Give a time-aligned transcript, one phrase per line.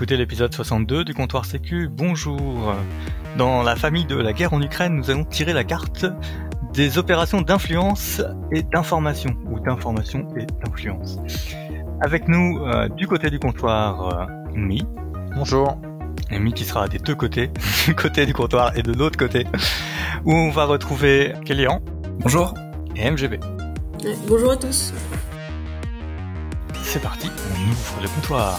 [0.00, 1.86] écoutez l'épisode 62 du comptoir Sécu.
[1.92, 2.74] Bonjour.
[3.36, 6.06] Dans la famille de la guerre en Ukraine, nous allons tirer la carte
[6.72, 11.18] des opérations d'influence et d'information, ou d'information et d'influence.
[12.00, 14.86] Avec nous, euh, du côté du comptoir, euh, Mi.
[15.34, 15.78] Bonjour.
[16.30, 17.50] Et Mi qui sera des deux côtés,
[17.84, 19.44] du côté du comptoir et de l'autre côté,
[20.24, 21.82] où on va retrouver Kélian.
[22.20, 22.54] Bonjour.
[22.96, 23.38] Et MGB.
[24.26, 24.94] Bonjour à tous.
[26.84, 28.58] C'est parti, on ouvre le comptoir.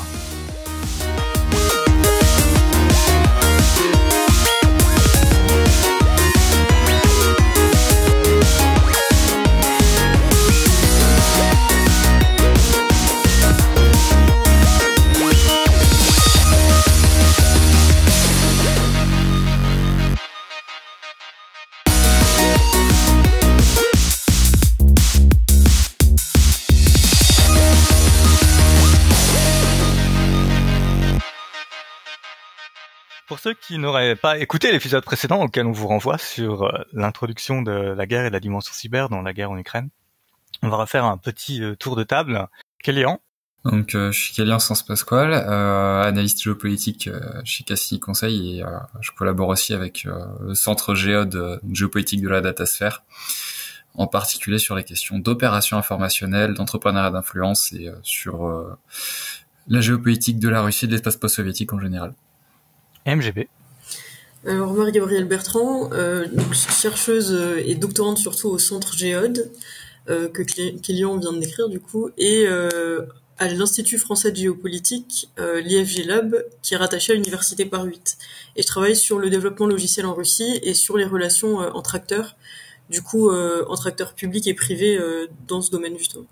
[33.41, 37.71] Ceux qui n'auraient pas écouté l'épisode précédent auquel on vous renvoie sur euh, l'introduction de
[37.71, 39.89] la guerre et de la dimension cyber dans la guerre en Ukraine,
[40.61, 42.47] on va refaire un petit euh, tour de table.
[42.83, 43.19] Kélian
[43.65, 47.09] Donc euh, je suis Kélian Sans Pasquale, analyste géopolitique
[47.43, 48.63] chez Cassie Conseil et
[49.01, 53.03] je collabore aussi avec le centre géode géopolitique de la datasphère,
[53.95, 58.77] en particulier sur les questions d'opération informationnelle, d'entrepreneuriat d'influence et sur
[59.67, 62.13] la géopolitique de la Russie et de l'espace post-soviétique en général.
[63.05, 63.47] MGB.
[64.45, 69.51] Alors Marie-Gabrielle Bertrand, euh, chercheuse euh, et doctorante surtout au centre Géode,
[70.09, 72.47] euh, que Kélian vient de décrire du coup, et
[73.37, 78.17] à l'Institut français de géopolitique, euh, l'IFG Lab, qui est rattaché à l'Université Paris 8.
[78.55, 82.35] Et je travaille sur le développement logiciel en Russie et sur les relations entre acteurs,
[82.89, 84.99] du coup entre acteurs publics et privés
[85.47, 86.25] dans ce domaine justement.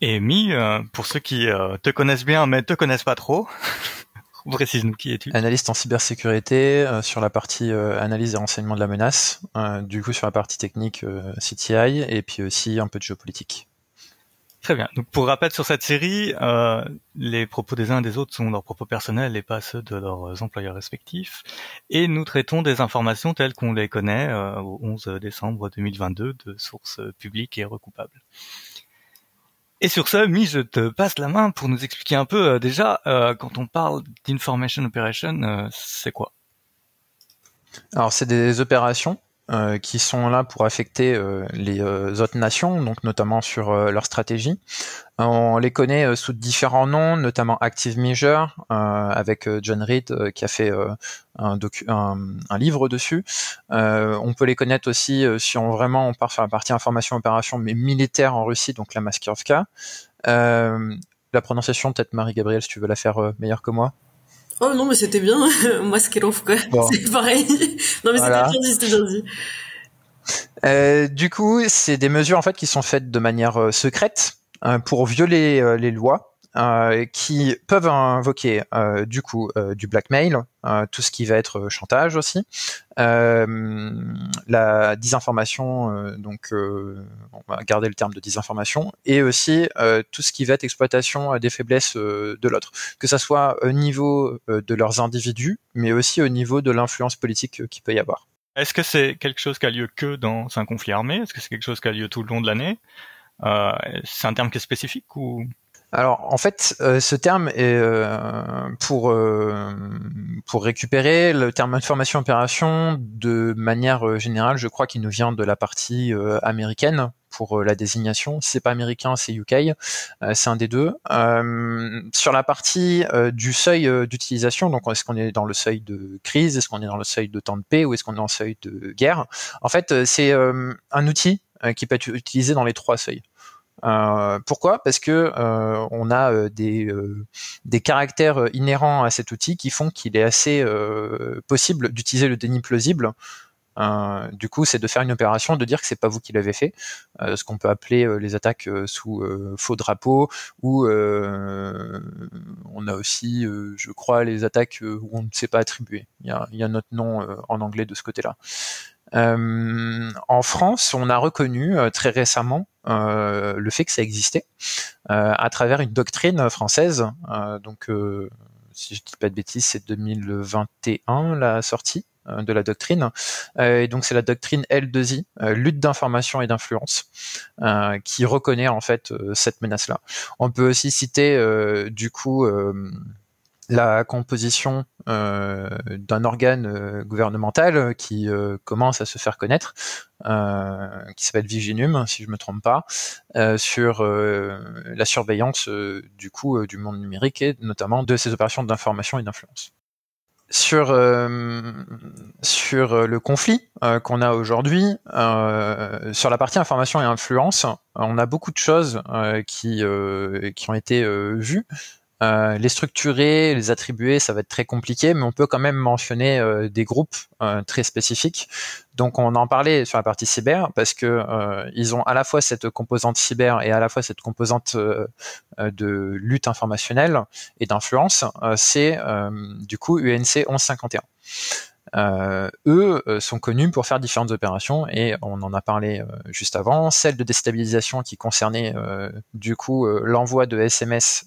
[0.00, 0.50] Et Mi,
[0.92, 1.46] pour ceux qui
[1.82, 3.46] te connaissent bien mais te connaissent pas trop,
[4.50, 5.30] Précise-nous qui es-tu?
[5.34, 9.82] Analyste en cybersécurité euh, sur la partie euh, analyse et renseignement de la menace, euh,
[9.82, 11.04] du coup sur la partie technique
[11.38, 13.68] CTI et puis aussi un peu de géopolitique.
[14.62, 14.88] Très bien.
[14.94, 16.34] Donc pour rappel sur cette série,
[17.16, 19.96] les propos des uns et des autres sont leurs propos personnels et pas ceux de
[19.96, 21.42] leurs employeurs respectifs.
[21.90, 27.00] Et nous traitons des informations telles qu'on les connaît au 11 décembre 2022 de sources
[27.18, 28.22] publiques et recoupables.
[29.84, 32.58] Et sur ce, Mi, je te passe la main pour nous expliquer un peu euh,
[32.60, 36.32] déjà euh, quand on parle d'information operation, euh, c'est quoi?
[37.92, 39.18] Alors c'est des opérations
[39.50, 44.06] euh, qui sont là pour affecter euh, les euh, autres nations, donc notamment sur leur
[44.06, 44.60] stratégie.
[45.18, 50.70] On les connaît sous différents noms, notamment Active Measure, avec John Reed qui a fait
[51.38, 51.58] un,
[51.88, 53.24] un, livre dessus.
[53.68, 57.58] on peut les connaître aussi si on vraiment on part sur la partie information opération,
[57.58, 59.66] mais militaire en Russie, donc la Maskirovka.
[60.24, 63.92] la prononciation, peut-être Marie-Gabrielle, si tu veux la faire meilleure que moi.
[64.64, 65.36] Oh non, mais c'était bien.
[65.82, 65.98] Moi,
[66.44, 66.54] quoi.
[66.92, 67.44] C'est pareil.
[68.04, 69.24] non, mais c'était bien dit, c'était bien dit.
[70.64, 74.34] Euh, du coup, c'est des mesures en fait qui sont faites de manière euh, secrète
[74.64, 76.31] euh, pour violer euh, les lois,
[77.12, 78.62] qui peuvent invoquer
[79.06, 80.36] du coup du blackmail,
[80.90, 82.46] tout ce qui va être chantage aussi,
[82.96, 89.68] la désinformation, donc on va garder le terme de désinformation, et aussi
[90.10, 94.38] tout ce qui va être exploitation des faiblesses de l'autre, que ça soit au niveau
[94.48, 98.26] de leurs individus, mais aussi au niveau de l'influence politique qu'il peut y avoir.
[98.54, 101.16] Est-ce que c'est quelque chose qui a lieu que dans un conflit armé?
[101.16, 102.78] Est-ce que c'est quelque chose qui a lieu tout le long de l'année?
[103.44, 103.72] Euh,
[104.04, 105.46] C'est un terme qui est spécifique ou?
[105.92, 108.16] Alors en fait, euh, ce terme est euh,
[108.80, 109.74] pour euh,
[110.46, 115.44] pour récupérer le terme information opération de manière générale, je crois qu'il nous vient de
[115.44, 118.40] la partie américaine pour la désignation.
[118.40, 119.54] c'est pas américain, c'est UK,
[120.34, 120.92] c'est un des deux.
[122.12, 126.56] sur la partie du seuil d'utilisation, donc est-ce qu'on est dans le seuil de crise,
[126.56, 128.22] est-ce qu'on est dans le seuil de temps de paix ou est-ce qu'on est dans
[128.24, 129.26] le seuil de guerre?
[129.62, 131.40] En fait, c'est un outil
[131.76, 133.22] qui peut être utilisé dans les trois seuils.
[133.84, 134.82] Euh, pourquoi?
[134.82, 136.88] Parce que euh, on a euh, des,
[137.64, 140.64] des caractères inhérents à cet outil qui font qu'il est assez
[141.48, 143.12] possible d'utiliser le déni plausible.
[144.32, 146.52] du coup, c'est de faire une opération, de dire que c'est pas vous qui l'avez
[146.52, 146.72] fait,
[147.20, 149.24] ce qu'on peut appeler les attaques sous
[149.56, 150.28] faux drapeau,
[150.62, 156.06] ou on a aussi, je crois, les attaques où on ne sait pas attribuer.
[156.20, 158.36] Il y a, il y a un autre nom en anglais de ce côté-là.
[159.14, 164.44] Euh, en France, on a reconnu euh, très récemment euh, le fait que ça existait
[165.08, 167.04] à travers une doctrine française.
[167.62, 167.90] donc,
[168.72, 173.10] si je dis pas de bêtises, c'est 2021 la sortie de la doctrine.
[173.58, 175.24] et donc c'est la doctrine L2I,
[175.54, 177.10] lutte d'information et d'influence,
[178.04, 180.00] qui reconnaît en fait cette menace-là.
[180.38, 181.36] On peut aussi citer
[181.90, 182.46] du coup
[183.72, 189.74] la composition euh, d'un organe euh, gouvernemental qui euh, commence à se faire connaître,
[191.16, 192.84] qui s'appelle Viginum, si je me trompe pas,
[193.56, 199.24] sur la surveillance du coup du monde numérique et notamment de ces opérations d'information et
[199.24, 199.72] d'influence.
[200.48, 200.86] Sur
[202.42, 203.68] sur le conflit
[204.04, 204.84] qu'on a aujourd'hui,
[206.12, 207.66] sur la partie information et influence,
[207.96, 209.02] on a beaucoup de choses
[209.48, 209.82] qui
[210.54, 211.04] qui ont été
[211.34, 211.66] vues.
[212.22, 215.76] Euh, les structurer, les attribuer, ça va être très compliqué, mais on peut quand même
[215.76, 218.48] mentionner euh, des groupes euh, très spécifiques.
[218.94, 221.24] Donc on en parlait sur la partie cyber parce que
[221.74, 226.18] ils ont à la fois cette composante cyber et à la fois cette composante de
[226.20, 227.22] lutte informationnelle
[227.58, 228.26] et d'influence.
[228.56, 228.98] C'est
[229.60, 231.00] du coup UNC 1151.
[231.94, 236.90] Euh, eux sont connus pour faire différentes opérations et on en a parlé juste avant.
[236.90, 238.74] Celle de déstabilisation qui concernait
[239.34, 241.26] du coup l'envoi de SMS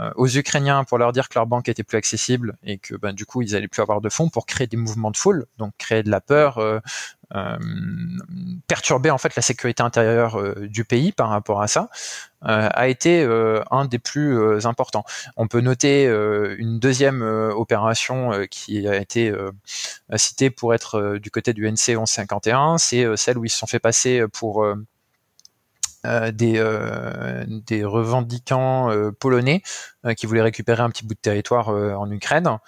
[0.00, 3.12] euh, aux Ukrainiens pour leur dire que leur banque était plus accessible et que ben,
[3.12, 5.74] du coup ils allaient plus avoir de fonds pour créer des mouvements de foule, donc
[5.76, 6.80] créer de la peur, euh,
[7.34, 7.56] euh,
[8.66, 11.88] perturber en fait la sécurité intérieure du pays par rapport à ça,
[12.42, 13.24] a été
[13.70, 15.04] un des plus importants.
[15.36, 16.06] On peut noter
[16.58, 19.32] une deuxième opération qui a été
[20.16, 23.78] citée pour être du côté du NC 1151, c'est celle où ils se sont fait
[23.78, 24.64] passer pour
[26.04, 29.62] euh, des, euh, des revendiquants euh, polonais
[30.16, 32.58] qui voulaient récupérer un petit bout de territoire en Ukraine.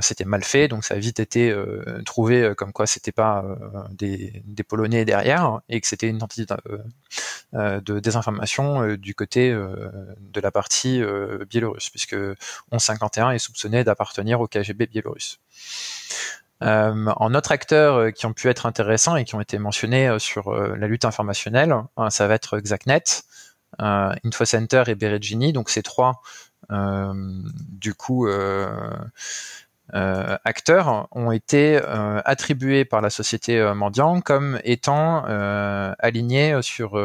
[0.00, 1.54] C'était mal fait, donc ça a vite été
[2.04, 3.44] trouvé comme quoi c'était pas
[3.90, 6.46] des, des, Polonais derrière et que c'était une tentative
[7.52, 11.02] de désinformation du côté de la partie
[11.50, 15.40] biélorusse, puisque 1151 est soupçonné d'appartenir au KGB biélorusse.
[16.62, 20.08] Euh, en autres acteurs euh, qui ont pu être intéressants et qui ont été mentionnés
[20.08, 23.02] euh, sur la lutte informationnelle, hein, ça va être Xacnet,
[23.78, 25.52] InfoCenter et Berezini.
[25.52, 26.22] Donc ces trois,
[26.70, 28.28] du coup,
[29.92, 31.76] acteurs ont été
[32.24, 35.24] attribués par la société Mendiant comme étant
[35.98, 36.96] alignés sur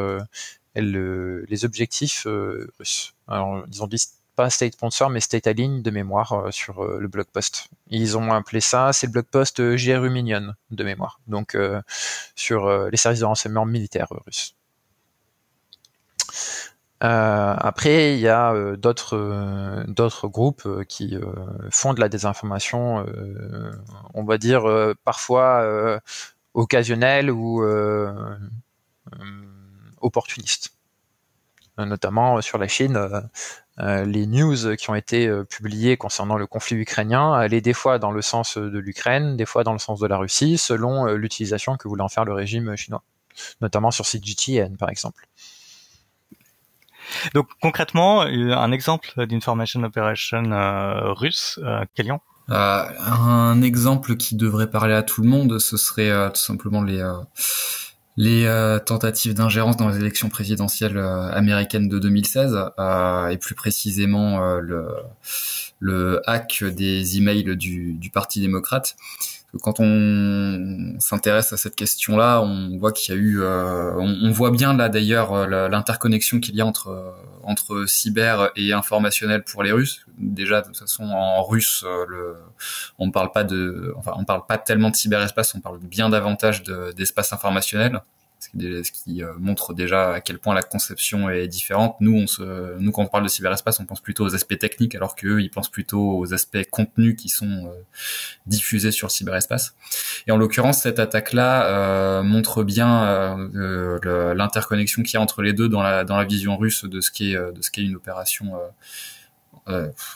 [0.75, 2.27] les objectifs
[2.79, 3.13] russes.
[3.27, 3.99] Alors, ils ont dit
[4.37, 7.69] pas state sponsor, mais state align de mémoire euh, sur euh, le blog post.
[7.89, 11.57] Ils ont appelé ça, c'est le blog post euh, GRU Minion de mémoire, donc
[12.35, 14.55] sur les services de renseignement militaires russes.
[16.99, 21.17] Après, il y a d'autres d'autres groupes qui
[21.71, 23.05] font de la désinformation,
[24.13, 24.63] on va dire
[25.03, 25.99] parfois
[26.53, 27.63] occasionnelle ou
[30.01, 30.77] opportuniste
[31.85, 32.97] notamment sur la Chine,
[33.79, 37.99] euh, les news qui ont été euh, publiées concernant le conflit ukrainien allaient des fois
[37.99, 41.15] dans le sens de l'Ukraine, des fois dans le sens de la Russie, selon euh,
[41.15, 43.03] l'utilisation que voulait en faire le régime chinois,
[43.61, 45.27] notamment sur CGTN par exemple.
[47.33, 50.43] Donc concrètement, un exemple d'information operation
[51.15, 56.41] russe, euh, Kélian Un exemple qui devrait parler à tout le monde, ce serait tout
[56.41, 57.01] simplement les
[58.17, 63.53] les euh, tentatives d'ingérence dans les élections présidentielles euh, américaines de 2016 euh, et plus
[63.53, 64.87] précisément le,
[65.79, 68.95] le hack des emails du, du Parti démocrate.
[69.61, 74.51] Quand on s'intéresse à cette question-là, on voit qu'il y a eu, on, on, voit
[74.51, 80.05] bien là d'ailleurs l'interconnexion qu'il y a entre entre cyber et informationnel pour les Russes.
[80.17, 82.35] Déjà de toute façon en russe, le,
[82.99, 86.63] on parle pas de, enfin on parle pas tellement de cyberespace, on parle bien davantage
[86.63, 88.01] d'espace informationnel
[88.39, 91.95] ce qui, euh, montre déjà à quel point la conception est différente.
[91.99, 94.95] Nous, on se, nous quand on parle de cyberespace, on pense plutôt aux aspects techniques,
[94.95, 97.71] alors qu'eux, ils pensent plutôt aux aspects contenus qui sont euh,
[98.45, 99.75] diffusés sur le cyberespace.
[100.27, 105.69] Et en l'occurrence, cette attaque-là euh, montre bien l'interconnexion qu'il y a entre les deux
[105.69, 108.67] dans la dans la vision russe de ce qui est de une opération euh,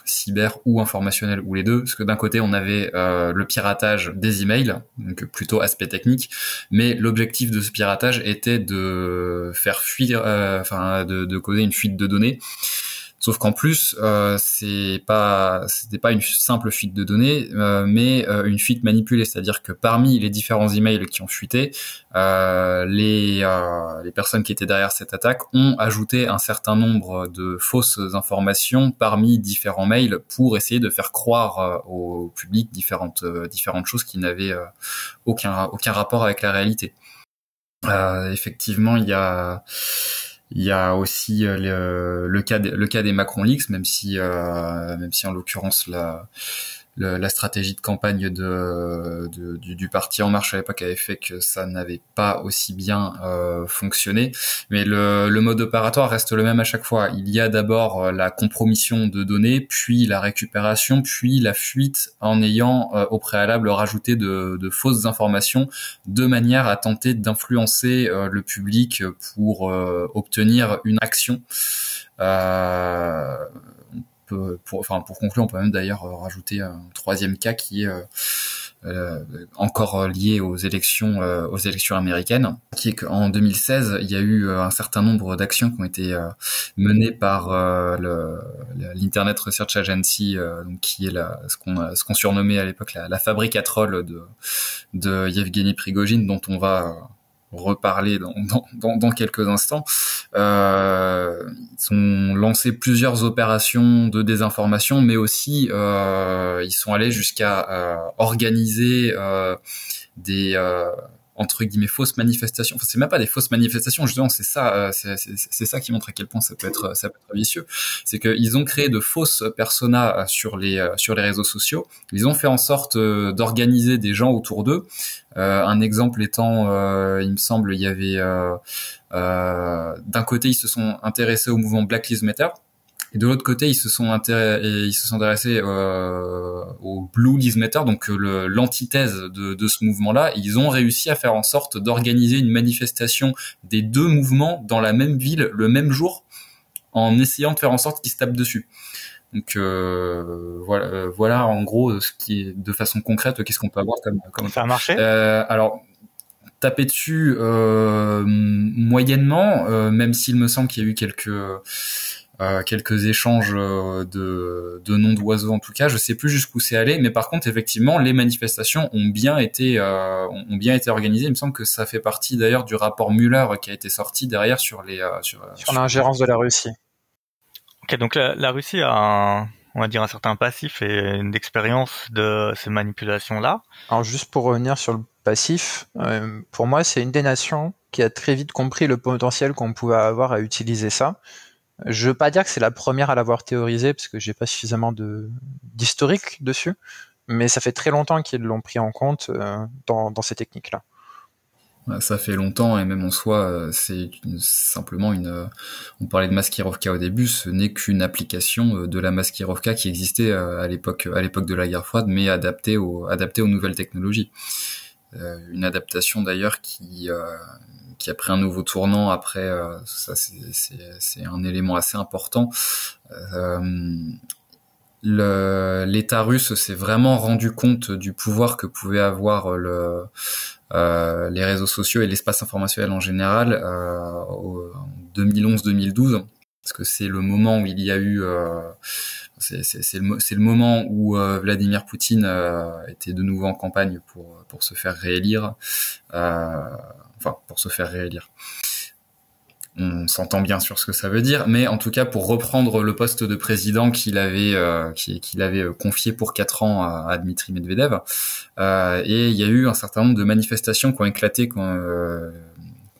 [0.06, 4.12] cyber ou informationnel ou les deux, parce que d'un côté on avait euh, le piratage
[4.16, 6.30] des emails, donc plutôt aspect technique,
[6.70, 10.64] mais l'objectif de ce piratage était de faire fuir, euh,
[11.04, 12.40] de causer une fuite de données
[13.24, 18.28] Sauf qu'en plus, euh, c'est pas, c'était pas une simple fuite de données, euh, mais
[18.28, 21.72] euh, une fuite manipulée, c'est-à-dire que parmi les différents emails qui ont fuité,
[22.16, 27.28] euh, les euh, les personnes qui étaient derrière cette attaque ont ajouté un certain nombre
[27.28, 33.86] de fausses informations parmi différents mails pour essayer de faire croire au public différentes différentes
[33.86, 34.56] choses qui n'avaient
[35.26, 36.96] aucun aucun rapport avec la réalité.
[38.32, 39.64] effectivement, il y a
[40.52, 44.20] il y a aussi euh, le, le, cas, le cas des Macron Leaks, même si,
[44.20, 46.28] euh, même si en l'occurrence la,
[46.98, 51.66] la stratégie de campagne de, du, parti En Marche à l'époque avait fait que ça
[51.66, 54.32] n'avait pas aussi bien euh, fonctionné.
[54.70, 57.10] Mais le, mode opératoire reste le même à chaque fois.
[57.18, 62.14] Il y a d'abord euh, la compromission de données, puis la récupération, puis la fuite
[62.20, 65.68] en ayant euh, au préalable rajouté de, fausses informations
[66.06, 69.04] de manière à tenter d'influencer le public
[69.36, 69.64] pour
[70.14, 71.42] obtenir une action.
[72.22, 73.38] Euh,
[74.66, 77.88] pour, enfin, pour conclure, on peut même d'ailleurs euh, rajouter un troisième cas qui est
[77.88, 78.02] euh,
[78.86, 79.24] euh
[79.56, 84.50] encore lié aux élections aux élections américaines, qui est qu'en 2016, il y a eu
[84.50, 86.18] un certain nombre d'actions qui ont été
[86.78, 87.50] menées par
[88.96, 90.38] l'Internet Research Agency,
[90.82, 94.04] qui est la, ce qu'on ce qu'on surnommait à l'époque la, la fabrique à trolls
[94.04, 94.24] de
[94.96, 97.10] de Yevgeny Prigogine, dont on va
[97.52, 99.84] reparler dans, dans, quelques instants.
[100.36, 101.44] Euh,
[101.74, 107.96] ils ont lancé plusieurs opérations de désinformation, mais aussi euh, ils sont allés jusqu'à euh,
[108.18, 109.56] organiser euh,
[110.18, 110.90] des euh,
[111.36, 112.76] entre guillemets fausses manifestations.
[112.76, 116.10] Enfin, c'est même pas des fausses manifestations, justement, c'est ça, euh, c'est ça qui montre
[116.10, 117.66] à quel point ça peut être, ça peut être vicieux.
[118.06, 121.88] C'est qu'ils ont créé de fausses personas sur les euh, sur les réseaux sociaux.
[122.12, 124.86] Ils ont fait en sorte euh, d'organiser des gens autour d'eux.
[125.36, 126.66] un exemple étant,
[127.20, 128.18] il me semble, il y avait
[129.12, 132.48] d'un côté ils se sont intéressés au mouvement Black Lives Matter
[133.14, 137.58] et de l'autre côté, ils se sont ils se sont intéressés euh, au Blue Lives
[137.58, 140.32] Matter, donc euh, l'antithèse de, de, ce mouvement-là.
[140.36, 143.34] Ils ont réussi à faire en sorte d'organiser une manifestation
[143.66, 146.24] des deux mouvements dans la même ville le même jour,
[146.94, 148.70] en essayant de faire en sorte qu'ils se tapent dessus.
[149.34, 153.70] Donc euh, voilà, euh, voilà en gros ce qui est de façon concrète, qu'est-ce qu'on
[153.70, 154.96] peut avoir comme, comme marché?
[154.98, 155.82] Euh, alors
[156.60, 161.32] taper dessus euh, moyennement, même s'il me semble qu'il y a eu quelques
[162.66, 165.88] quelques échanges euh, de, de noms d'oiseaux en tout cas.
[165.90, 169.78] Je sais plus jusqu'où c'est allé, mais par contre effectivement les manifestations ont bien été
[169.78, 171.26] euh, ont bien été organisées.
[171.26, 174.28] Il me semble que ça fait partie d'ailleurs du rapport Muller qui a été sorti
[174.28, 176.72] derrière sur les euh, sur, sur l'ingérence de la Russie.
[177.84, 182.08] Ok, donc la, Russie a un, on va dire un certain passif et une expérience
[182.12, 183.62] de ces manipulations-là.
[183.90, 185.88] Alors juste pour revenir sur le passif,
[186.52, 189.96] pour moi c'est une des nations qui a très vite compris le potentiel qu'on pouvait
[189.96, 191.20] avoir à utiliser ça.
[191.86, 194.46] Je veux pas dire que c'est la première à l'avoir théorisé parce que j'ai pas
[194.46, 195.30] suffisamment de
[195.64, 196.76] d'historique dessus,
[197.28, 200.84] mais ça fait très longtemps qu'ils l'ont pris en compte euh, dans, dans ces techniques-là.
[202.00, 205.50] Ça fait longtemps et même en soi, euh, c'est simplement une.
[206.00, 209.90] On parlait de Maskirovka au début, ce n'est qu'une application euh, de la Maskirovka qui
[209.90, 213.76] existait à l'époque, à l'époque de la guerre froide, mais adaptée aux, adaptée aux nouvelles
[213.76, 214.32] technologies.
[215.52, 217.10] Une adaptation d'ailleurs qui
[218.02, 219.40] qui a pris un nouveau tournant après.
[219.40, 222.50] Euh, ça, c'est un élément assez important.
[223.34, 223.60] Euh,
[225.04, 230.04] L'État russe s'est vraiment rendu compte du pouvoir que pouvait avoir le,
[230.74, 234.60] euh, les réseaux sociaux et l'espace informationnel en général en
[235.16, 236.24] 2011-2012,
[236.62, 238.22] parce que c'est le moment où il y a eu,
[239.40, 239.58] c'est
[239.98, 242.32] le, le, moment où Vladimir Poutine
[242.88, 245.56] était de nouveau en campagne pour pour se faire réélire
[247.22, 248.30] enfin pour se faire réélire.
[249.78, 252.84] On s'entend bien sur ce que ça veut dire, mais en tout cas pour reprendre
[252.84, 257.54] le poste de président qu'il avait euh, qu'il avait confié pour quatre ans à, Dmitri
[257.54, 258.00] Medvedev,
[258.60, 261.66] euh, et il y a eu un certain nombre de manifestations qui ont éclaté, qu'on
[261.66, 262.32] euh,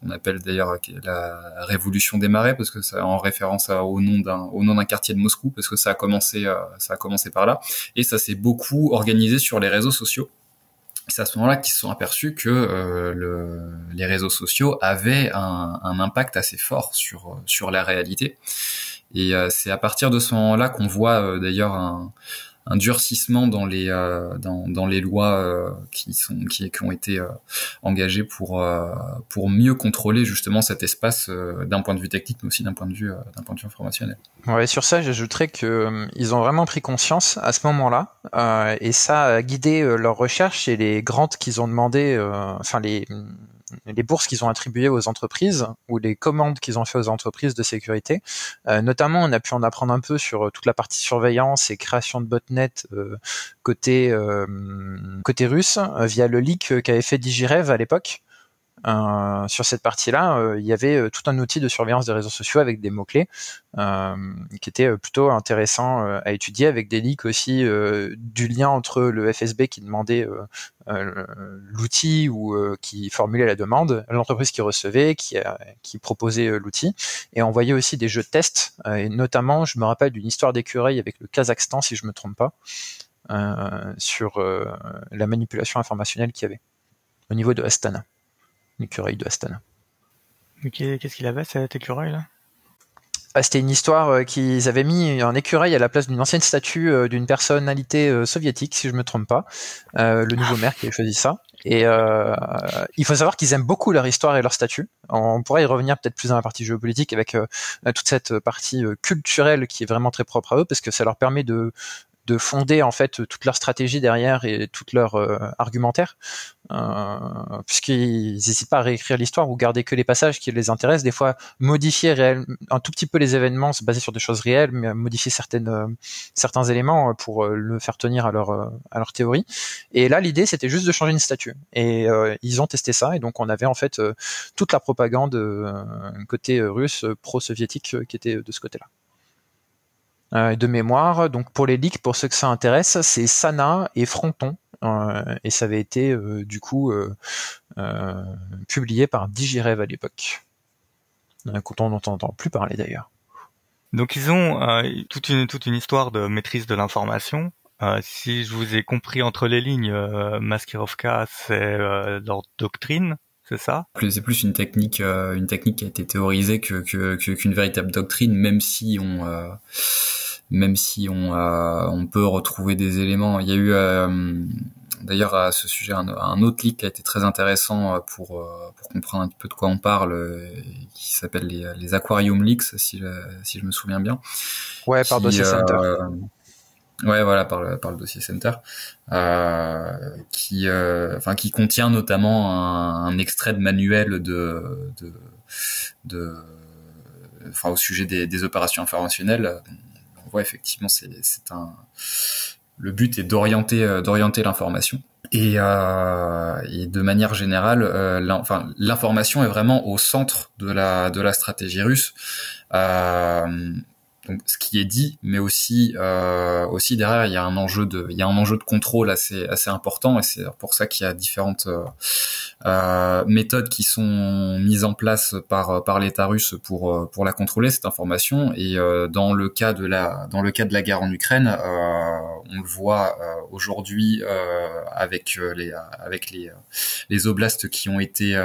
[0.10, 4.64] appelle d'ailleurs la révolution des marais parce que ça en référence au nom d'un au
[4.64, 6.46] nom d'un quartier de Moscou parce que ça a commencé
[6.80, 7.60] ça a commencé par là
[7.96, 10.30] et ça s'est beaucoup organisé sur les réseaux sociaux
[11.08, 13.60] c'est à ce moment-là qu'ils se sont aperçus que euh, le,
[13.94, 18.38] les réseaux sociaux avaient un, un, impact assez fort sur sur la réalité.
[19.14, 22.14] Et euh, c'est à partir de ce moment-là qu'on voit euh, d'ailleurs un,
[22.72, 26.92] un durcissement dans les euh, dans, dans, les lois euh, qui sont qui, qui, ont
[26.92, 27.28] été euh,
[27.82, 28.64] engagées pour
[29.30, 32.88] pour mieux contrôler justement cet espace d'un point de vue technique mais aussi d'un point
[32.88, 34.18] de vue d'un point de vue informationnel.
[34.48, 38.16] Ouais, sur ça, j'ajouterais que ils ont vraiment pris conscience à ce moment-là
[38.80, 42.18] et ça a guidé leurs recherches et les grants qu'ils ont demandé
[42.60, 43.06] enfin les
[43.86, 47.54] les bourses qu'ils ont attribuées aux entreprises ou les commandes qu'ils ont fait aux entreprises
[47.54, 48.22] de sécurité.
[48.68, 51.72] Euh, notamment, on a pu en apprendre un peu sur euh, toute la partie surveillance
[51.72, 53.18] et création de botnet euh,
[53.64, 54.16] côté
[55.24, 58.24] côté russe via le leak qu'avait fait Digirev à l'époque.
[58.88, 62.14] Euh, sur cette partie-là, euh, il y avait euh, tout un outil de surveillance des
[62.14, 63.28] réseaux sociaux avec des mots-clés
[64.60, 67.64] qui était plutôt intéressant à étudier, avec des leaks aussi
[68.18, 70.28] du lien entre le FSB qui demandait
[70.88, 75.40] l'outil ou qui formulait la demande, l'entreprise qui recevait, qui,
[76.00, 76.94] proposait l'outil,
[77.32, 80.52] et on voyait aussi des jeux de test, et notamment, je me rappelle d'une histoire
[80.52, 82.52] d'écureuil avec le Kazakhstan, si je me trompe pas,
[83.98, 84.44] sur
[85.12, 86.62] la manipulation informationnelle qu'il y avait
[87.30, 88.04] au niveau de Astana,
[88.82, 89.62] l'écureuil de Astana.
[90.72, 92.26] Qu'est-ce qu'il avait cet écureuil là?
[93.34, 96.42] Ah, c'était une histoire euh, qu'ils avaient mis un écureuil à la place d'une ancienne
[96.42, 99.46] statue euh, d'une personnalité euh, soviétique, si je me trompe pas.
[99.94, 101.38] le nouveau maire qui a choisi ça.
[101.64, 104.90] Et il faut savoir qu'ils aiment beaucoup leur histoire et leur statut.
[105.10, 107.38] On pourrait y revenir peut-être plus dans la partie géopolitique avec
[107.86, 111.18] toute cette partie culturelle qui est vraiment très propre à eux, parce que ça leur
[111.18, 111.72] permet de
[112.28, 116.18] de fonder en fait toute leur stratégie derrière et toute leur euh, argumentaire,
[117.68, 121.04] puisqu'ils n'hésitent pas à réécrire l'histoire ou garder que les passages qui les intéressent.
[121.04, 124.42] Des fois, modifier réel, un tout petit peu les événements, se baser sur des choses
[124.42, 125.88] réelles, mais modifier certaines euh,
[126.34, 128.52] certains éléments pour le faire tenir à leur
[128.92, 129.46] à leur théorie.
[129.92, 131.56] Et là, l'idée c'était juste de changer une statue.
[131.74, 132.08] Et
[132.42, 134.02] ils ont testé ça, et donc on avait en fait
[134.56, 135.38] toute la propagande
[136.28, 138.88] côté russe pro-soviétique qui était de ce côté-là.
[140.34, 141.30] Euh, de mémoire.
[141.30, 144.56] Donc pour les leaks, pour ceux que ça intéresse, c'est Sana et Fronton.
[144.84, 146.92] Euh, et ça avait été euh, du coup
[148.68, 150.42] publié par Digirev à l'époque.
[151.64, 153.10] quand on n'entend plus parler d'ailleurs.
[153.94, 154.60] Donc ils ont
[155.10, 157.52] toute une toute une histoire de maîtrise de l'information.
[158.02, 159.94] si je vous ai compris entre les lignes,
[160.40, 163.88] Maskirovka c'est leur doctrine, c'est ça?
[164.10, 166.82] C'est plus une technique, une technique qui a été théorisée que
[167.16, 169.26] qu'une véritable doctrine, même si on
[170.52, 173.40] même si on, euh, on peut retrouver des éléments.
[173.40, 174.36] Il y a eu euh,
[175.02, 178.28] d'ailleurs à ce sujet un, autre leak qui a été très intéressant euh, pour,
[178.76, 180.42] pour comprendre un peu de quoi on parle,
[180.94, 183.02] qui s'appelle les, les Aquarium Leaks, si,
[183.44, 184.20] si je me souviens bien.
[184.86, 185.98] Ouais, par Dossier Center.
[187.04, 188.52] Ouais, voilà, par le, par le dossier Center,
[189.12, 189.92] euh,
[190.32, 195.12] qui, enfin, qui contient notamment un, un, extrait de manuel de, de,
[196.06, 196.36] de
[197.50, 199.64] enfin, au sujet des, des opérations informationnelles
[200.40, 201.74] effectivement, c'est un.
[202.78, 204.02] Le but est d'orienter euh,
[204.44, 205.02] l'information.
[205.32, 208.20] Et, euh, et, de manière générale, euh,
[208.78, 212.14] l'information est vraiment au centre de la de la stratégie russe.
[214.28, 217.88] Donc ce qui est dit, mais aussi euh, aussi derrière il y a un enjeu
[217.88, 220.86] de il y a un enjeu de contrôle assez assez important et c'est pour ça
[220.86, 221.84] qu'il y a différentes euh,
[222.66, 227.34] euh méthodes qui sont mises en place par par l'État russe pour euh, pour la
[227.34, 228.54] contrôler cette information.
[228.56, 231.58] Et euh, dans le cas de la dans le cas de la guerre en Ukraine,
[232.54, 233.18] on le voit
[233.52, 234.24] aujourd'hui
[234.92, 236.52] avec les avec les
[237.10, 238.36] les oblasts qui ont été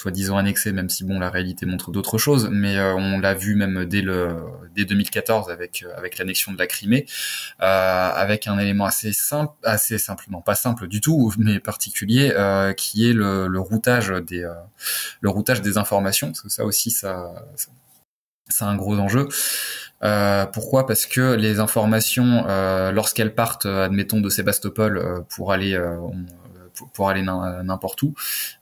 [0.00, 3.54] soi-disant annexé, même si bon la réalité montre d'autres choses, mais euh, on l'a vu
[3.54, 4.34] même dès le
[4.74, 7.06] dès 2014 avec euh, avec l'annexion de la Crimée,
[7.60, 12.32] euh, avec un élément assez simple, assez simplement pas simple du tout, mais particulier,
[12.76, 14.10] qui est le, routage
[15.62, 17.32] des informations, parce que ça aussi ça,
[18.48, 19.28] c'est un gros enjeu.
[20.52, 20.86] Pourquoi?
[20.86, 22.44] Parce que les informations,
[22.90, 25.78] lorsqu'elles partent, admettons, de Sébastopol pour aller,
[26.92, 28.14] pour, aller n'importe où,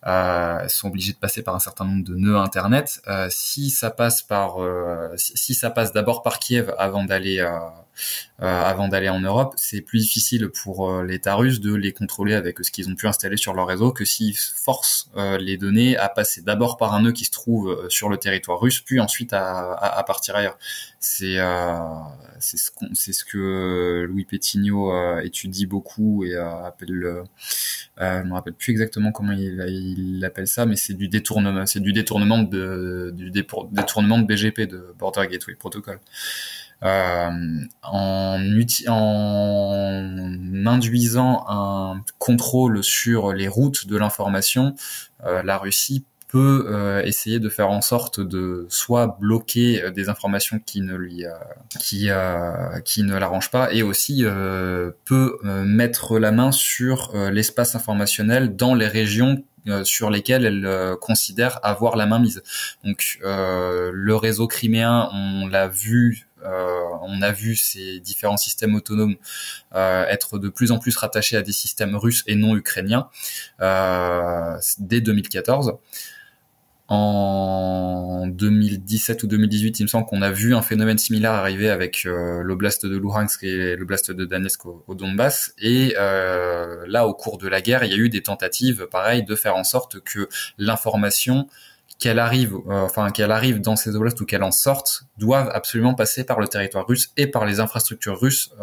[0.07, 3.01] euh, sont obligés de passer par un certain nombre de nœuds internet.
[3.09, 7.51] Euh, si ça passe par, euh, si, ça passe d'abord par Kiev avant d'aller euh,
[8.39, 12.71] avant d'aller en Europe, c'est plus difficile pour l'État russe de les contrôler avec ce
[12.71, 16.77] qu'ils ont pu installer sur leur réseau que s'ils forcent les données à passer d'abord
[16.77, 20.59] par un nœud qui se trouve sur le territoire russe, puis ensuite à, partir ailleurs.
[21.01, 21.39] C'est
[22.39, 22.57] c'est
[23.13, 27.25] ce, que Louis Pétigno étudie beaucoup et appelle
[28.01, 31.67] euh, je me rappelle plus exactement comment il, il appelle ça, mais c'est du détournement,
[31.67, 35.99] c'est du détournement de du détournement de BGP de Border Gateway Protocol.
[36.85, 37.31] Euh,
[37.83, 38.39] en,
[38.89, 44.75] en induisant un contrôle sur les routes de l'information,
[45.25, 50.09] euh, la Russie peut euh, essayer de faire en sorte de soit bloquer euh, des
[50.11, 51.31] informations qui ne lui euh,
[51.81, 52.11] qui
[52.85, 54.25] qui ne l'arrangent pas et aussi
[55.05, 59.43] peut mettre la main sur l'espace informationnel dans les régions
[59.85, 62.43] sur lesquelles elle considère avoir la main mise.
[62.85, 69.17] Donc le réseau criméen, on l'a vu on a vu ces différents systèmes autonomes
[69.75, 73.09] être de plus en plus rattachés à des systèmes russes et non ukrainiens
[73.59, 75.79] dès 2014
[76.91, 82.07] en 2017 ou 2018, il me semble qu'on a vu un phénomène similaire arriver avec
[82.07, 85.53] euh, l'oblast de Luhansk et l'oblast de Donetsk au, Donbass.
[85.59, 89.23] Et euh, là, au cours de la guerre, il y a eu des tentatives, pareil,
[89.23, 91.47] de faire en sorte que l'information
[91.99, 95.95] qu'elle arrive, euh, enfin qu'elle arrive dans ces oblasts ou qu'elle en sorte, doivent absolument
[95.95, 98.55] passer par le territoire russe et par les infrastructures russes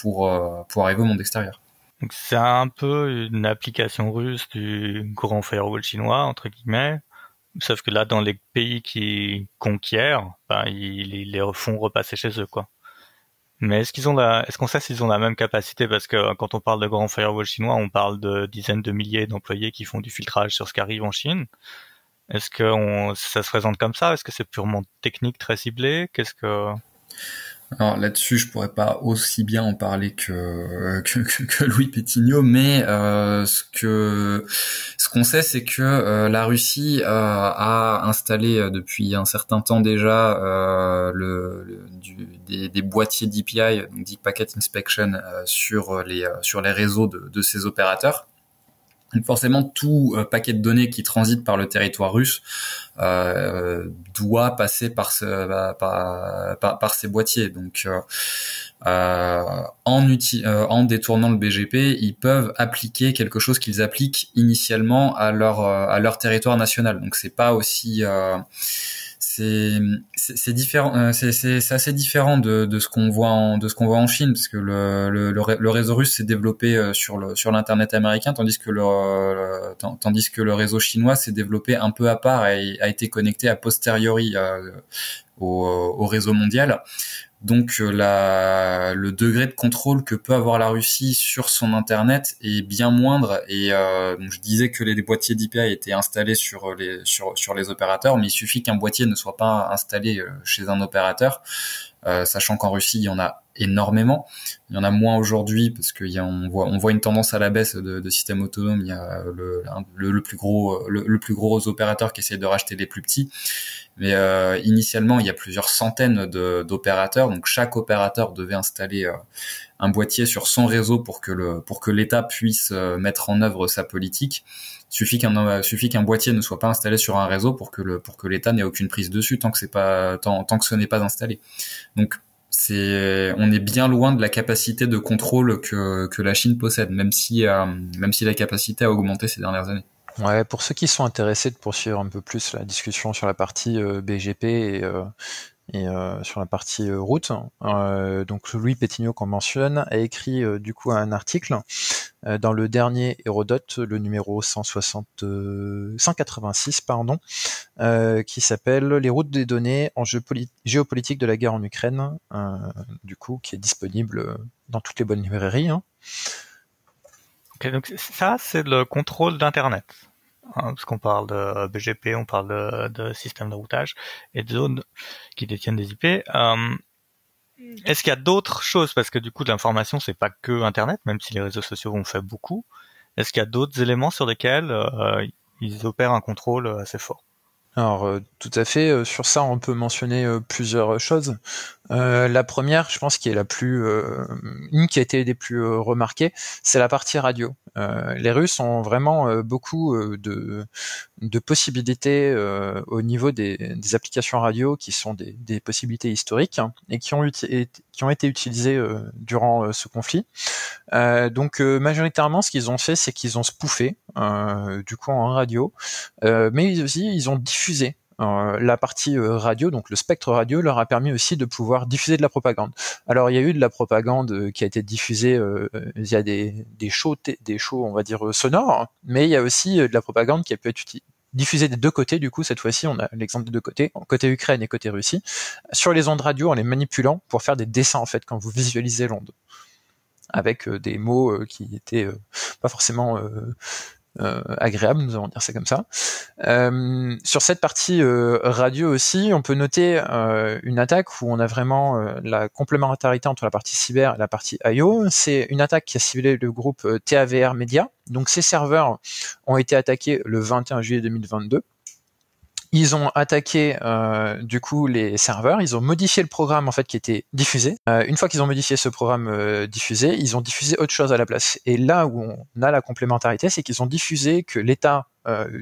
[0.00, 0.30] pour
[0.68, 1.60] pour arriver au monde extérieur.
[2.00, 7.00] Donc c'est un peu une application russe du grand firewall chinois entre guillemets
[7.60, 12.46] Sauf que là, dans les pays qui conquièrent, ben, ils, les font repasser chez eux,
[12.46, 12.68] quoi.
[13.60, 15.88] Mais est-ce qu'ils ont est-ce qu'on sait s'ils ont la même capacité?
[15.88, 19.26] Parce que quand on parle de grands firewalls chinois, on parle de dizaines de milliers
[19.26, 21.46] d'employés qui font du filtrage sur ce qui arrive en Chine.
[22.30, 22.64] Est-ce que
[23.14, 24.14] ça se présente comme ça?
[24.14, 26.08] Est-ce que c'est purement technique, très ciblé?
[26.12, 26.74] Qu'est-ce que
[27.78, 32.84] alors là-dessus, je pourrais pas aussi bien en parler que que, que, Louis Pétignot, mais
[32.84, 34.44] euh, ce que
[34.98, 39.60] ce qu'on sait, c'est que euh, la Russie euh, a installé euh, depuis un certain
[39.60, 45.12] temps déjà euh, le, du, des, des, boîtiers DPI, donc Deep Packet Inspection,
[45.44, 48.26] sur les sur les réseaux de, de ses opérateurs.
[49.24, 52.42] Forcément, tout euh, paquet de données qui transite par le territoire russe
[52.98, 57.48] euh, doit passer bah, par, ces boîtiers.
[57.48, 59.42] Donc, euh,
[59.84, 60.08] en,
[60.68, 66.00] en détournant le BGP, ils peuvent appliquer quelque chose qu'ils appliquent initialement à leur à
[66.00, 67.00] leur territoire national.
[67.00, 68.02] Donc, c'est pas aussi
[69.26, 69.80] c'est
[70.14, 73.86] c'est différent euh, c'est assez différent de, de ce qu'on voit en de ce qu'on
[73.86, 77.34] voit en Chine parce que le le, le réseau russe s'est développé euh, sur le
[77.34, 78.82] sur l'internet américain tandis que le,
[80.00, 83.48] tandis que le réseau chinois s'est développé un peu à part et a été connecté
[83.48, 84.70] a posteriori euh,
[85.38, 86.82] au, au réseau mondial
[87.44, 92.36] donc euh, la, le degré de contrôle que peut avoir la Russie sur son internet
[92.40, 93.42] est bien moindre.
[93.48, 97.54] Et euh, je disais que les, boîtiers d'IPA étaient installés sur euh, les sur, sur
[97.54, 101.42] les opérateurs, mais il suffit qu'un boîtier ne soit pas installé euh, chez un opérateur,
[102.24, 104.26] sachant qu'en Russie il y en a énormément.
[104.68, 107.48] Il y en a moins aujourd'hui parce qu'on voit on voit une tendance à la
[107.48, 108.80] baisse de, systèmes autonomes.
[108.82, 109.62] Il y a le,
[109.96, 113.30] le, plus gros le, le, plus gros opérateur qui essaie de racheter les plus petits.
[113.96, 119.12] Mais euh, initialement, il y a plusieurs centaines d'opérateurs, donc chaque opérateur devait installer euh,
[119.78, 123.40] un boîtier sur son réseau pour que le pour que l'État puisse euh, mettre en
[123.42, 124.44] œuvre sa politique.
[124.90, 127.82] Il suffit qu'un suffit qu'un boîtier ne soit pas installé sur un réseau pour que
[127.82, 130.64] le pour que l'État n'ait aucune prise dessus tant que c'est pas tant, tant que
[130.64, 131.40] ce n'est pas installé.
[131.96, 132.14] Donc
[132.50, 136.90] c'est on est bien loin de la capacité de contrôle que que la Chine possède,
[136.90, 137.44] même si
[137.98, 139.84] même si la capacité a augmenté ces dernières années.
[140.20, 143.34] Ouais, pour ceux qui sont intéressés de poursuivre un peu plus la discussion sur la
[143.34, 145.04] partie euh, BGP et, euh,
[145.72, 150.92] et euh, sur la partie route, donc Louis Pétignot qu'on mentionne a écrit du coup
[150.92, 151.58] un article
[152.22, 155.24] dans le dernier Hérodote, le numéro 160,
[155.96, 157.18] 186 pardon,
[158.26, 162.18] qui s'appelle Les routes des données en géopolitique de la guerre en Ukraine,
[163.02, 164.36] du coup qui est disponible
[164.68, 165.70] dans toutes les bonnes librairies.
[165.70, 165.82] Hein
[167.62, 169.84] donc ça, c'est le contrôle d'Internet.
[170.56, 173.94] Hein, parce qu'on parle de BGP, on parle de, de système de routage
[174.34, 174.82] et de zones
[175.36, 176.04] qui détiennent des IP.
[176.04, 176.76] Euh,
[177.84, 178.92] est-ce qu'il y a d'autres choses?
[178.92, 182.04] Parce que du coup, l'information, c'est pas que Internet, même si les réseaux sociaux ont
[182.04, 182.64] fait beaucoup.
[183.16, 185.26] Est-ce qu'il y a d'autres éléments sur lesquels euh,
[185.60, 187.24] ils opèrent un contrôle assez fort?
[187.76, 191.36] Alors euh, tout à fait, euh, sur ça on peut mentionner euh, plusieurs choses.
[191.90, 193.84] la première, je pense qui est la plus,
[194.72, 196.32] une qui a été des plus remarquées,
[196.62, 197.54] c'est la partie radio.
[197.76, 200.64] les Russes ont vraiment beaucoup de,
[201.20, 202.34] de possibilités
[202.86, 207.12] au niveau des, des, applications radio qui sont des, des possibilités historiques hein, et qui
[207.12, 208.82] ont, qui ont été utilisées
[209.14, 210.24] durant ce conflit.
[211.32, 213.96] donc majoritairement, ce qu'ils ont fait, c'est qu'ils ont spoofé
[214.86, 215.72] du coup en radio,
[216.22, 217.96] mais aussi ils ont diffusé.
[218.20, 221.86] Euh, la partie euh, radio, donc le spectre radio, leur a permis aussi de pouvoir
[221.86, 222.72] diffuser de la propagande.
[223.06, 225.40] Alors il y a eu de la propagande euh, qui a été diffusée
[225.96, 229.76] via des, des shows, des shows, on va dire sonores, mais il y a aussi
[229.76, 230.84] de la propagande qui a pu être
[231.32, 232.18] diffusée des deux côtés.
[232.18, 235.22] Du coup, cette fois-ci, on a l'exemple des deux côtés, côté Ukraine et côté Russie,
[235.72, 238.50] sur les ondes radio en les manipulant pour faire des dessins en fait quand vous
[238.50, 239.30] visualisez l'onde
[240.30, 242.08] avec des mots qui étaient
[242.60, 243.18] pas forcément
[244.20, 245.86] euh, agréable, nous allons dire ça comme ça.
[246.46, 250.00] Euh, sur cette partie euh, radio aussi, on peut noter
[250.62, 254.58] une attaque où on a vraiment la complémentarité entre la partie cyber et la partie
[254.64, 255.06] IO.
[255.10, 257.88] C'est une attaque qui a ciblé le groupe TAVR Media.
[258.08, 258.98] Donc ces serveurs
[259.46, 261.62] ont été attaqués le 21 juillet 2022
[262.74, 266.84] ils ont attaqué euh, du coup les serveurs, ils ont modifié le programme en fait
[266.84, 267.78] qui était diffusé.
[267.88, 271.12] Euh, une fois qu'ils ont modifié ce programme euh, diffusé, ils ont diffusé autre chose
[271.12, 271.60] à la place.
[271.66, 275.06] Et là où on a la complémentarité, c'est qu'ils ont diffusé que l'État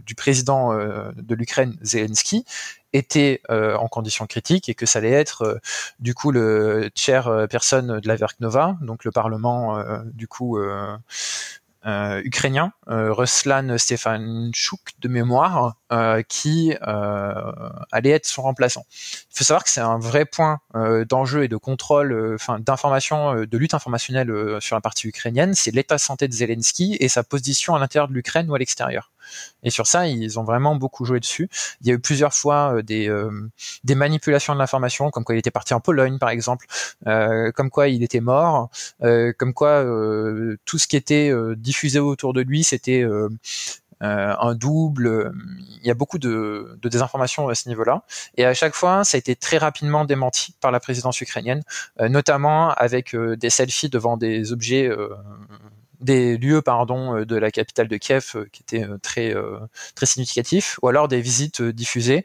[0.04, 2.44] du président de l'Ukraine, Zelensky,
[2.92, 5.60] était en condition critique et que ça allait être
[6.00, 9.80] du coup le chair personne de la Verknova, donc le Parlement
[10.14, 10.96] du coup euh,
[11.84, 15.76] ukrainien, Ruslan Stefanchuk de mémoire,
[16.28, 18.84] qui allait être son remplaçant.
[18.90, 20.60] Il faut savoir que c'est un vrai point
[21.08, 25.96] d'enjeu et de contrôle, enfin d'information, de lutte informationnelle sur la partie ukrainienne, c'est l'état
[25.96, 29.10] de santé de Zelensky et sa position à l'intérieur de l'Ukraine ou à l'extérieur.
[29.62, 31.48] Et sur ça, ils ont vraiment beaucoup joué dessus.
[31.80, 33.30] Il y a eu plusieurs fois euh, des, euh,
[33.84, 36.66] des manipulations de l'information, comme quoi il était parti en Pologne, par exemple,
[37.06, 38.70] euh, comme quoi il était mort,
[39.38, 39.84] comme quoi
[40.64, 43.04] tout ce qui était diffusé autour de lui, c'était
[44.00, 45.32] un double.
[45.80, 48.02] Il y a beaucoup de, de désinformation à ce niveau-là.
[48.36, 51.62] Et à chaque fois, ça a été très rapidement démenti par la présidence ukrainienne,
[52.00, 54.90] notamment avec des selfies devant des objets
[56.02, 59.34] des lieux pardon euh, de la capitale de Kiev euh, qui étaient euh, très
[59.94, 62.24] très significatifs, ou alors des visites diffusées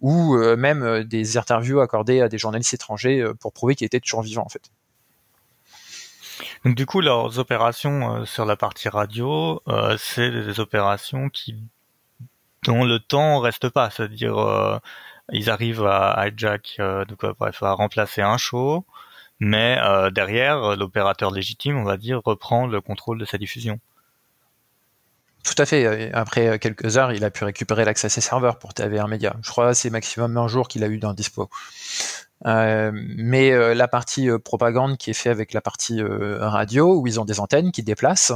[0.00, 4.42] ou même des interviews accordées à des journalistes étrangers pour prouver qu'il était toujours vivant
[4.44, 4.70] en fait.
[6.64, 9.62] Donc du coup, leurs opérations sur la partie radio,
[9.98, 11.56] c'est des opérations qui
[12.64, 14.80] dont le temps reste pas, c'est-à-dire
[15.32, 16.76] ils arrivent à hijack,
[17.08, 18.84] donc bref, à remplacer un show,
[19.40, 23.78] mais euh, derrière, l'opérateur légitime, on va dire, reprend le contrôle de sa diffusion.
[25.44, 26.12] Tout à fait.
[26.12, 29.36] Après quelques heures, il a pu récupérer l'accès à ses serveurs pour TV1 Media.
[29.42, 31.48] Je crois que c'est maximum un jour qu'il a eu d'un dispo.
[32.46, 37.20] Euh, mais euh, la partie propagande qui est faite avec la partie radio, où ils
[37.20, 38.32] ont des antennes qui déplacent,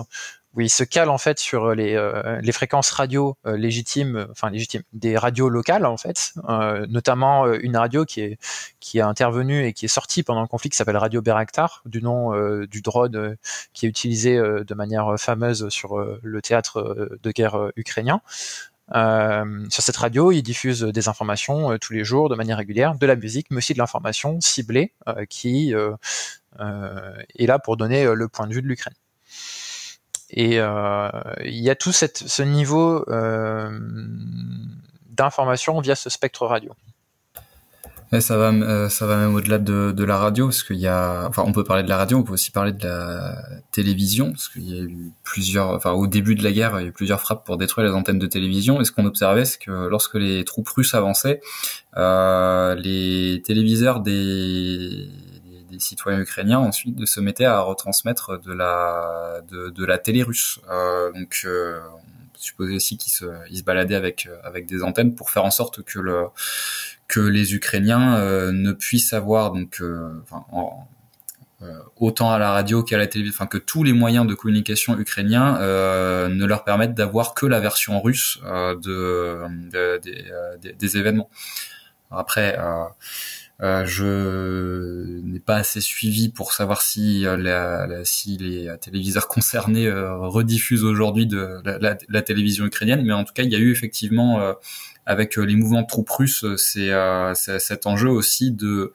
[0.55, 4.51] où ils se calent en fait sur les, euh, les fréquences radio euh, légitimes, enfin
[4.51, 8.39] légitimes, des radios locales en fait, euh, notamment une radio qui est
[8.81, 12.03] qui est intervenue et qui est sortie pendant le conflit qui s'appelle Radio Beraktar, du
[12.03, 12.33] nom
[12.67, 13.37] du drone
[13.73, 18.21] qui est utilisé de manière fameuse sur le théâtre de guerre ukrainien.
[18.91, 23.17] sur cette radio, ils diffusent des informations tous les jours de manière régulière, de la
[23.17, 24.95] musique, mais aussi de l'information ciblée
[25.29, 28.95] qui est là pour donner le point de vue de l'Ukraine.
[30.33, 31.11] Et euh,
[31.45, 33.71] il y a tout ce niveau euh,
[35.11, 36.73] d'information via ce spectre radio.
[38.21, 41.43] ça va, euh, ça va même au-delà de, la radio, parce qu'il y a, enfin,
[41.45, 44.71] on peut parler de la radio, on peut aussi parler de la télévision, parce qu'il
[44.71, 47.21] y a eu plusieurs, enfin, au début de la guerre, il y a eu plusieurs
[47.21, 48.81] frappes pour détruire les antennes de télévision.
[48.81, 51.41] Et ce qu'on observait, c'est que lorsque les troupes russes avançaient,
[51.97, 55.09] les téléviseurs des
[55.79, 60.61] citoyens ukrainiens ensuite de se mettaient à retransmettre de la de, la télé russe.
[60.71, 61.81] Euh, donc euh,
[62.35, 65.51] on supposait aussi qu'ils se ils se baladaient avec avec des antennes pour faire en
[65.51, 66.27] sorte que le
[67.09, 70.21] que les Ukrainiens euh, ne puissent avoir donc euh,
[71.97, 75.59] autant à la radio qu'à la télévision, enfin que tous les moyens de communication ukrainiens
[75.59, 81.29] ne leur permettent d'avoir que la version russe de, des, des, événements.
[82.11, 82.59] Après,
[83.63, 90.17] euh, je n'ai pas assez suivi pour savoir si, euh, si les téléviseurs concernés euh,
[90.17, 93.71] rediffusent aujourd'hui de la, la, télévision ukrainienne, mais en tout cas, il y a eu
[93.71, 94.55] effectivement,
[95.05, 96.91] avec les mouvements de troupes russes, c'est
[97.59, 98.93] cet enjeu aussi de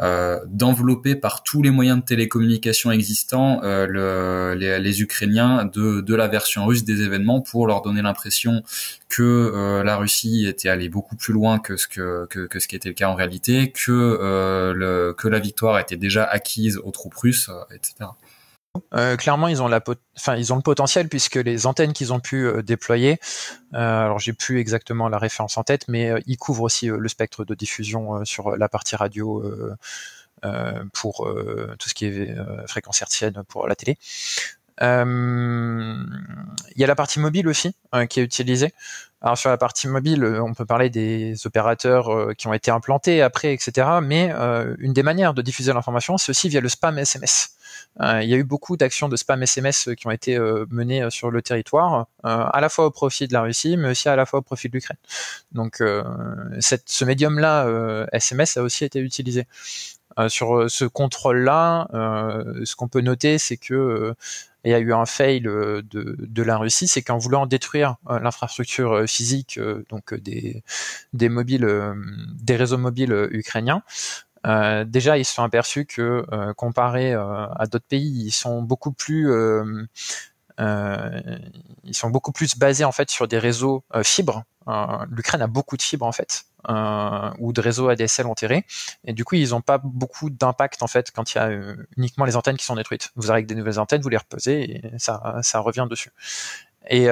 [0.00, 6.14] euh, d'envelopper par tous les moyens de télécommunication existants euh, le, les, Ukrainiens de, de
[6.14, 8.62] la version russe des événements pour leur donner l'impression
[9.08, 12.76] que euh, la Russie était allée beaucoup plus loin que ce que, que, ce qui
[12.76, 17.50] était le cas en réalité, que, que la victoire était déjà acquise aux troupes russes,
[17.74, 18.10] etc.
[18.94, 19.82] Euh, clairement, ils ont la,
[20.16, 23.18] enfin, ils ont le potentiel puisque les antennes qu'ils ont pu euh, déployer,
[23.74, 27.44] euh, alors j'ai plus exactement la référence en tête, mais ils couvrent aussi le spectre
[27.44, 29.42] de diffusion sur la partie radio
[30.92, 31.28] pour
[31.78, 32.34] tout ce qui est
[32.66, 33.98] fréquence hertzienne pour la télé.
[34.80, 34.86] Il
[36.76, 37.74] y a la partie mobile aussi
[38.08, 38.72] qui est utilisée.
[39.20, 43.52] Alors sur la partie mobile, on peut parler des opérateurs qui ont été implantés après,
[43.52, 43.98] etc.
[44.02, 44.30] Mais
[44.78, 47.58] une des manières de diffuser l'information, c'est aussi via le spam SMS.
[48.00, 51.02] Euh, il y a eu beaucoup d'actions de spam SMS qui ont été euh, menées
[51.02, 54.16] euh, sur le territoire, à la fois au profit de la Russie, mais aussi à
[54.16, 54.98] la fois au profit de l'Ukraine.
[55.52, 59.46] Donc ce médium-là, SMS, a aussi été utilisé.
[60.28, 61.88] sur ce contrôle-là,
[62.64, 64.14] ce qu'on peut noter, c'est que
[64.68, 69.04] il y a eu un fail de, de la Russie, c'est qu'en voulant détruire l'infrastructure
[69.06, 70.62] physique, donc des,
[71.12, 71.66] des mobiles,
[72.40, 73.82] des réseaux mobiles ukrainiens,
[74.46, 78.62] euh, déjà, ils se sont aperçus que euh, comparé euh, à d'autres pays, ils sont
[78.62, 79.30] beaucoup plus
[80.58, 84.44] ils sont beaucoup plus basés en fait sur des réseaux fibres.
[85.10, 86.44] L'Ukraine a beaucoup de fibres en fait,
[87.38, 88.64] ou de réseaux ADSL enterrés,
[89.04, 91.50] et du coup ils n'ont pas beaucoup d'impact en fait quand il y a
[91.96, 93.10] uniquement les antennes qui sont détruites.
[93.16, 96.10] Vous arrivez avec des nouvelles antennes, vous les reposez et ça ça revient dessus.
[96.90, 97.08] Et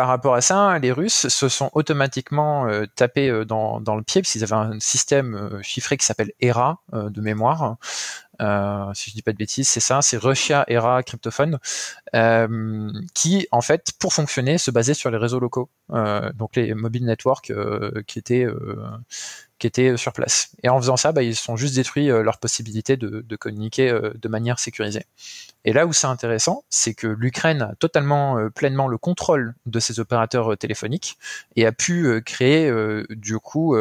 [0.00, 4.22] par rapport à ça, les Russes se sont automatiquement euh, tapés euh, dans, le pied,
[4.22, 7.76] parce qu'ils avaient un système euh, chiffré qui s'appelle ERA de mémoire,
[8.40, 11.58] euh, si je dis pas de bêtises, c'est ça, c'est Russia Era Cryptophone,
[12.14, 16.74] euh, qui en fait, pour fonctionner, se basait sur les réseaux locaux, euh, donc les
[16.74, 17.52] mobile networks
[18.06, 18.46] qui étaient
[19.58, 20.52] qui étaient sur place.
[20.62, 24.28] Et en faisant ça, bah, ils sont juste détruits leur possibilité de, de communiquer de
[24.28, 25.04] manière sécurisée.
[25.66, 30.00] Et là où c'est intéressant, c'est que l'Ukraine a totalement pleinement le contrôle de ces
[30.00, 31.18] opérateurs téléphoniques
[31.56, 32.72] et a pu créer
[33.10, 33.76] du coup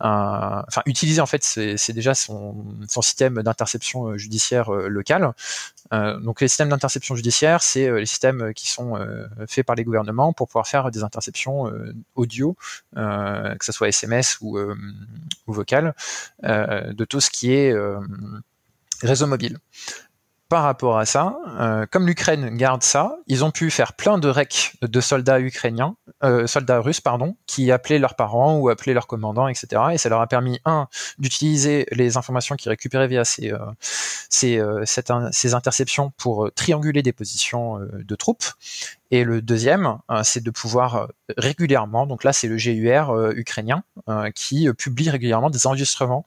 [0.00, 5.32] enfin utiliser en fait c'est déjà son, son système d'interception euh, judiciaire euh, locale.
[5.92, 8.98] Euh, donc les systèmes d'interception judiciaire, c'est les systèmes qui sont
[9.46, 11.72] faits par les gouvernements pour pouvoir faire des interceptions
[12.14, 12.56] audio,
[12.94, 17.74] que ce soit SMS ou, ou de tout ce qui est
[19.02, 19.58] réseau mobile
[20.48, 24.28] par rapport à ça, euh, comme l'Ukraine garde ça, ils ont pu faire plein de
[24.28, 29.06] recs de soldats ukrainiens, euh, soldats russes pardon, qui appelaient leurs parents ou appelaient leurs
[29.06, 29.82] commandants, etc.
[29.92, 33.58] Et ça leur a permis un d'utiliser les informations qu'ils récupéraient via ces euh,
[34.30, 34.62] ces,
[35.32, 38.44] ces interceptions pour trianguler des positions de troupes.
[39.10, 41.08] Et le deuxième, c'est de pouvoir
[41.38, 43.82] régulièrement, donc là c'est le GUR ukrainien
[44.34, 46.26] qui publie régulièrement des enregistrements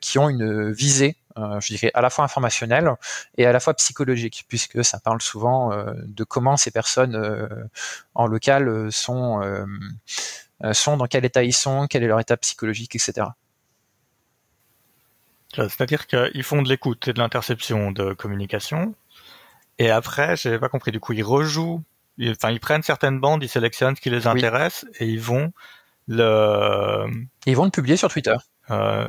[0.00, 2.90] qui ont une visée euh, je dirais à la fois informationnel
[3.36, 7.48] et à la fois psychologique, puisque ça parle souvent euh, de comment ces personnes euh,
[8.14, 9.40] en local sont,
[10.72, 13.28] sont, dans quel état ils sont, quel est leur état psychologique, etc.
[15.54, 18.94] C'est-à-dire qu'ils font de l'écoute et de l'interception de communication,
[19.78, 21.82] et après, j'ai pas compris, du coup, ils rejouent,
[22.20, 25.52] enfin, ils prennent certaines bandes, ils sélectionnent ce qui les intéresse, et ils vont
[26.08, 27.06] le...
[27.46, 28.36] ils vont le publier sur Twitter.
[28.70, 29.08] Euh,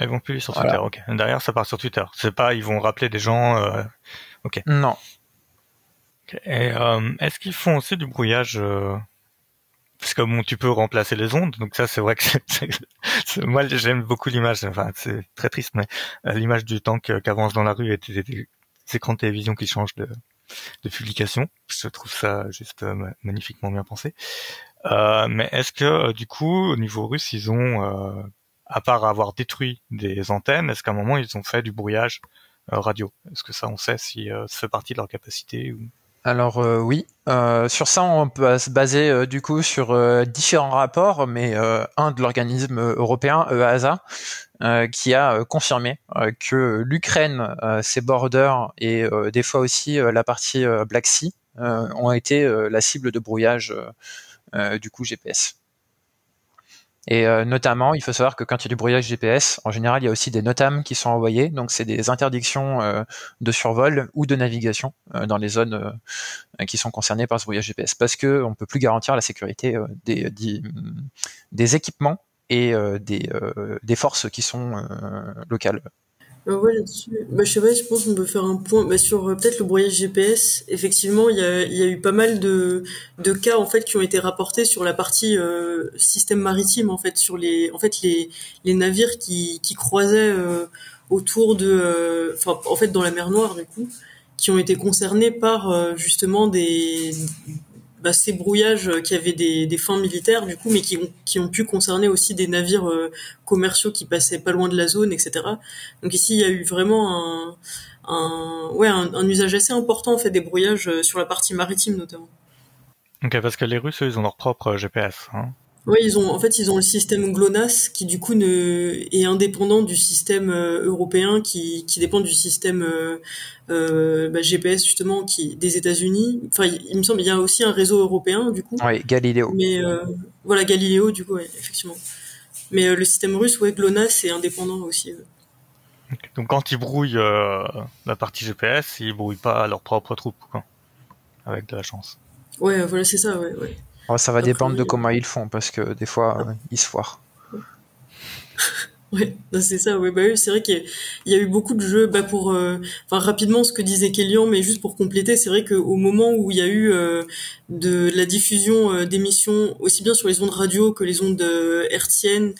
[0.00, 1.00] ils vont publier sur Twitter, ok.
[1.08, 2.04] Derrière, ça part sur Twitter.
[2.14, 3.82] C'est pas, ils vont rappeler des gens, euh...
[4.44, 4.62] ok.
[4.66, 4.96] Non.
[6.44, 8.96] Et euh, est-ce qu'ils font aussi du brouillage euh...
[9.98, 13.44] Parce que bon, tu peux remplacer les ondes, donc ça, c'est vrai que c'est...
[13.44, 14.62] moi, j'aime beaucoup l'image.
[14.64, 15.86] Enfin, c'est très triste, mais
[16.26, 18.48] euh, l'image du tank qui avance dans la rue et des,
[18.94, 20.08] écrans de télévision qui changent de,
[20.84, 21.48] de publication.
[21.68, 24.14] Je trouve ça juste euh, magnifiquement bien pensé.
[24.84, 28.30] Euh, mais est-ce que du coup, au niveau russe, ils ont
[28.68, 32.20] à part avoir détruit des antennes, est-ce qu'à un moment ils ont fait du brouillage
[32.72, 33.12] euh, radio?
[33.32, 35.80] Est-ce que ça on sait si euh, ça fait partie de leur capacité ou...
[36.24, 37.06] Alors euh, oui,
[37.68, 41.54] sur ça on peut se baser du coup sur différents rapports, mais
[41.96, 44.02] un de l'organisme européen EASA
[44.92, 46.00] qui a confirmé
[46.40, 52.80] que l'Ukraine, ses borders et des fois aussi la partie Black Sea ont été la
[52.80, 53.72] cible de brouillage
[54.82, 55.58] du coup GPS.
[57.10, 59.70] Et euh, notamment, il faut savoir que quand il y a du brouillage GPS, en
[59.70, 61.48] général, il y a aussi des NOTAM qui sont envoyés.
[61.48, 63.02] Donc, c'est des interdictions euh,
[63.40, 65.98] de survol ou de navigation euh, dans les zones
[66.66, 69.78] qui sont concernées par ce brouillage GPS, parce que on peut plus garantir la sécurité
[70.04, 70.60] des, des,
[71.52, 72.18] des, équipements
[72.50, 73.30] et des,
[73.82, 74.74] des forces qui sont
[75.48, 75.80] locales.
[76.48, 77.10] Euh, ouais, là-dessus.
[77.30, 79.58] Bah, je sais pas, je pense qu'on peut faire un point bah, sur euh, peut-être
[79.58, 80.64] le brouillage GPS.
[80.68, 82.84] Effectivement, il y a, y a eu pas mal de,
[83.18, 86.96] de cas en fait qui ont été rapportés sur la partie euh, système maritime en
[86.96, 88.30] fait, sur les en fait les,
[88.64, 90.66] les navires qui, qui croisaient euh,
[91.10, 93.88] autour de, enfin en fait dans la mer Noire du coup,
[94.38, 97.12] qui ont été concernés par justement des
[98.02, 102.08] bah, ces brouillages qui avaient des, fins militaires du coup, mais qui ont, pu concerner
[102.08, 103.10] aussi des navires euh,
[103.44, 105.44] commerciaux qui passaient pas loin de la zone, etc.
[106.02, 107.56] Donc ici, il y a eu vraiment
[108.06, 112.28] un, usage assez important fait des brouillages euh, sur la partie maritime notamment.
[113.24, 115.28] Ok, parce que les Russes, ils ont leur propre GPS.
[115.32, 115.52] Hein.
[115.88, 119.24] Oui, ils ont en fait ils ont le système GLONASS qui du coup ne est
[119.24, 123.16] indépendant du système euh, européen qui, qui dépend du système euh,
[123.70, 126.42] euh bah, GPS justement qui des États-Unis.
[126.52, 128.76] Enfin, il, me semble il y a aussi un réseau européen du coup.
[128.84, 129.50] Oui, Galileo.
[129.54, 130.04] Mais euh,
[130.44, 131.96] voilà Galileo du coup ouais, effectivement.
[132.70, 135.14] Mais le système russe ouais GLONASS est indépendant aussi.
[136.36, 140.64] Donc quand ils brouillent la partie GPS, ils brouillent pas leurs propres troupes quoi,
[141.46, 142.18] avec de la chance.
[142.60, 143.78] Ouais, voilà c'est ça ouais ouais.
[144.08, 146.86] Oh, ça va dépendre de comment ils font, parce que des fois, euh, ils se
[146.86, 147.20] foirent.
[149.10, 149.98] Ouais, c'est ça.
[149.98, 150.84] Ouais, bah c'est vrai qu'il
[151.24, 152.06] y, a eu beaucoup de jeux.
[152.08, 155.64] Bah pour, euh, enfin rapidement, ce que disait Kélian, mais juste pour compléter, c'est vrai
[155.64, 157.22] qu'au moment où il y a eu euh,
[157.70, 161.42] de la diffusion d'émissions aussi bien sur les ondes radio que les ondes
[161.90, 162.52] hertziennes,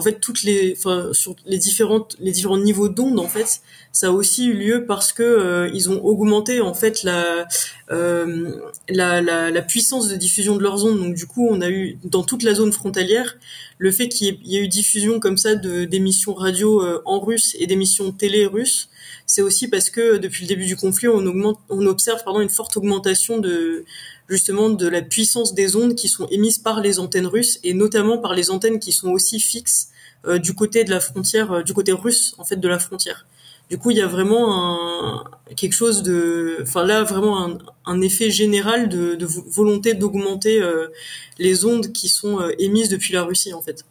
[0.00, 0.74] en fait toutes les
[1.12, 3.60] sur les différents niveaux d'ondes en fait
[3.92, 7.46] ça a aussi eu lieu parce que euh, ils ont augmenté en fait la,
[7.90, 8.52] euh,
[8.88, 10.98] la, puissance de diffusion de leurs ondes.
[10.98, 13.36] Donc du coup on a eu dans toute la zone frontalière
[13.78, 17.54] le fait qu'il y, ait eu diffusion comme ça de d'émissions radio euh, en russe
[17.58, 18.88] et d'émissions télé russes
[19.26, 23.38] c'est aussi parce que depuis le début du conflit on observe pardon une forte augmentation
[23.38, 23.84] de
[24.30, 28.16] justement de la puissance des ondes qui sont émises par les antennes russes et notamment
[28.18, 29.88] par les antennes qui sont aussi fixes
[30.42, 33.26] du côté de la frontière, du côté russe en fait de la frontière.
[33.70, 35.24] Du coup, il y a vraiment un,
[35.56, 40.62] quelque chose de, enfin là vraiment un, un effet général de, de volonté d'augmenter
[41.38, 43.84] les ondes qui sont émises depuis la Russie en fait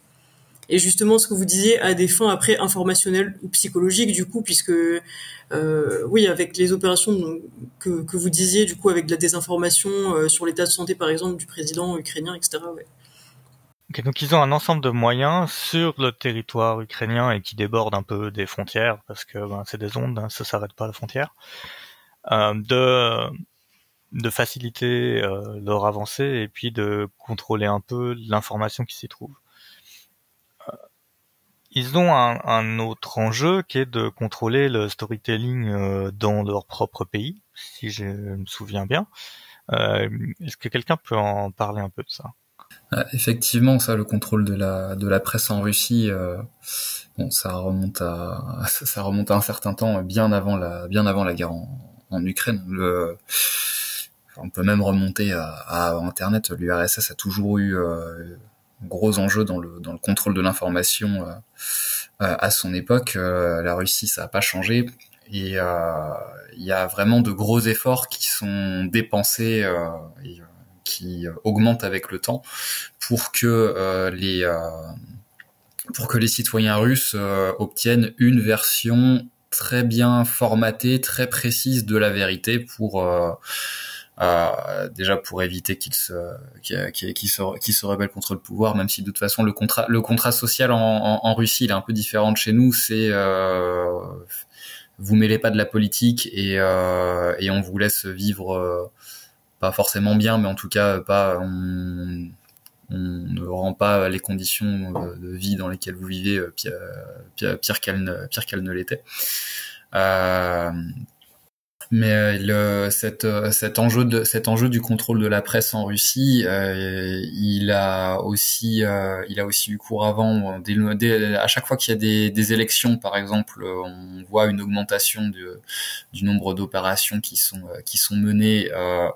[0.70, 4.40] et justement ce que vous disiez à des fins après informationnelles ou psychologiques du coup
[4.40, 7.40] puisque euh, oui avec les opérations
[7.78, 10.94] que, que vous disiez du coup avec de la désinformation euh, sur l'état de santé
[10.94, 12.62] par exemple du président ukrainien etc
[14.04, 18.04] donc ils ont un ensemble de moyens sur le territoire ukrainien et qui débordent un
[18.04, 20.92] peu des frontières parce que ben, c'est des ondes, hein, ça s'arrête pas à la
[20.92, 21.34] frontière,
[22.30, 23.28] euh, de
[24.12, 25.20] de faciliter
[25.62, 29.30] leur avancée et puis de contrôler un peu l'information qui s'y trouve
[31.70, 36.66] ils ont un, un, autre enjeu qui est de contrôler le storytelling euh, dans leur
[36.66, 39.06] propre pays, si je me souviens bien.
[39.72, 40.08] Euh,
[40.44, 42.32] Est-ce que quelqu'un peut en parler un peu de ça?
[42.92, 46.38] Euh, Effectivement, ça, le contrôle de la de la presse en Russie, euh,
[47.18, 51.24] bon, ça remonte à ça remonte à un certain temps, bien avant la bien avant
[51.24, 51.68] la guerre en,
[52.10, 52.64] en Ukraine.
[52.68, 53.16] Le,
[54.36, 56.50] on peut même remonter à, à Internet.
[56.50, 58.36] L'URSS a toujours eu euh,
[58.82, 61.32] gros enjeu dans le dans le contrôle de l'information euh,
[62.22, 63.14] euh, à son époque.
[63.16, 64.86] Euh, la Russie, ça n'a pas changé.
[65.32, 65.56] Et
[66.56, 69.64] il y a vraiment de gros efforts qui sont dépensés
[70.24, 70.40] et
[70.82, 72.42] qui augmentent avec le temps
[72.98, 74.44] pour que les
[75.94, 77.14] pour que les citoyens russes
[77.60, 83.00] obtiennent une version très bien formatée, très précise de la vérité pour
[84.94, 86.12] déjà pour éviter qu'il se
[86.62, 89.86] qu'il se qu'il se rebelle contre le pouvoir, même si de toute façon le contrat
[89.88, 92.72] le contrat social en, en, en Russie il est un peu différent de chez nous,
[92.72, 93.98] c'est euh,
[94.98, 98.90] vous mêlez pas de la politique et euh, et on vous laisse vivre euh,
[99.58, 102.28] pas forcément bien, mais en tout cas pas on,
[102.90, 106.52] on ne rend pas les conditions de vie dans lesquelles vous vivez euh,
[107.36, 109.02] pire, pire, qu'elles ne, pire qu'elles ne l'étaient.
[109.94, 110.70] Euh,
[111.92, 115.74] mais euh, le, cette, euh, cet enjeu de cet enjeu du contrôle de la presse
[115.74, 120.60] en Russie, euh, il a aussi euh, il a aussi eu cours avant.
[120.60, 124.60] Dès, à chaque fois qu'il y a des, des, élections, par exemple, on voit une
[124.60, 125.60] augmentation de,
[126.12, 128.70] du nombre d'opérations qui sont qui sont menées.
[128.72, 129.08] Euh,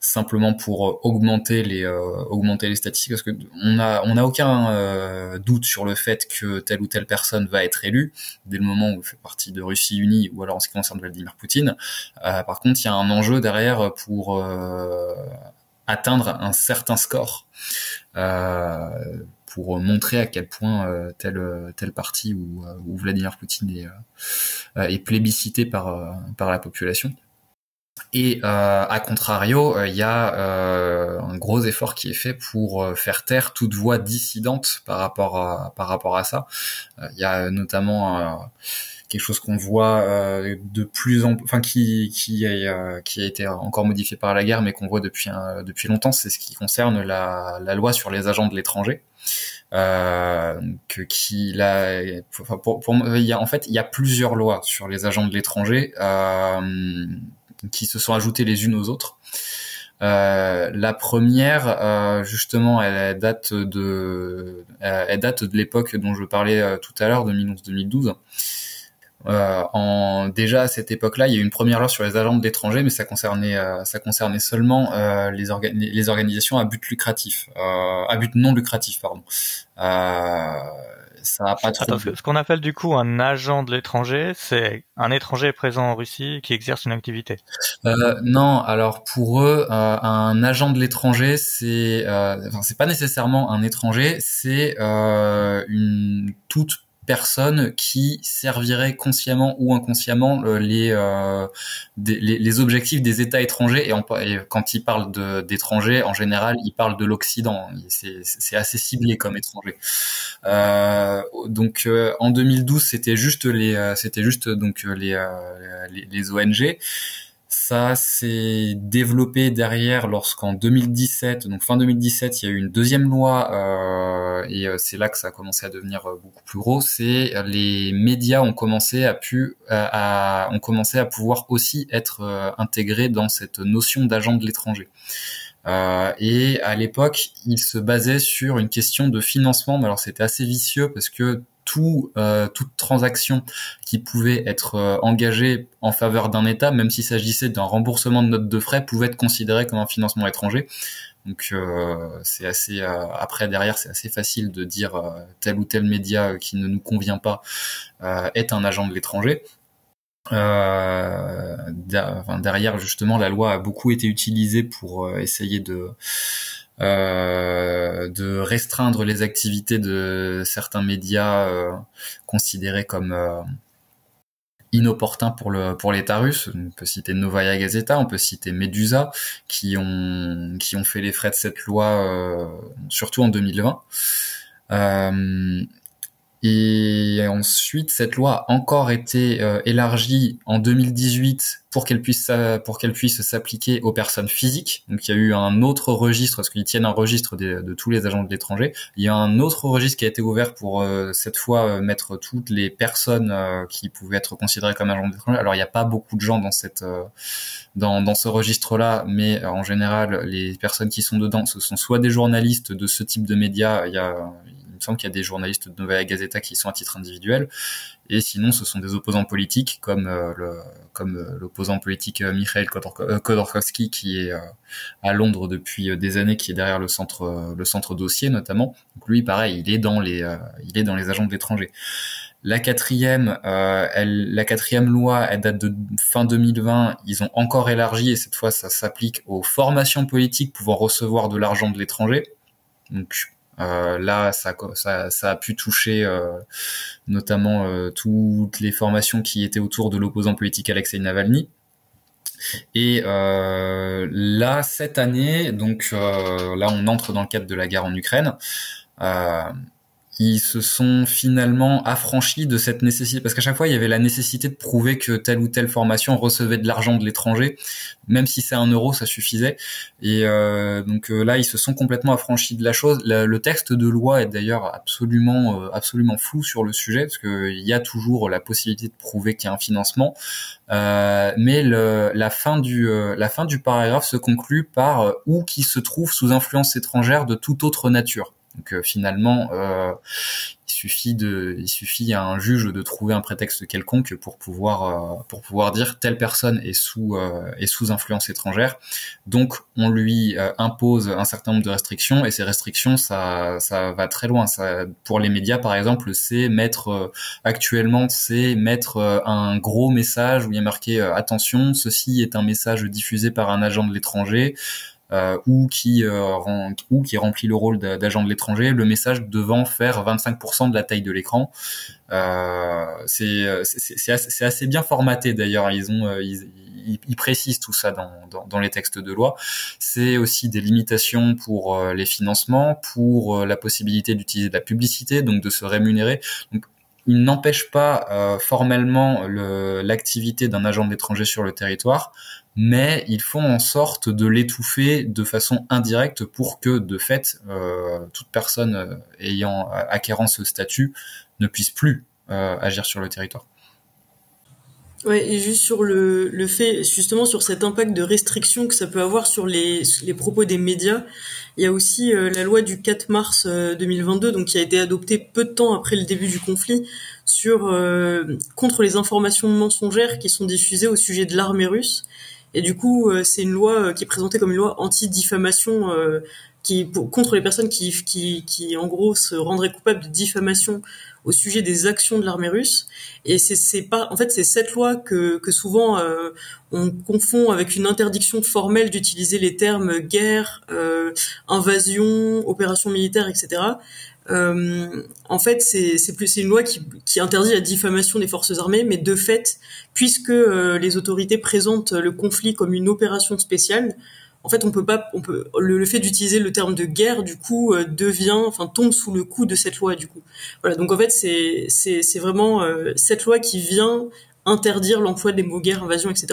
[0.00, 3.32] simplement pour euh, augmenter les euh, augmenter les statistiques parce que
[3.62, 7.46] on a on a aucun euh, doute sur le fait que telle ou telle personne
[7.46, 8.14] va être élue
[8.46, 10.74] dès le moment où elle fait partie de Russie unie ou alors en ce qui
[10.74, 11.76] concerne Vladimir Poutine.
[12.22, 14.42] par contre, il y a un enjeu derrière pour
[15.86, 17.46] atteindre un certain score.
[19.46, 23.88] pour montrer à quel point tel tel parti ou, ou Vladimir Poutine est,
[24.76, 27.14] est plébiscité par par la population.
[28.12, 32.34] Et euh, à contrario, il euh, y a euh, un gros effort qui est fait
[32.34, 36.46] pour euh, faire taire toute voix dissidente par rapport à par rapport à ça.
[37.12, 38.50] Il y a notamment
[39.08, 40.04] quelque chose qu'on voit
[40.44, 44.62] de plus en enfin qui qui a, qui a été encore modifié par la guerre
[44.62, 45.30] mais qu'on voit depuis
[45.64, 49.02] depuis longtemps c'est ce qui concerne la, la loi sur les agents de l'étranger
[49.72, 54.34] euh, que qui là pour, pour, il y a en fait il y a plusieurs
[54.34, 57.06] lois sur les agents de l'étranger euh,
[57.70, 59.18] qui se sont ajoutées les unes aux autres.
[60.02, 66.60] Euh, la première, euh, justement, elle, date de, elle date de l'époque dont je parlais
[66.60, 68.14] euh, tout à l'heure, 2011-2012.
[69.26, 72.16] Euh, en déjà à cette époque-là, il y a eu une première loi sur les
[72.16, 77.50] agents de mais ça concernait euh, ça concernait seulement euh, les organisations à but lucratif,
[77.56, 79.22] à but non lucratif, pardon
[81.22, 81.98] ça n'a pas trop.
[81.98, 86.40] ce qu'on appelle du coup un agent de l'étranger, c'est un étranger présent en Russie
[86.42, 87.38] qui exerce une activité.
[87.84, 92.86] Euh, non, alors pour eux, euh, un agent de l'étranger, c'est, euh, enfin, c'est pas
[92.86, 96.78] nécessairement un étranger, c'est euh, une toute
[97.10, 101.48] personnes qui serviraient consciemment ou inconsciemment euh, les, euh,
[101.98, 103.90] les, les, objectifs des États étrangers.
[103.90, 105.10] Et, quand ils parlent
[105.44, 107.68] d'étrangers, en général, ils parlent de l'Occident.
[107.88, 109.74] C'est assez ciblé comme étranger.
[110.44, 111.88] Euh, donc
[112.20, 113.74] en 2012, c'était juste les,
[114.18, 115.18] juste donc les,
[115.90, 116.78] les ONG.
[117.52, 123.10] Ça s'est développé derrière lorsqu'en 2017, donc fin 2017, il y a eu une deuxième
[123.10, 126.60] loi euh, et euh, c'est là que ça a commencé à devenir euh, beaucoup plus
[126.60, 126.80] gros.
[126.80, 133.08] C'est les médias ont commencé à pu à, ont commencé à pouvoir aussi être intégrés
[133.08, 134.88] dans cette notion d'agent de l'étranger.
[135.66, 139.78] Euh, et à l'époque, il se basait sur une question de financement.
[139.78, 143.42] Mais alors c'était assez vicieux parce que tout, euh, toute transaction
[143.86, 148.28] qui pouvait être euh, engagée en faveur d'un État, même s'il s'agissait d'un remboursement de
[148.28, 150.68] notes de frais, pouvait être considéré comme un financement étranger.
[151.26, 151.54] Donc
[152.22, 154.98] c'est assez après derrière c'est assez facile de dire
[155.40, 157.42] tel ou tel média qui ne nous convient pas
[158.34, 159.42] est un agent de l'étranger.
[160.32, 165.90] Euh, derrière justement la loi a beaucoup été utilisée pour essayer de
[166.80, 171.72] euh, de restreindre les activités de certains médias euh,
[172.26, 173.42] considérés comme euh,
[174.72, 176.50] inopportuns pour le pour l'État russe.
[176.54, 179.10] On peut citer Novaya Gazeta, on peut citer Medusa,
[179.48, 182.50] qui ont qui ont fait les frais de cette loi,
[182.88, 183.80] surtout en 2020.
[186.42, 192.32] Et ensuite, cette loi a encore été euh, élargie en 2018 pour qu'elle puisse
[192.64, 194.84] pour qu'elle puisse s'appliquer aux personnes physiques.
[194.88, 197.90] Donc il y a eu un autre registre parce qu'ils tiennent un registre de, tous
[197.90, 198.72] les agents de l'étranger.
[198.96, 201.80] Il y a un autre registre qui a été ouvert pour euh, cette fois euh,
[201.82, 203.32] mettre toutes les personnes
[203.68, 205.38] qui pouvaient être considérées comme agents de l'étranger.
[205.38, 206.84] Alors il n'y a pas beaucoup de gens dans cette
[207.76, 211.98] dans, dans ce registre-là, mais en général les personnes qui sont dedans, ce sont soit
[211.98, 213.86] des journalistes de ce type de médias.
[213.86, 214.32] Il y a
[214.80, 217.48] me semble qu'il y a des journalistes de Novaya Gazeta qui sont à titre individuel,
[218.08, 220.32] et sinon ce sont des opposants politiques comme euh,
[221.00, 224.32] euh, l'opposant politique euh, Mikhail Khodorkovsky qui est
[225.02, 228.74] à Londres depuis des années, qui est derrière le centre le centre dossier notamment.
[228.96, 230.26] Donc lui, pareil, il est dans les
[230.64, 231.70] il est dans les agents de l'étranger.
[232.42, 236.96] La quatrième, la quatrième loi, elle date de fin 2020.
[237.06, 241.36] Ils ont encore élargi et cette fois, ça s'applique aux formations politiques pouvant recevoir de
[241.36, 242.24] l'argent de l'étranger.
[242.90, 244.54] Donc euh, là, ça,
[245.10, 246.38] ça, a pu toucher euh,
[247.08, 251.48] notamment euh, toutes les formations qui étaient autour de l'opposant politique Alexei Navalny.
[252.74, 257.94] Et là, cette année, donc là, on entre dans le cadre de la guerre en
[257.94, 258.34] Ukraine
[260.20, 263.22] ils se sont finalement affranchis de cette nécessité.
[263.22, 265.66] Parce qu'à chaque fois il y avait la nécessité de prouver que telle ou telle
[265.66, 267.56] formation recevait de l'argent de l'étranger
[268.06, 269.56] même si c'est un euro ça suffisait.
[270.02, 273.00] Et euh, donc euh, là ils se sont complètement affranchis de la chose.
[273.06, 277.66] Le, texte de loi est d'ailleurs absolument euh, absolument flou sur le sujet parce qu'il
[277.66, 280.14] y a toujours la possibilité de prouver qu'il y a un financement.
[280.68, 285.78] Mais le, la fin du la fin du paragraphe se conclut par ou qui se
[285.78, 289.92] trouve sous influence étrangère de toute autre nature donc euh, finalement, euh,
[290.66, 294.82] il suffit à un juge de trouver un prétexte quelconque pour pouvoir
[295.18, 297.18] euh, pour pouvoir dire telle personne est sous
[297.58, 298.76] est sous influence étrangère.
[299.26, 304.08] Donc on lui impose un certain nombre de restrictions et ces restrictions ça ça va
[304.08, 304.46] très loin.
[305.04, 307.12] Pour les médias par exemple, c'est mettre
[307.44, 312.42] actuellement c'est mettre un gros message où il y a marqué attention, ceci est un
[312.42, 314.54] message diffusé par un agent de l'étranger.
[315.12, 316.38] Euh, ou qui euh,
[316.90, 320.84] ou qui remplit le rôle d'agent de l'étranger, le message devant faire 25% de la
[320.84, 321.50] taille de l'écran.
[322.12, 325.70] Euh, c'est c'est assez, bien formaté d'ailleurs.
[325.72, 326.48] Ils ont ils,
[327.08, 329.34] ils, précisent tout ça dans, dans, les textes de loi.
[329.80, 335.42] C'est aussi des limitations pour les financements, pour la possibilité d'utiliser de la publicité, donc
[335.42, 336.20] de se rémunérer.
[336.52, 336.64] Donc,
[337.06, 342.12] il n'empêche pas euh, formellement l'activité d'un agent de l'étranger sur le territoire,
[342.56, 348.00] mais ils font en sorte de l'étouffer de façon indirecte pour que, de fait, euh,
[348.12, 350.92] toute personne euh, ayant acquérant ce statut
[351.38, 353.46] ne puisse plus euh, agir sur le territoire.
[355.06, 358.86] Ouais, et juste sur le, le fait, justement sur cet impact de restriction que ça
[358.86, 361.04] peut avoir sur les, les propos des médias,
[361.56, 365.18] il y a aussi la loi du 4 mars 2022, donc qui a été adoptée
[365.18, 366.86] peu de temps après le début du conflit,
[367.24, 367.74] sur
[368.56, 372.04] contre les informations mensongères qui sont diffusées au sujet de l'armée russe.
[372.54, 375.92] Et du coup, euh, c'est une loi euh, qui est présentée comme une loi anti-diffamation
[375.92, 376.20] euh,
[376.62, 380.82] qui contre les personnes qui, qui, qui en gros se rendraient coupables de diffamation
[381.24, 382.86] au sujet des actions de l'armée russe.
[383.24, 385.98] Et c'est pas en fait c'est cette loi que, que souvent
[386.70, 390.60] on confond avec une interdiction formelle d'utiliser les termes guerre
[391.48, 393.62] invasion opération militaire etc
[394.30, 398.96] euh, en fait, c'est plus une loi qui, interdit la diffamation des forces armées, mais
[398.96, 399.58] de fait,
[399.94, 403.96] puisque euh, les autorités présentent le conflit comme une opération spéciale,
[404.42, 407.36] en fait, on peut pas, on peut le, fait d'utiliser le terme de guerre, du
[407.36, 410.22] coup, euh, devient, enfin, tombe sous le coup de cette loi, du coup.
[410.62, 410.76] Voilà.
[410.76, 412.62] Donc en fait, c'est c'est vraiment
[412.96, 414.08] cette loi qui vient
[414.46, 416.28] interdire l'emploi des mots guerre, invasion, etc.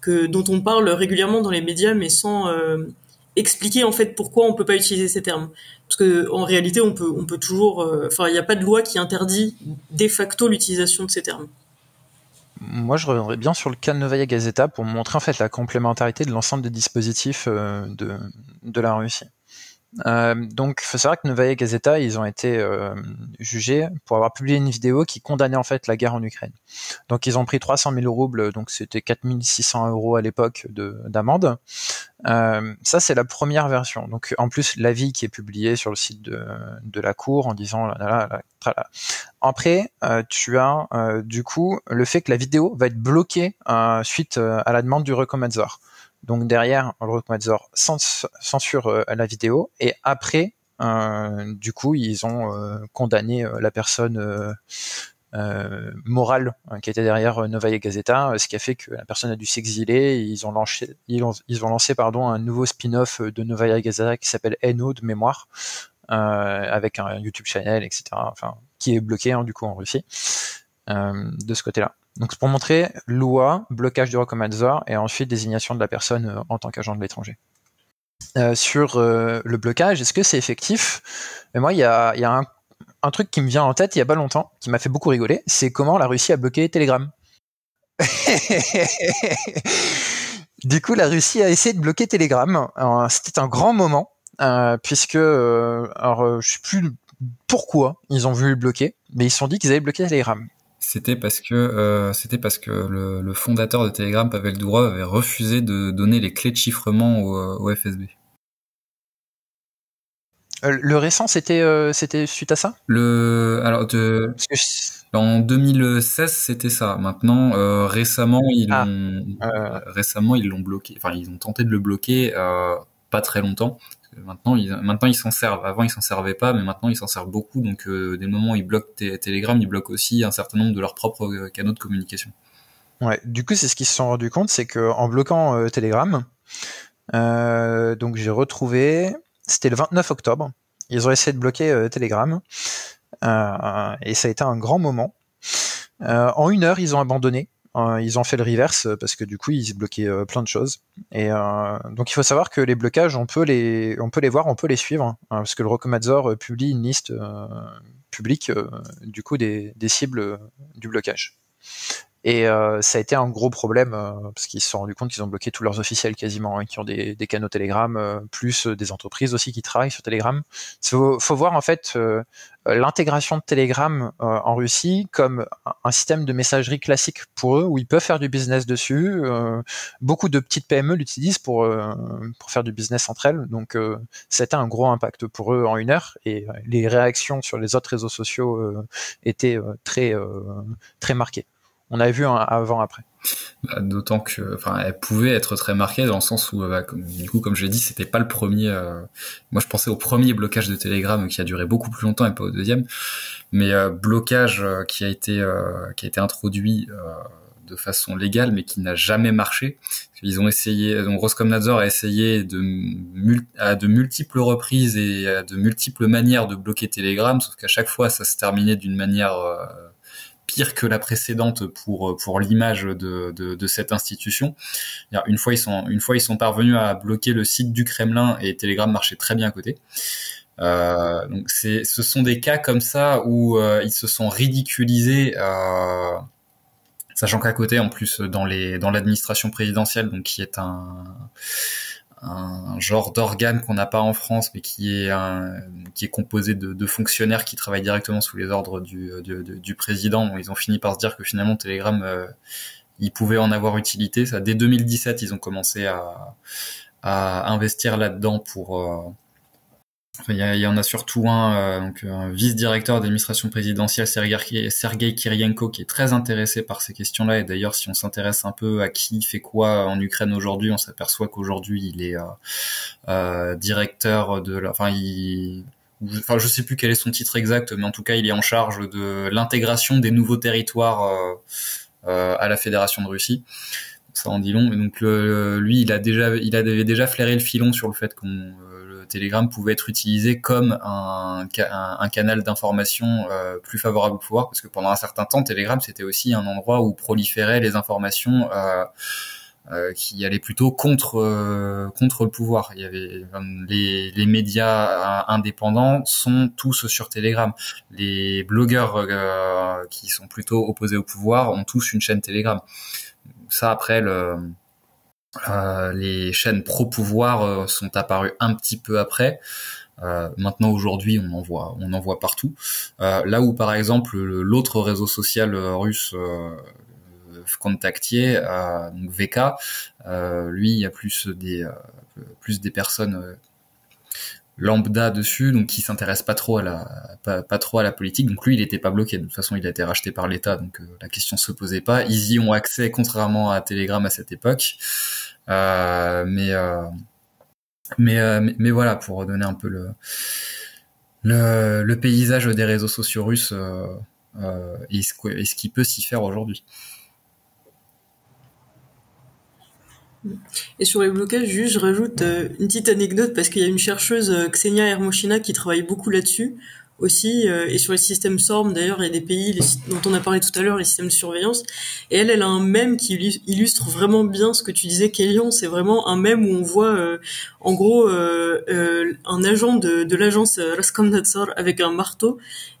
[0.00, 2.48] que dont on parle régulièrement dans les médias, mais sans
[3.38, 5.50] expliquer en fait pourquoi on peut pas utiliser ces termes.
[5.88, 8.56] Parce que en réalité, on peut, on peut toujours, euh, enfin, il n'y a pas
[8.56, 9.56] de loi qui interdit
[9.90, 11.46] de facto l'utilisation de ces termes.
[12.60, 15.48] Moi, je reviendrai bien sur le cas de Novaya Gazeta pour montrer en fait la
[15.48, 17.86] complémentarité de l'ensemble des dispositifs euh,
[18.62, 19.26] de la Russie.
[20.06, 22.94] Euh, donc, faut savoir que Novaya Gazeta, ils ont été euh,
[23.38, 26.52] jugés pour avoir publié une vidéo qui condamnait en fait la guerre en Ukraine.
[27.08, 31.58] Donc, ils ont pris 300 000 roubles, donc c'était 4600 euros à l'époque d'amende.
[32.26, 34.08] Euh, ça, c'est la première version.
[34.08, 36.44] Donc, en plus, l'avis qui est publié sur le site de,
[36.82, 38.28] de la cour en disant là, là,
[38.66, 38.86] là,
[39.40, 43.56] après, euh, tu as euh, du coup le fait que la vidéo va être bloquée
[44.02, 45.80] suite à la demande du Recommensor.
[46.22, 47.20] Donc derrière, le
[47.74, 54.54] censure euh, la vidéo et après, euh, du coup, ils ont euh, condamné la personne
[56.04, 59.46] morale qui était derrière Novaya Gazeta, ce qui a fait que la personne a dû
[59.46, 60.18] s'exiler.
[60.18, 61.60] Ils ont lancé, ils ont, ils
[61.96, 65.48] pardon un nouveau spin-off de Novaya Gazeta qui s'appelle NO de mémoire,
[66.08, 68.04] avec un YouTube channel, etc.
[68.12, 70.04] Enfin, qui est bloqué hein, du coup en Russie
[70.86, 71.94] de ce côté-là.
[72.18, 76.42] Donc c'est pour montrer loi, blocage du recommandeur et ensuite désignation de la personne euh,
[76.48, 77.38] en tant qu'agent de l'étranger.
[78.36, 81.02] Euh, sur euh, le blocage, est-ce que c'est effectif?
[81.54, 82.12] Et Moi, il y a,
[83.02, 84.88] un, truc qui me vient en tête il y a pas longtemps, qui m'a fait
[84.88, 87.08] beaucoup rigoler, c'est comment la Russie a bloqué Telegram.
[90.64, 92.68] du coup, la Russie a essayé de bloquer Telegram.
[93.08, 94.10] C'était un grand moment,
[94.82, 96.92] puisque, alors, je sais plus
[97.46, 100.48] pourquoi ils ont voulu le bloquer, mais ils se sont dit qu'ils avaient bloqué Telegram
[100.78, 105.02] c'était parce que euh, c'était parce que le, le, fondateur de Telegram, Pavel Durov, avait
[105.02, 108.08] refusé de donner les clés de chiffrement au, euh, au FSB.
[110.64, 112.74] Euh, le récent, c'était euh, c'était suite à ça?
[112.86, 114.34] Le alors de
[115.12, 116.96] en 2016, c'était ça.
[116.96, 118.84] Maintenant, euh, récemment, ils ah.
[118.84, 119.36] l'ont
[119.86, 120.94] récemment ils l'ont bloqué.
[120.96, 122.32] Enfin, ils ont tenté de le bloquer
[123.10, 123.78] pas très longtemps.
[124.24, 125.64] Maintenant, ils, maintenant ils s'en servent.
[125.64, 127.60] Avant, ils s'en servaient pas, mais maintenant ils s'en servent beaucoup.
[127.60, 130.80] Donc, euh, des moments où ils bloquent Telegram, ils bloquent aussi un certain nombre de
[130.80, 132.30] leurs propres euh, canaux de communication.
[133.00, 133.20] Ouais.
[133.24, 136.24] Du coup, c'est ce qu'ils se sont rendus compte, c'est que en bloquant euh, Telegram,
[137.14, 139.14] euh, donc j'ai retrouvé,
[139.46, 140.50] c'était le 29 octobre.
[140.90, 142.40] Ils ont essayé de bloquer Telegram
[143.22, 145.14] et ça a été un grand moment.
[146.00, 149.24] en une heure, ils ont abandonné euh, ils ont fait le reverse euh, parce que
[149.24, 150.80] du coup ils bloquaient euh, plein de choses.
[151.12, 154.46] Et donc il faut savoir que les blocages, on peut les, on peut les voir,
[154.46, 157.12] on peut les suivre, hein, parce que le Rocomazor publie une liste
[158.10, 158.50] publique
[159.02, 160.38] du coup des cibles
[160.74, 161.38] du blocage.
[162.24, 165.10] Et euh, ça a été un gros problème euh, parce qu'ils se sont rendus compte
[165.10, 168.20] qu'ils ont bloqué tous leurs officiels quasiment, hein, qui ont des, des canaux Telegram, euh,
[168.32, 170.42] plus des entreprises aussi qui travaillent sur Telegram.
[170.82, 171.96] Il faut, faut, voir en fait
[172.66, 175.46] l'intégration de Telegram en Russie comme
[175.84, 179.22] un système de messagerie classique pour eux où ils peuvent faire du business dessus.
[180.00, 181.66] beaucoup de petites PME l'utilisent pour
[182.38, 183.46] pour faire du business entre elles.
[183.46, 183.76] Donc
[184.28, 187.90] c'était un gros impact pour eux en une heure et les réactions sur les autres
[187.90, 188.84] réseaux sociaux
[189.22, 190.14] étaient très
[191.00, 191.46] très marquées
[191.90, 193.02] on a vu un avant après.
[193.64, 197.02] Bah, d'autant que, enfin, elle pouvait être très marquée dans le sens où, bah, comme,
[197.02, 198.68] du coup, comme je l'ai dit, c'était pas le premier.
[198.68, 199.00] Euh,
[199.50, 202.34] moi, je pensais au premier blocage de Telegram qui a duré beaucoup plus longtemps et
[202.34, 202.84] pas au deuxième,
[203.52, 205.44] mais euh, blocage euh, qui a été
[205.96, 206.88] qui a été introduit
[207.66, 209.78] de façon légale, mais qui n'a jamais marché.
[210.22, 212.62] Ils ont essayé, donc Roskomnadzor a essayé de,
[213.58, 217.88] à de multiples reprises et à de multiples manières de bloquer Telegram, sauf qu'à chaque
[217.88, 219.32] fois, ça se terminait d'une manière
[220.48, 224.56] pire que la précédente pour pour l'image de, de, de, cette institution.
[225.26, 228.36] Une fois ils sont une fois ils sont parvenus à bloquer le site du Kremlin
[228.40, 229.76] et Telegram marchait très bien à côté.
[230.60, 235.34] Euh, donc c'est ce sont des cas comme ça où euh, ils se sont ridiculisés.
[235.36, 236.16] Euh,
[237.14, 241.04] sachant qu'à côté, en plus, dans les dans l'administration présidentielle, donc qui est un
[242.22, 245.54] un genre d'organe qu'on n'a pas en France, mais qui est un,
[245.94, 249.74] qui est composé de, de, fonctionnaires qui travaillent directement sous les ordres du, du, du
[249.74, 250.36] président.
[250.36, 252.26] ils ont fini par se dire que finalement Telegram, euh,
[252.98, 254.26] ils pouvaient en avoir utilité.
[254.26, 256.34] Ça, dès 2017, ils ont commencé à,
[257.02, 259.14] à investir là-dedans pour
[260.28, 265.68] euh, il y, en a surtout un, euh, donc un vice-directeur d'administration présidentielle, Sergei Kirienko,
[265.68, 267.38] qui est très intéressé par ces questions-là.
[267.38, 270.78] Et d'ailleurs, si on s'intéresse un peu à qui fait quoi en Ukraine aujourd'hui, on
[270.78, 272.22] s'aperçoit qu'aujourd'hui, il est euh,
[273.08, 274.70] euh directeur de la...
[274.70, 275.64] Enfin, il...
[276.18, 278.32] Enfin, je sais plus quel est son titre exact, mais en tout cas, il est
[278.32, 281.34] en charge de l'intégration des nouveaux territoires euh,
[282.06, 283.42] euh à la Fédération de Russie
[284.14, 284.72] ça en dit long.
[284.72, 288.14] Et donc lui, il a déjà, il avait déjà flairé le filon sur le fait
[288.14, 288.52] qu'on
[289.08, 291.48] Telegram pouvait être utilisé comme un,
[292.12, 296.04] canal d'information euh, plus favorable au pouvoir, parce que pendant un certain temps, Telegram c'était
[296.04, 298.84] aussi un endroit où proliféraient les informations euh,
[299.70, 302.70] euh, qui allaient plutôt contre contre le pouvoir.
[302.74, 303.24] Il y avait
[303.68, 307.52] les, les médias indépendants sont tous sur Telegram.
[307.90, 309.06] Les blogueurs
[309.90, 312.60] qui sont plutôt opposés au pouvoir ont tous une chaîne Telegram.
[313.48, 314.36] Ça après le
[315.94, 319.40] les chaînes pro-pouvoir sont apparues un petit peu après.
[320.36, 322.54] maintenant aujourd'hui, on en voit, on en voit partout.
[322.98, 326.14] là où par exemple l'autre réseau social russe
[327.60, 328.34] contactier,
[328.94, 329.40] donc VK,
[330.50, 331.66] lui, il y a plus des
[332.40, 333.36] plus des personnes
[334.58, 338.26] lambda dessus, donc qui s'intéresse pas trop à la pas, trop à la politique.
[338.28, 339.18] Donc lui, il était pas bloqué.
[339.18, 341.80] De toute façon, il a été racheté par l'État, donc euh, la question se posait
[341.80, 342.04] pas.
[342.04, 344.76] Ils y ont accès, contrairement à Telegram à cette époque.
[345.48, 346.82] Euh, mais, euh,
[347.98, 349.90] mais, mais voilà, pour donner un peu le
[351.22, 356.64] le, paysage des réseaux sociaux russes et ce, ce qui peut s'y faire aujourd'hui.
[360.78, 363.68] Et sur les blocages, juste, je rajoute euh, une petite anecdote parce qu'il y a
[363.68, 366.56] une chercheuse, euh, Xenia Hermoshina, qui travaille beaucoup là-dessus
[366.98, 370.14] aussi, euh, et sur les systèmes SORM, d'ailleurs, il y a des pays dont on
[370.14, 371.62] a parlé tout à l'heure, les systèmes de surveillance,
[372.10, 373.14] et elle, elle a un mème qui
[373.46, 377.18] illustre vraiment bien ce que tu disais, Kélion, c'est vraiment un mème où on voit,
[377.60, 382.38] en gros, un agent de, de l'agence Roskomnadzor avec un marteau,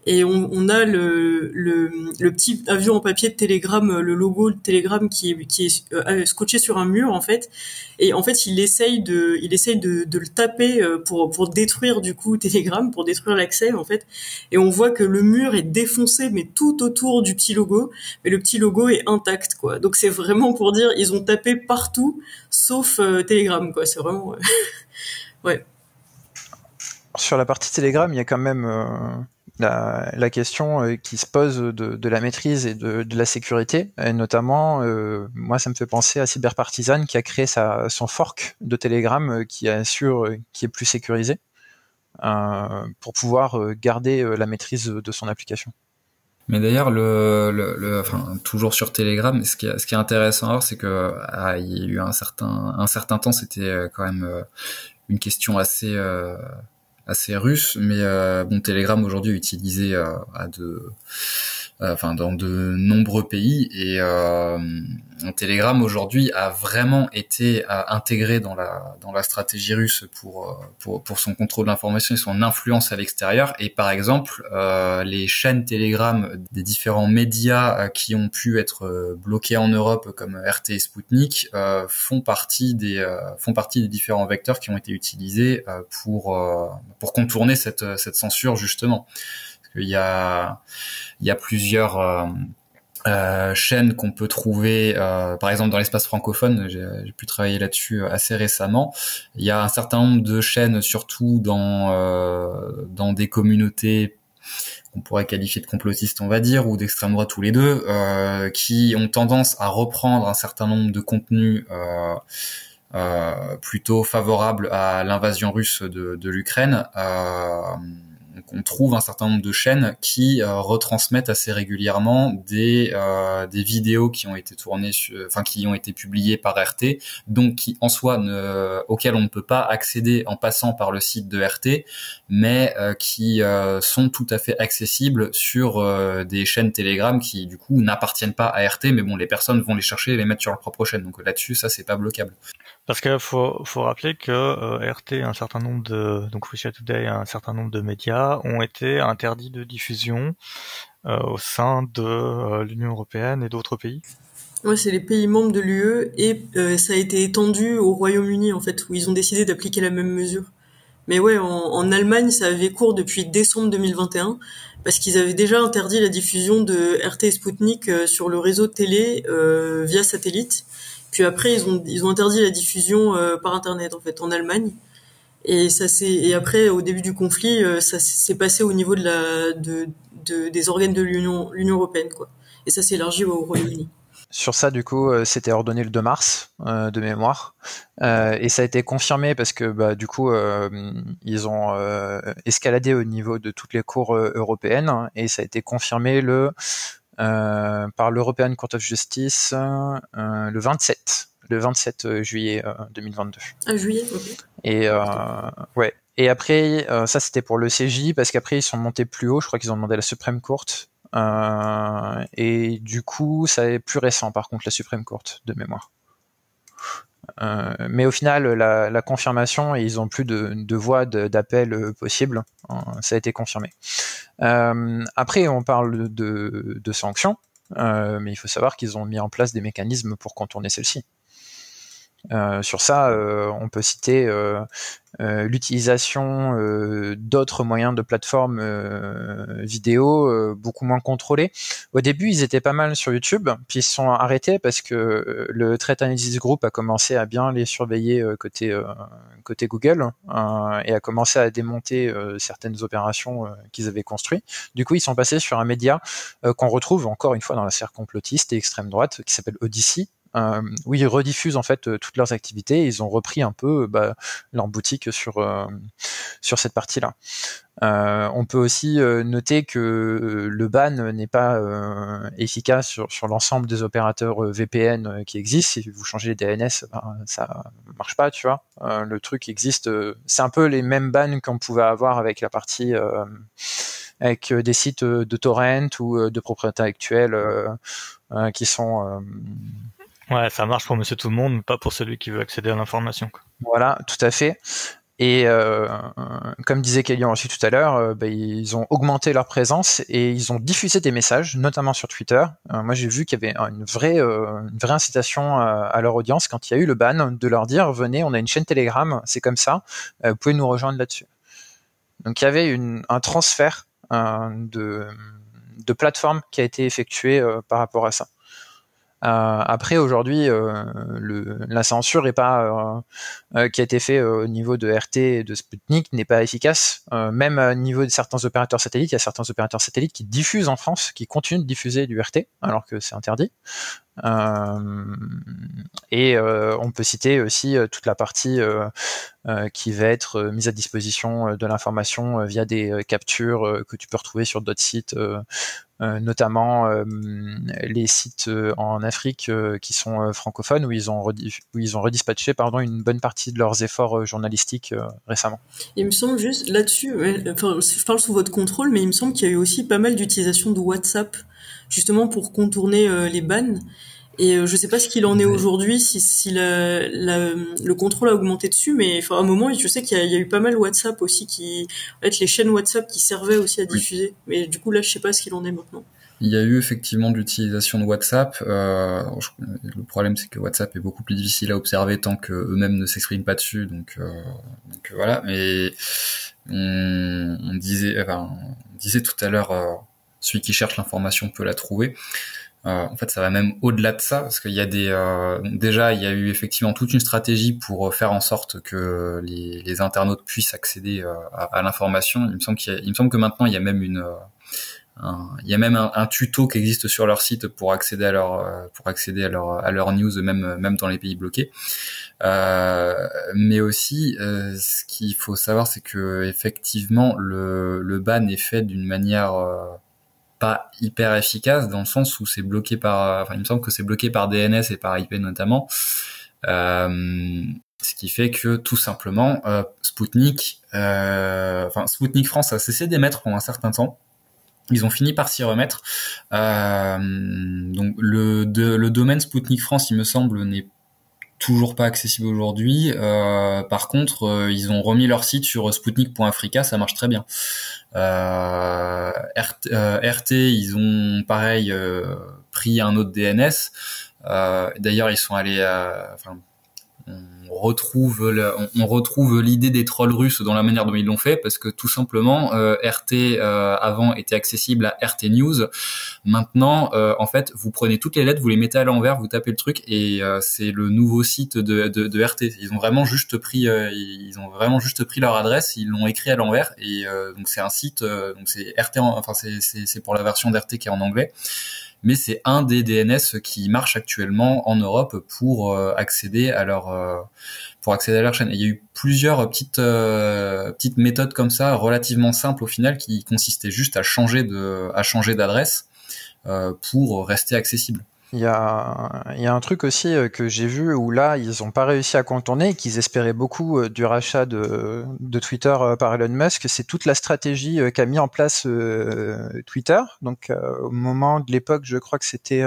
[0.08, 5.06] et on, a le, le, petit avion en papier de Telegram, le logo de Telegram
[5.10, 7.50] qui est, est euh, scotché sur un mur en fait,
[7.98, 12.00] et en fait il essaye de, il essaye de, le taper euh, pour pour détruire
[12.00, 14.06] du coup Telegram, pour détruire l'accès en fait,
[14.50, 17.90] et on voit que le mur est défoncé mais tout autour du petit logo,
[18.24, 19.78] mais le petit logo est intact quoi.
[19.78, 23.84] Donc c'est vraiment pour dire ils ont tapé partout sauf euh, Telegram quoi.
[23.84, 24.36] C'est vraiment
[25.44, 25.66] ouais.
[27.18, 29.26] Sur la partie Telegram, il y a quand même
[29.58, 33.92] la, question euh, qui se pose de, la maîtrise et de, la sécurité.
[34.02, 38.56] Et notamment, euh, moi, ça me fait penser à Cyberpartisan qui a créé son fork
[38.60, 41.38] de Telegram euh, qui assure, qui est plus sécurisé
[43.00, 45.72] pour pouvoir garder la maîtrise de son application.
[46.48, 50.60] Mais d'ailleurs, le, le, enfin, toujours sur Telegram, ce qui est, ce qui est intéressant
[50.60, 54.44] c'est que ah, il y a eu un certain, un certain temps, c'était quand même
[55.08, 55.96] une question assez
[57.08, 60.82] assez russe, mais euh, bon, Telegram aujourd'hui est utilisé euh, à de
[61.80, 63.68] enfin dans de nombreux pays.
[63.72, 64.58] Et euh,
[65.36, 71.18] Telegram aujourd'hui a vraiment été intégré dans la dans la stratégie russe pour pour, pour
[71.20, 73.52] son contrôle de l'information et son influence à l'extérieur.
[73.58, 79.56] Et par exemple euh, les chaînes Telegram des différents médias qui ont pu être bloqués
[79.56, 81.48] en Europe comme RT et Sputnik
[81.88, 83.04] font partie des
[83.38, 85.64] font partie des différents vecteurs qui ont été utilisés
[86.02, 86.36] pour
[86.98, 89.06] pour contourner cette cette censure justement
[89.80, 90.60] il y a,
[91.20, 92.26] il y a plusieurs euh,
[93.06, 98.04] euh, chaînes qu'on peut trouver, euh, par exemple dans l'espace francophone, j'ai pu travailler là-dessus
[98.04, 98.94] assez récemment.
[99.36, 101.88] Il y a un certain nombre de chaînes, surtout dans
[102.88, 104.16] dans des communautés
[104.92, 107.84] qu'on pourrait qualifier de complotistes, on va dire, ou d'extrême droite tous les deux,
[108.54, 111.66] qui ont tendance à reprendre un certain nombre de contenus
[113.60, 116.84] plutôt favorables à l'invasion russe de, de l'Ukraine
[118.52, 123.62] on trouve un certain nombre de chaînes qui euh, retransmettent assez régulièrement des euh, des
[123.62, 124.90] vidéos qui ont été tournées,
[125.26, 129.28] enfin qui ont été publiées par RT, donc qui en soi ne, auxquelles on ne
[129.28, 131.84] peut pas accéder en passant par le site de RT,
[132.28, 133.40] mais euh, qui
[133.80, 135.84] sont tout à fait accessibles sur
[136.24, 139.74] des chaînes Telegram qui du coup n'appartiennent pas à RT, mais bon les personnes vont
[139.74, 142.34] les chercher et les mettre sur leur propre chaîne, donc là-dessus ça c'est pas bloquable.
[142.88, 147.26] Parce qu'il faut, rappeler que euh, RT, un certain nombre de donc Russia Today, un
[147.26, 150.34] certain nombre de médias ont été interdits de diffusion
[151.04, 154.00] euh, au sein de euh, l'Union européenne et d'autres pays.
[154.64, 156.40] Ouais, c'est les pays membres de l'UE et
[156.78, 160.10] ça a été étendu au Royaume-Uni en fait, où ils ont décidé d'appliquer la même
[160.10, 160.44] mesure.
[161.08, 164.38] Mais ouais, en, en, Allemagne, ça avait cours depuis décembre 2021
[164.82, 169.26] parce qu'ils avaient déjà interdit la diffusion de RT et Sputnik sur le réseau télé
[169.84, 170.64] via satellite
[171.10, 174.30] puis après, ils ont, ils ont interdit la diffusion euh, par Internet, en fait, en
[174.30, 174.70] Allemagne.
[175.44, 178.96] Et ça c'est et après au début du conflit, euh, ça s'est passé au niveau
[178.96, 179.86] de la de,
[180.26, 182.28] de des organes de l'Union l'Union européenne quoi.
[182.66, 183.88] Et ça s'est élargi au Royaume-Uni.
[184.30, 187.54] Sur ça, du coup, euh, c'était ordonné le 2 mars de mémoire,
[188.02, 190.32] et ça a été confirmé parce que bah, du coup,
[191.22, 191.72] ils ont
[192.44, 196.50] escaladé au niveau de toutes les cours européennes, et ça a été confirmé le
[197.18, 203.40] par l'European Court of Justice euh, le 27 le 27 euh, juillet 2022.
[203.66, 204.46] Ah juillet, ok.
[204.64, 204.88] Et
[205.76, 205.94] ouais.
[206.16, 209.40] Et après, ça c'était pour le CJ parce qu'après ils sont montés plus haut.
[209.40, 210.66] Je crois qu'ils ont demandé à la Supreme Court.
[212.36, 215.90] et du coup, ça est plus récent par contre la Supreme Court de mémoire.
[217.40, 222.42] Euh, mais au final, la, confirmation, ils ont plus de, de d'appel euh, possibles.
[222.70, 223.70] Euh, ça a été confirmé.
[224.38, 227.36] après, on parle de, de sanctions,
[227.76, 231.04] mais il faut savoir qu'ils ont mis en place des mécanismes pour contourner celles-ci.
[232.62, 233.16] Sur ça,
[233.60, 234.28] on peut citer
[235.20, 241.50] euh, l'utilisation euh, d'autres moyens de plateforme euh, vidéo beaucoup moins contrôlés.
[241.92, 245.46] Au début, ils étaient pas mal sur YouTube, puis ils se sont arrêtés parce que
[245.48, 248.78] le Threat Analysis Group a commencé à bien les surveiller côté
[249.44, 250.10] côté Google
[250.84, 254.44] et a commencé à démonter certaines opérations qu'ils avaient construites.
[254.74, 256.00] Du coup, ils sont passés sur un média
[256.56, 260.08] qu'on retrouve encore une fois dans la sphère complotiste et extrême droite qui s'appelle Odyssey,
[260.36, 262.84] euh, où ils rediffusent en fait euh, toutes leurs activités.
[262.84, 264.14] Ils ont repris un peu bah,
[264.52, 265.66] leur boutique sur euh,
[266.42, 267.14] sur cette partie-là.
[267.80, 271.60] on peut aussi noter que le ban n'est pas
[272.36, 275.80] efficace sur, sur l'ensemble des opérateurs VPN qui existent.
[275.80, 277.64] Si vous changez les DNS, ben, ça
[277.96, 278.64] marche pas, tu vois.
[279.04, 279.90] le truc existe.
[280.26, 282.94] c'est un peu les mêmes bans qu'on pouvait avoir avec la partie
[284.20, 287.36] avec des sites de torrent ou de propriété actuelle
[288.54, 289.22] qui sont
[290.30, 292.76] Ouais, ça marche pour Monsieur Tout le Monde, pas pour celui qui veut accéder à
[292.76, 293.30] l'information.
[293.60, 294.58] Voilà, tout à fait.
[295.20, 295.88] Et euh,
[296.64, 300.30] comme disait Kélian aussi tout à l'heure, euh, bah, ils ont augmenté leur présence et
[300.30, 302.44] ils ont diffusé des messages, notamment sur Twitter.
[302.72, 306.46] Euh, moi, j'ai vu qu'il y avait une vraie, une vraie incitation à leur audience
[306.46, 308.64] quand il y a eu le ban, de leur dire venez, on a une chaîne
[308.64, 309.82] Telegram, c'est comme ça,
[310.24, 311.26] vous pouvez nous rejoindre là-dessus.
[312.24, 315.08] Donc il y avait une, un transfert de,
[315.84, 318.28] de plateforme qui a été effectué par rapport à ça.
[319.24, 320.84] Euh, après aujourd'hui, euh,
[321.68, 323.02] la censure est pas
[323.56, 327.04] euh, qui a été fait au niveau de RT et de Sputnik n'est pas efficace.
[327.12, 330.68] même au niveau de certains opérateurs satellites, il y a certains opérateurs satellites qui diffusent
[330.68, 333.50] en France, qui continuent de diffuser du RT alors que c'est interdit.
[336.10, 338.60] et on peut citer aussi toute la partie
[339.72, 344.44] qui va être mise à disposition de l'information via des captures que tu peux retrouver
[344.44, 345.40] sur d'autres sites euh,
[346.00, 347.04] notamment euh,
[347.82, 349.50] les sites euh, en Afrique
[349.82, 353.58] qui sont francophones où ils ont où ils ont redispatché pardon une bonne partie de
[353.58, 354.94] leurs efforts journalistiques
[355.26, 355.58] récemment.
[355.96, 357.14] Il me semble juste là-dessus,
[357.50, 359.84] enfin je parle sous votre contrôle, mais il me semble qu'il y a eu aussi
[359.84, 361.36] pas mal d'utilisation de WhatsApp
[361.88, 363.78] justement pour contourner les bans.
[364.38, 367.94] Et euh, je sais pas ce qu'il en est aujourd'hui, si, si la, la, le
[367.94, 370.38] contrôle a augmenté dessus, mais enfin, à un moment, je sais qu'il y, y, a
[370.38, 373.84] eu pas mal WhatsApp aussi, qui, en fait, les chaînes WhatsApp qui servaient aussi à
[373.84, 374.34] diffuser.
[374.46, 376.04] Mais du coup, là, je sais pas ce qu'il en est maintenant.
[376.40, 378.62] Il y a eu effectivement l'utilisation de WhatsApp.
[378.62, 379.24] Euh,
[379.58, 383.06] le problème, c'est que WhatsApp est beaucoup plus difficile à observer tant que eux-mêmes ne
[383.06, 383.86] s'expriment pas dessus.
[383.86, 384.30] Donc, euh,
[384.88, 385.42] donc voilà.
[385.44, 385.92] Mais
[386.70, 389.94] on, on disait, enfin, on disait tout à l'heure, euh,
[390.40, 392.14] celui qui cherche l'information peut la trouver.
[392.88, 395.58] Euh, en fait, ça va même au-delà de ça, parce qu'il y a des euh,
[395.64, 399.82] déjà, il y a eu effectivement toute une stratégie pour faire en sorte que les,
[399.82, 402.46] les internautes puissent accéder euh, à, à l'information.
[402.48, 404.24] Il me semble qu'il il me semble que maintenant il y a même une
[405.20, 408.24] un, il y a même un, un, tuto qui existe sur leur site pour accéder
[408.24, 411.70] à leur pour accéder à leur à leur news même même dans les pays bloqués.
[412.44, 418.82] Euh, mais aussi, ce qu'il faut savoir, c'est que effectivement le le ban est fait
[418.82, 419.52] d'une manière
[420.58, 423.90] pas hyper efficace dans le sens où c'est bloqué par, enfin il me semble que
[423.90, 425.88] c'est bloqué par DNS et par IP notamment,
[426.66, 427.62] euh,
[428.00, 433.42] ce qui fait que tout simplement euh, Sputnik, euh, enfin Sputnik France a cessé d'émettre
[433.42, 434.18] pendant un certain temps.
[434.90, 436.02] Ils ont fini par s'y remettre.
[436.52, 440.86] Euh, donc le, le domaine Sputnik France, il me semble, n'est
[441.58, 443.12] toujours pas accessible aujourd'hui.
[443.14, 447.44] Euh, par contre, euh, ils ont remis leur site sur sputnik.africa, ça marche très bien.
[448.16, 451.92] Euh, RT, RT, ils ont pareil
[452.70, 453.92] pris un autre DNS.
[454.98, 455.82] D'ailleurs, ils sont allés,
[456.34, 456.58] enfin,
[457.70, 458.52] on retrouve
[458.96, 461.88] on, retrouve l'idée des trolls russes dans la manière dont ils l'ont fait parce que
[461.88, 465.86] tout simplement euh, RT euh, avant était accessible à RT News.
[466.44, 469.48] Maintenant euh, en fait vous prenez toutes les lettres vous les mettez à l'envers vous
[469.48, 473.24] tapez le truc et c'est le nouveau site de, de, de, RT ils ont vraiment
[473.24, 477.24] juste pris ils ont vraiment juste pris leur adresse ils l'ont écrit à l'envers et
[477.56, 481.08] donc c'est un site donc c'est RT enfin c'est c'est pour la version d'RT qui
[481.08, 481.52] est en anglais
[482.22, 487.08] mais c'est un des DNS qui marche actuellement en Europe pour euh, accéder à leur
[487.08, 487.40] euh,
[488.00, 488.70] pour accéder à leur chaîne.
[488.70, 492.86] Et il y a eu plusieurs petites euh, petites méthodes comme ça, relativement simples au
[492.86, 496.06] final, qui consistaient juste à changer de à changer d'adresse
[497.10, 498.22] pour rester accessible.
[498.54, 501.58] Il y a, il y a un truc aussi euh, que j'ai vu où là,
[501.58, 505.94] ils n'ont pas réussi à contourner, qu'ils espéraient beaucoup euh, du rachat de, de Twitter
[506.00, 506.86] euh, par Elon Musk.
[506.88, 508.86] C'est toute la stratégie qu'a mis en place
[509.86, 510.20] Twitter.
[510.40, 512.84] Donc, au moment de l'époque, je crois que c'était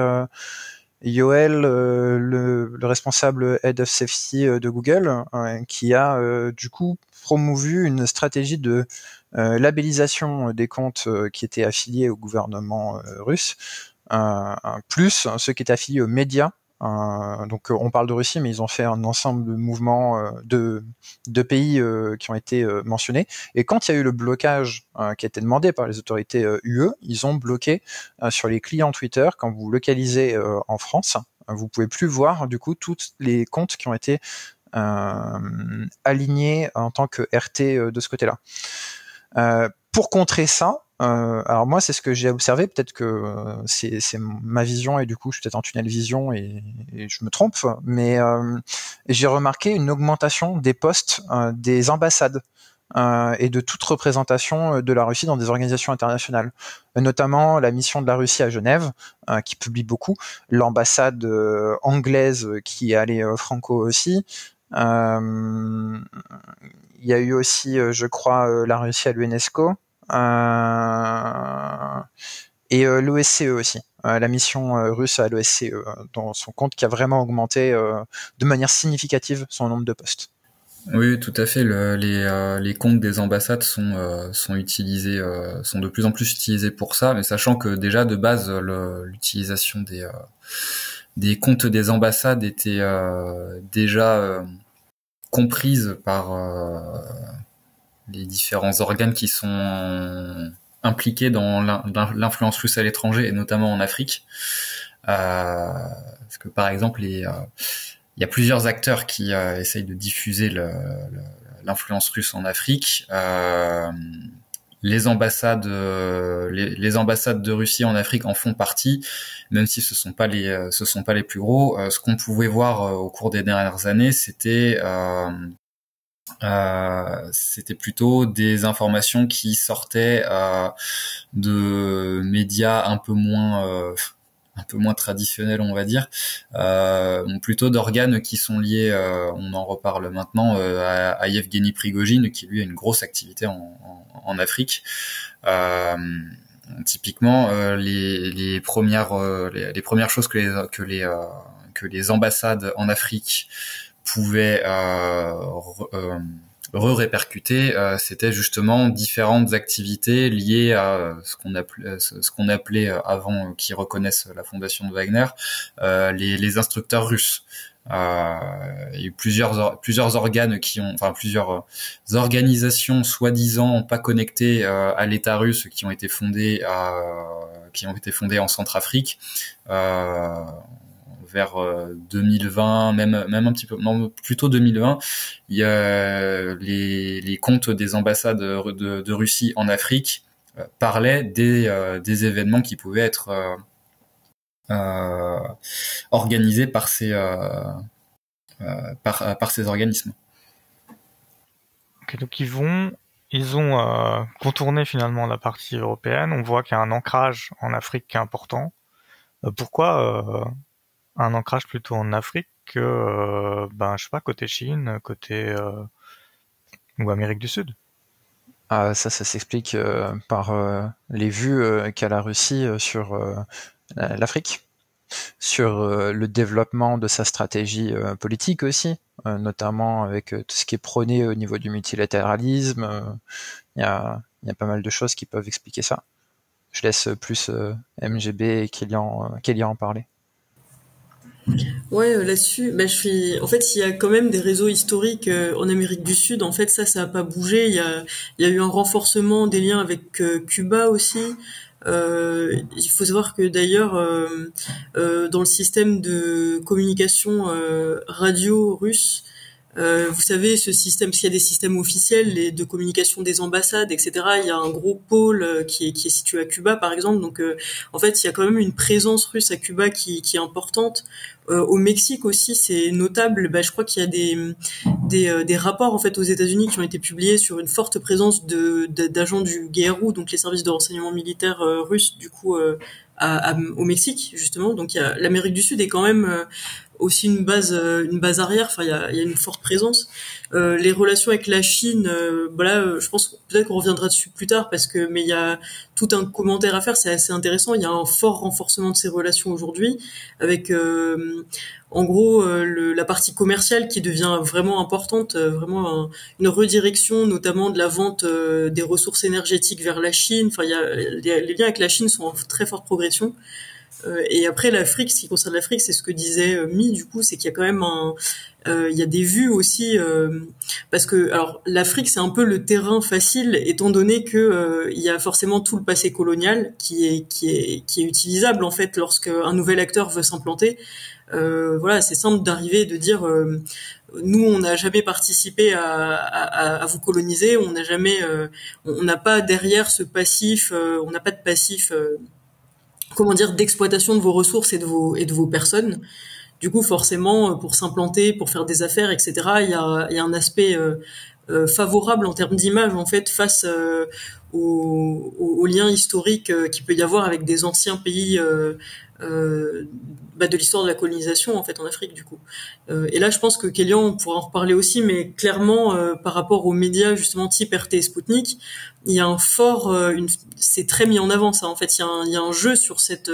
[1.04, 5.24] Yoel, le, le, responsable Head of Safety de Google,
[5.68, 8.86] qui a du coup promovu une stratégie de
[9.34, 13.56] labellisation des comptes qui étaient affiliés au gouvernement russe
[14.88, 16.52] plus ceux qui étaient affiliés aux médias
[17.48, 20.84] donc on parle de Russie, mais ils ont fait un ensemble de mouvements de,
[21.28, 21.82] de pays
[22.20, 23.28] qui ont été mentionnés.
[23.54, 24.88] Et quand il y a eu le blocage
[25.18, 27.84] qui a été demandé par les autorités UE, ils ont bloqué
[28.30, 30.36] sur les clients Twitter quand vous localisez
[30.68, 34.20] en France, vous pouvez plus voir du coup tous les comptes qui ont été
[34.74, 38.40] alignés en tant que RT de ce côté-là.
[39.92, 42.68] pour contrer ça, euh, alors moi, c'est ce que j'ai observé.
[42.68, 46.32] Peut-être que euh, c'est ma vision et du coup, je suis peut-être en tunnel vision
[46.32, 47.56] et, je me trompe.
[47.84, 48.58] Mais euh,
[49.10, 51.22] j'ai remarqué une augmentation des postes
[51.54, 52.42] des ambassades
[53.40, 56.52] et de toute représentation de la Russie dans des organisations internationales,
[56.98, 58.92] notamment la mission de la Russie à Genève,
[59.46, 60.18] qui publie beaucoup,
[60.50, 61.26] l'ambassade
[61.84, 64.26] anglaise qui est allée franco aussi.
[64.74, 64.82] Il
[67.00, 69.78] y a eu aussi, je crois, la Russie à l'UNESCO.
[70.14, 72.00] Euh,
[72.70, 75.74] et euh, l'OSCE aussi, euh, la mission russe à l'OSCE,
[76.14, 80.30] dans son compte qui a vraiment augmenté de manière significative son nombre de postes.
[80.94, 81.64] Oui, tout à fait.
[81.64, 85.22] les, comptes des ambassades sont utilisés,
[85.64, 89.84] sont de plus en plus utilisés pour ça, mais sachant que déjà de base l'utilisation
[91.18, 92.82] des comptes des ambassades était
[93.72, 94.44] déjà
[95.30, 96.32] comprise par
[98.14, 100.52] les différents organes qui sont
[100.84, 101.62] impliqués dans
[102.16, 104.26] l'influence russe à l'étranger et notamment en Afrique.
[105.10, 105.72] Euh,
[106.22, 107.30] parce que par exemple, euh,
[108.18, 110.50] il y a plusieurs acteurs qui euh, essayent de diffuser
[111.64, 113.08] l'influence russe en Afrique.
[114.84, 115.68] les ambassades,
[116.52, 119.06] les, ambassades de Russie en Afrique en font partie,
[119.52, 121.78] même si ce sont pas les, ce sont pas les plus gros.
[121.92, 125.30] ce qu'on pouvait voir au cours des dernières années, c'était euh,
[127.32, 130.70] c'était plutôt des informations qui sortaient euh,
[131.34, 133.96] de médias un peu moins euh,
[134.58, 136.10] un peu moins traditionnels on va dire.
[137.42, 138.94] Plutôt d'organes qui sont liés
[139.36, 143.78] on en reparle maintenant à, à Yevgeny Prigogine qui lui a une grosse activité en,
[144.26, 144.84] en, Afrique.
[146.86, 149.14] Typiquement les, les premières
[149.52, 151.10] les, premières choses que les que les
[151.74, 153.48] que les ambassades en Afrique
[154.04, 155.34] pouvait euh,
[155.94, 156.20] euh,
[156.74, 163.54] re-répercuter, euh, c'était justement différentes activités liées à ce qu'on appelait, ce qu'on appelait avant,
[163.54, 165.26] qui reconnaissent la fondation de Wagner,
[165.82, 167.44] les, les, instructeurs russes.
[167.92, 168.36] Euh,
[168.94, 171.66] il plusieurs plusieurs organes qui ont, enfin plusieurs
[172.14, 176.94] organisations soi-disant pas connectées à l'État russe qui ont été fondées à,
[177.74, 179.20] qui ont été fondées en Centrafrique.
[179.70, 180.44] Euh,
[181.32, 181.56] vers
[182.10, 183.78] 2020, euh, même un petit peu,
[184.24, 185.00] plutôt 2020,
[185.50, 190.26] il y a les, comptes des ambassades de, Russie en Afrique
[190.58, 193.58] euh, parlaient des, euh, des événements qui pouvaient être
[196.12, 197.12] organisés par ces
[199.04, 200.14] par, par ces organismes.
[202.20, 202.94] donc ils vont
[203.32, 206.32] ils ont contourné finalement la partie européenne.
[206.32, 208.72] On voit qu'il y a un ancrage en Afrique qui est important.
[209.58, 210.54] pourquoi
[211.22, 215.84] un ancrage plutôt en Afrique que, euh, ben, je sais pas, côté Chine, côté euh,
[217.00, 217.76] ou Amérique du Sud.
[218.70, 220.54] Ah, ça, ça s'explique euh, par
[221.10, 223.46] les vues qu'a la Russie sur
[223.96, 224.68] l'Afrique,
[225.40, 231.28] sur le développement de sa stratégie politique aussi, notamment avec tout ce qui est prôné
[231.28, 233.20] au niveau du multilatéralisme.
[233.76, 234.22] Il y a,
[234.58, 236.04] pas mal de choses qui peuvent expliquer ça.
[236.72, 237.52] Je laisse plus
[238.02, 240.06] MGB et Kélian, Kélian en parler.
[241.92, 243.40] Ouais, euh, là-dessus, bah, je suis.
[243.42, 246.44] En fait, il y a quand même des réseaux historiques euh, en Amérique du Sud.
[246.44, 247.68] En fait, ça, ça a pas bougé.
[247.68, 248.06] Il y a,
[248.38, 251.36] il y a eu un renforcement des liens avec euh, Cuba aussi.
[251.86, 253.94] il faut savoir que d'ailleurs,
[254.96, 257.46] dans le système de communication
[258.08, 259.24] radio russe,
[259.78, 263.40] euh, vous savez, ce système, s'il y a des systèmes officiels les, de communication des
[263.40, 264.12] ambassades, etc.,
[264.42, 266.92] il y a un gros pôle euh, qui, est, qui est situé à Cuba, par
[266.92, 267.22] exemple.
[267.22, 267.56] Donc, euh,
[267.94, 270.40] en fait, il y a quand même une présence russe à Cuba qui, qui est
[270.40, 271.04] importante.
[271.50, 273.50] au Mexique aussi, c'est notable.
[273.50, 274.38] Bah, je crois qu'il y a des,
[275.10, 278.46] des, des, rapports en fait aux États-Unis qui ont été publiés sur une forte présence
[278.46, 281.60] de d'agents du GRU, donc les services de renseignement militaire
[281.90, 282.58] russes, du coup.
[283.24, 286.48] À, au Mexique justement donc l'Amérique du Sud est quand même
[287.02, 289.62] aussi une base euh, une base arrière enfin il y a, y a, une forte
[289.62, 290.08] présence.
[290.54, 292.10] Euh, les relations avec la Chine
[292.56, 295.34] voilà euh, je pense peut-être qu'on reviendra dessus plus tard parce que mais il y
[295.34, 295.60] a
[295.96, 297.74] tout un commentaire à faire c'est assez intéressant.
[297.74, 299.98] Il y a un fort renforcement de ces relations aujourd'hui
[300.40, 300.72] avec
[301.92, 307.88] en gros la partie commerciale qui devient vraiment importante vraiment une redirection notamment de la
[307.88, 310.48] vente des ressources énergétiques vers la Chine.
[310.48, 313.34] Enfin y a les liens avec la Chine sont en très forte progression
[314.30, 317.38] et après l'Afrique, ce qui concerne l'Afrique, c'est ce que disait Mi du coup, c'est
[317.38, 318.16] qu'il y a quand même un,
[318.66, 319.98] il y a des vues aussi
[320.92, 325.10] parce que alors l'Afrique c'est un peu le terrain facile étant donné que il y
[325.10, 328.98] a forcément tout le passé colonial qui est qui est qui est utilisable en fait
[328.98, 330.78] lorsque un nouvel acteur veut s'implanter.
[331.32, 333.26] voilà, c'est simple d'arriver de dire
[334.24, 337.58] nous, on n'a jamais participé à, à, vous coloniser.
[337.58, 338.48] On n'a jamais, euh,
[338.86, 342.18] on n'a pas derrière ce passif, euh, on n'a pas de passif, euh,
[343.16, 346.02] comment dire, d'exploitation de vos ressources et de vos et de vos personnes.
[346.60, 350.20] Du coup, forcément, pour s'implanter, pour faire des affaires, etc., il y a, il y
[350.20, 350.78] a un aspect
[351.68, 353.66] favorable en termes d'image en fait face
[354.54, 358.40] aux, aux, liens historiques qu'il peut y avoir avec des anciens pays
[359.24, 359.86] euh,
[360.36, 362.40] bah, de l'histoire de la colonisation en fait en Afrique du coup.
[362.90, 366.16] Euh, et là, je pense que Kélian on pourra en reparler aussi, mais clairement euh,
[366.16, 368.58] par rapport aux médias justement type RT et Sputnik,
[369.06, 371.68] il y a un fort, une, c'est très mis en avant ça.
[371.68, 373.32] En fait, il y a un, il y a un jeu sur cette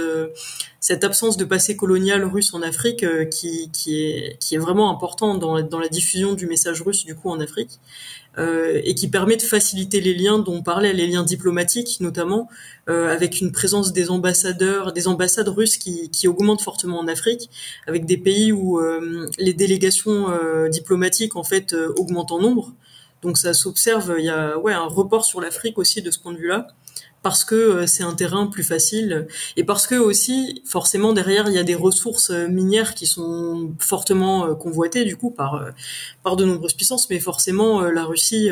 [0.80, 5.36] cette absence de passé colonial russe en Afrique qui qui est qui est vraiment important
[5.36, 7.80] dans la, dans la diffusion du message russe du coup en Afrique.
[8.38, 12.48] Euh, et qui permet de faciliter les liens dont on parlait, les liens diplomatiques notamment,
[12.88, 17.50] euh, avec une présence des ambassadeurs, des ambassades russes qui, qui augmentent fortement en Afrique,
[17.88, 20.28] avec des pays où euh, les délégations
[20.70, 22.74] diplomatiques en fait augmentent en nombre.
[23.22, 26.32] Donc ça s'observe, il y a ouais un report sur l'Afrique aussi de ce point
[26.32, 26.68] de vue-là
[27.22, 31.54] parce que euh, c'est un terrain plus facile et parce que aussi forcément derrière il
[31.54, 35.66] y a des ressources euh, minières qui sont fortement euh, convoitées du coup par
[36.22, 37.10] par de nombreuses puissances.
[37.10, 38.50] Mais forcément la Russie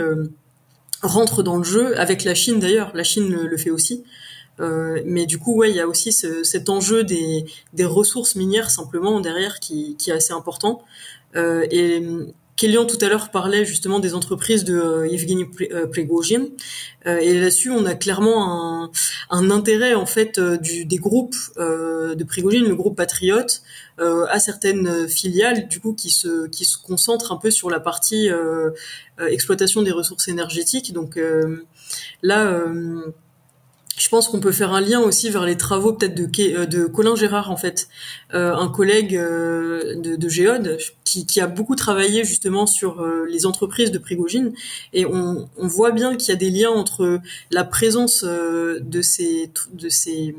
[1.03, 2.91] rentre dans le jeu avec la Chine d'ailleurs.
[2.95, 4.05] La Chine le, fait aussi.
[4.59, 8.71] Mais du coup ouais il y a aussi ce, cet enjeu des des ressources minières
[8.71, 10.83] simplement derrière qui qui est assez important.
[11.35, 12.03] Et
[12.57, 15.87] Kélian tout à l'heure parlait justement des entreprises de euh, Evgeny euh,
[17.07, 18.91] euh, et là-dessus on a clairement
[19.31, 23.63] un, intérêt en fait du, des groupes de Prigozhin, le groupe Patriote,
[23.99, 28.29] à certaines filiales du coup qui se qui concentrent un peu sur la partie
[29.19, 30.93] exploitation des ressources énergétiques.
[30.93, 31.19] Donc
[32.23, 32.65] là
[33.97, 36.85] je pense qu'on peut faire un lien aussi vers les travaux peut-être de, euh, de
[36.87, 37.89] Colin Gérard en fait,
[38.35, 43.47] euh, un collègue euh, de, de Géode qui, qui, a beaucoup travaillé justement sur les
[43.47, 44.53] entreprises de Prigogine.
[44.93, 47.21] Et on, on voit bien qu'il y a des liens entre
[47.51, 50.35] la présence de ces de ces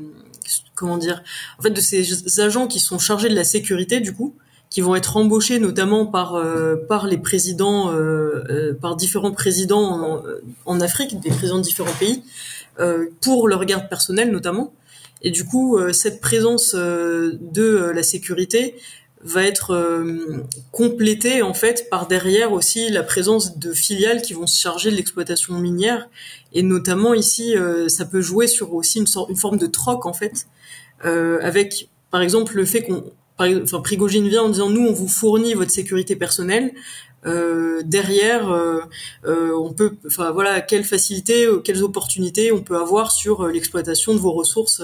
[0.74, 1.22] comment dire
[1.58, 4.34] en fait de ces agents qui sont chargés de la sécurité du coup
[4.70, 6.40] qui vont être embauchés notamment par
[6.88, 7.92] par les présidents
[8.80, 10.22] par différents présidents en,
[10.66, 12.22] en Afrique des présidents de différents pays.
[12.22, 12.57] euh,
[13.20, 14.72] pour leur garde personnelle notamment.
[15.22, 18.76] Et du coup, euh, cette présence euh, de la sécurité
[19.24, 20.04] va être
[20.70, 24.94] complétée en fait par derrière aussi la présence de filiales qui vont se charger de
[24.94, 26.08] l'exploitation minière
[26.52, 27.56] et notamment ici
[27.88, 30.46] ça peut jouer sur aussi une, une forme de troc en fait
[31.02, 33.10] avec par exemple le fait qu'on
[33.40, 36.72] enfin Prigogine vient en disant nous on vous fournit votre sécurité personnelle
[37.26, 38.80] euh, derrière, euh,
[39.24, 44.18] euh, on peut, enfin voilà, quelles facilités, quelles opportunités on peut avoir sur l'exploitation de
[44.18, 44.82] vos ressources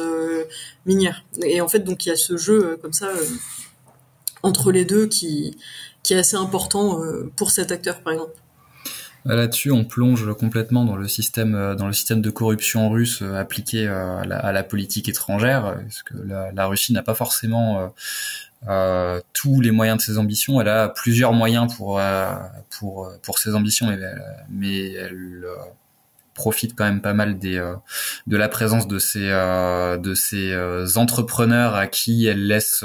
[0.87, 1.24] minières.
[1.43, 3.11] Et en fait, donc il y a ce jeu comme ça
[4.43, 5.57] entre les deux qui
[6.11, 7.01] est assez important
[7.37, 8.32] pour cet acteur, par exemple.
[9.24, 13.87] Bah, là-dessus, on plonge complètement dans le système, dans le système de corruption russe appliqué
[13.87, 16.14] à la, politique étrangère, parce que
[16.53, 17.95] la Russie n'a pas forcément
[18.69, 20.61] euh, tous les moyens de ses ambitions.
[20.61, 22.35] Elle a plusieurs moyens pour euh,
[22.71, 23.95] pour pour ses ambitions,
[24.49, 25.57] mais elle euh,
[26.35, 27.62] profite quand même pas mal des
[28.27, 32.85] de la présence de ces de ces entrepreneurs à qui elle laisse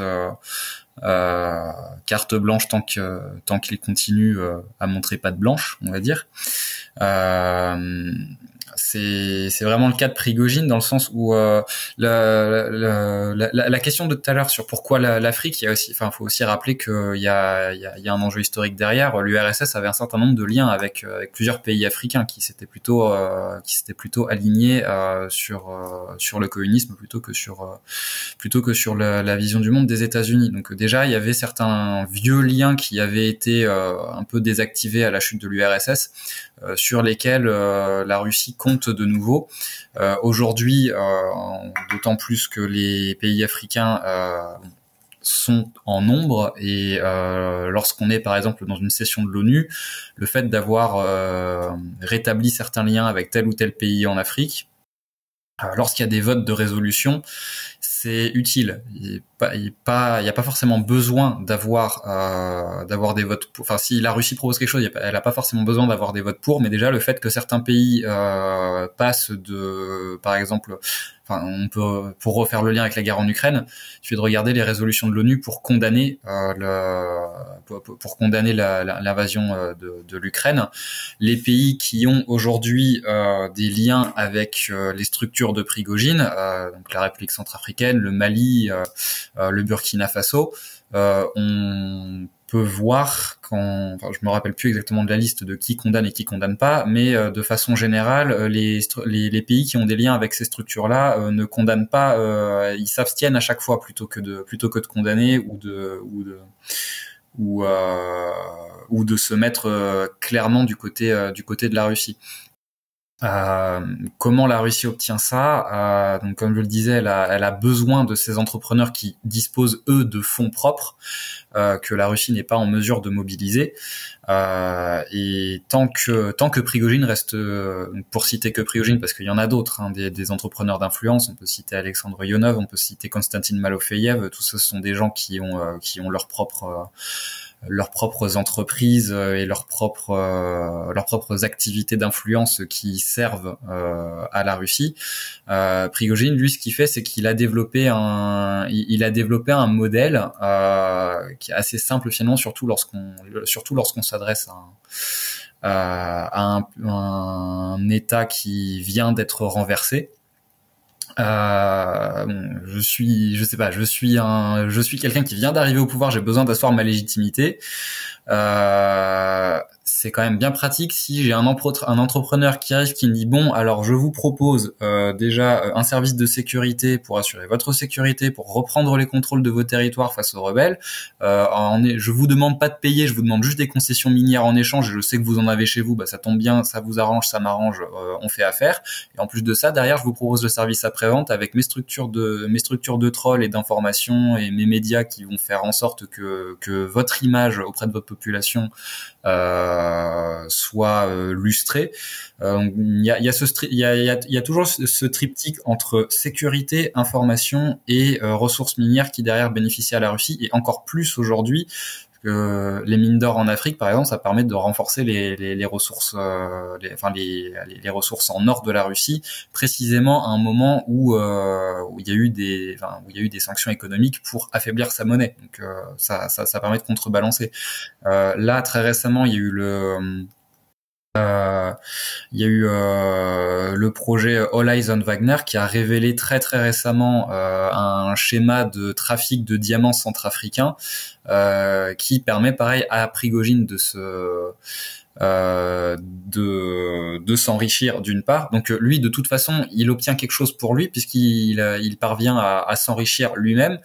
[2.05, 4.39] carte blanche tant que tant qu'ils continuent
[4.79, 6.27] à montrer pas de blanche, on va dire
[8.91, 11.61] c'est vraiment le cas de Prigogine dans le sens où euh,
[11.97, 15.71] la, la, la, la, question de tout à l'heure sur pourquoi l'Afrique, il y a
[15.71, 18.21] aussi, enfin, faut aussi rappeler qu'il y a, il y, a, il y a un
[18.21, 19.17] enjeu historique derrière.
[19.21, 22.65] L'URSS avait un certain nombre de liens avec, euh, avec plusieurs pays africains qui s'étaient
[22.65, 27.79] plutôt euh, qui s'étaient plutôt alignés euh, sur euh, sur le communisme plutôt que sur
[28.37, 30.49] plutôt que sur la, vision du monde des États-Unis.
[30.49, 35.11] Donc déjà, il y avait certains vieux liens qui avaient été un peu désactivés à
[35.11, 36.11] la chute de l'URSS,
[36.75, 39.47] sur lesquels la Russie compte de nouveau.
[39.99, 40.97] Euh, aujourd'hui, euh,
[41.91, 44.53] d'autant plus que les pays africains euh,
[45.21, 46.97] sont en nombre et
[47.67, 49.69] lorsqu'on est par exemple dans une session de l'ONU,
[50.15, 51.05] le fait d'avoir
[51.99, 54.68] rétabli certains liens avec tel ou tel pays en Afrique,
[55.75, 57.21] lorsqu'il y a des votes de résolution,
[57.79, 58.81] c'est utile.
[58.95, 63.51] Il n'y a pas forcément besoin d'avoir euh, d'avoir des votes.
[63.51, 66.21] Pour, enfin, si la Russie propose quelque chose, elle n'a pas forcément besoin d'avoir des
[66.21, 66.61] votes pour.
[66.61, 70.77] Mais déjà, le fait que certains pays euh, passent de, par exemple,
[71.29, 74.53] on peut pour refaire le lien avec la guerre en Ukraine, il suffit de regarder
[74.53, 76.19] les résolutions de l'ONU pour condamner
[79.03, 80.67] l'invasion de, l'Ukraine.
[81.19, 83.03] Les pays qui ont aujourd'hui
[83.55, 88.69] des liens avec les structures de Prigogine, donc la République centrafricaine, le Mali,
[89.37, 90.53] le Burkina Faso,
[90.93, 95.75] on peut voir quand, enfin, je me rappelle plus exactement de la liste de qui
[95.77, 99.65] condamne et qui condamne pas, mais euh, de façon générale, euh, les, les, les, pays
[99.65, 102.17] qui ont des liens avec ces structures-là euh, ne condamnent pas,
[102.77, 106.23] ils s'abstiennent à chaque fois plutôt que de plutôt que de condamner ou de ou
[106.23, 106.39] de
[107.37, 107.63] ou
[108.89, 112.17] ou de se mettre clairement du côté du côté de la Russie.
[113.21, 113.81] Euh,
[114.17, 117.51] comment la Russie obtient ça euh, Donc, comme je le disais, elle a, elle a,
[117.51, 120.95] besoin de ces entrepreneurs qui disposent eux de fonds propres
[121.55, 123.73] euh, que la Russie n'est pas en mesure de mobiliser.
[124.29, 127.35] Euh, et tant que tant que Prigogine reste,
[128.11, 131.29] pour citer que Prigogine, parce qu'il y en a d'autres, hein, des, des, entrepreneurs d'influence,
[131.29, 135.09] on peut citer Alexandre Yonov, on peut citer Konstantin Malofeyev, tous ce sont des gens
[135.09, 136.89] qui ont qui ont leur propre
[137.67, 144.23] leurs propres entreprises euh, et leurs propres euh, leurs propres activités d'influence qui servent euh,
[144.31, 144.95] à la Russie.
[145.49, 149.67] Euh, Prigogine, lui, ce qu'il fait, c'est qu'il a développé un il, a développé un
[149.67, 150.29] modèle
[151.39, 154.47] qui est assez simple finalement, surtout lorsqu'on surtout lorsqu'on s'adresse
[155.61, 160.11] à, à un, un, État qui vient d'être renversé.
[161.17, 162.25] Euh,
[162.65, 165.85] je suis, je sais pas, je suis un, je suis quelqu'un qui vient d'arriver au
[165.85, 166.11] pouvoir.
[166.11, 167.59] J'ai besoin d'asseoir ma légitimité.
[168.27, 169.59] Euh,
[169.99, 173.25] c'est quand même bien pratique si j'ai un, un, entrepreneur qui arrive qui me dit
[173.25, 177.73] bon alors je vous propose euh, déjà euh, un service de sécurité pour assurer votre
[177.73, 180.79] sécurité pour reprendre les contrôles de vos territoires face aux rebelles.
[181.21, 184.45] Euh, en, je vous demande pas de payer je vous demande juste des concessions minières
[184.45, 186.63] en échange et je sais que vous en avez chez vous bah ça tombe bien
[186.63, 188.81] ça vous arrange ça m'arrange euh, on fait affaire.
[189.17, 191.61] Et en plus de ça derrière je vous propose le service après vente avec mes
[191.63, 195.71] structures de mes structures de troll et d'information et mes médias qui vont faire en
[195.71, 198.05] sorte que que votre image auprès de votre
[199.25, 201.91] euh, soit euh, lustré.
[202.41, 209.11] Euh, il y a, a ce toujours ce triptyque entre sécurité, information et ressources minières
[209.11, 211.67] qui derrière bénéficient à la Russie et encore plus aujourd'hui
[212.23, 215.65] que les mines d'or en Afrique, par exemple, ça permet de renforcer les, les, les
[215.65, 219.21] ressources, euh, les, enfin les, les, ressources en or de la Russie,
[219.53, 223.17] précisément à un moment où, euh, où il y a eu des, enfin, où il
[223.17, 225.35] y a eu des sanctions économiques pour affaiblir sa monnaie.
[225.41, 227.51] Donc euh, ça, ça, ça, permet de contrebalancer.
[228.05, 230.25] Euh, là, très récemment, il y a eu le
[231.17, 231.73] euh,
[232.31, 236.39] il y a eu euh, le projet All Eyes on Wagner qui a révélé très
[236.39, 240.75] très récemment euh, un schéma de trafic de diamants centrafricains
[241.97, 244.51] qui permet pareil à Prigogine de se
[245.19, 248.49] de, s'enrichir d'une part.
[248.51, 252.75] Donc lui, de toute façon, il obtient quelque chose pour lui puisqu'il il parvient à
[252.75, 253.79] s'enrichir lui-même.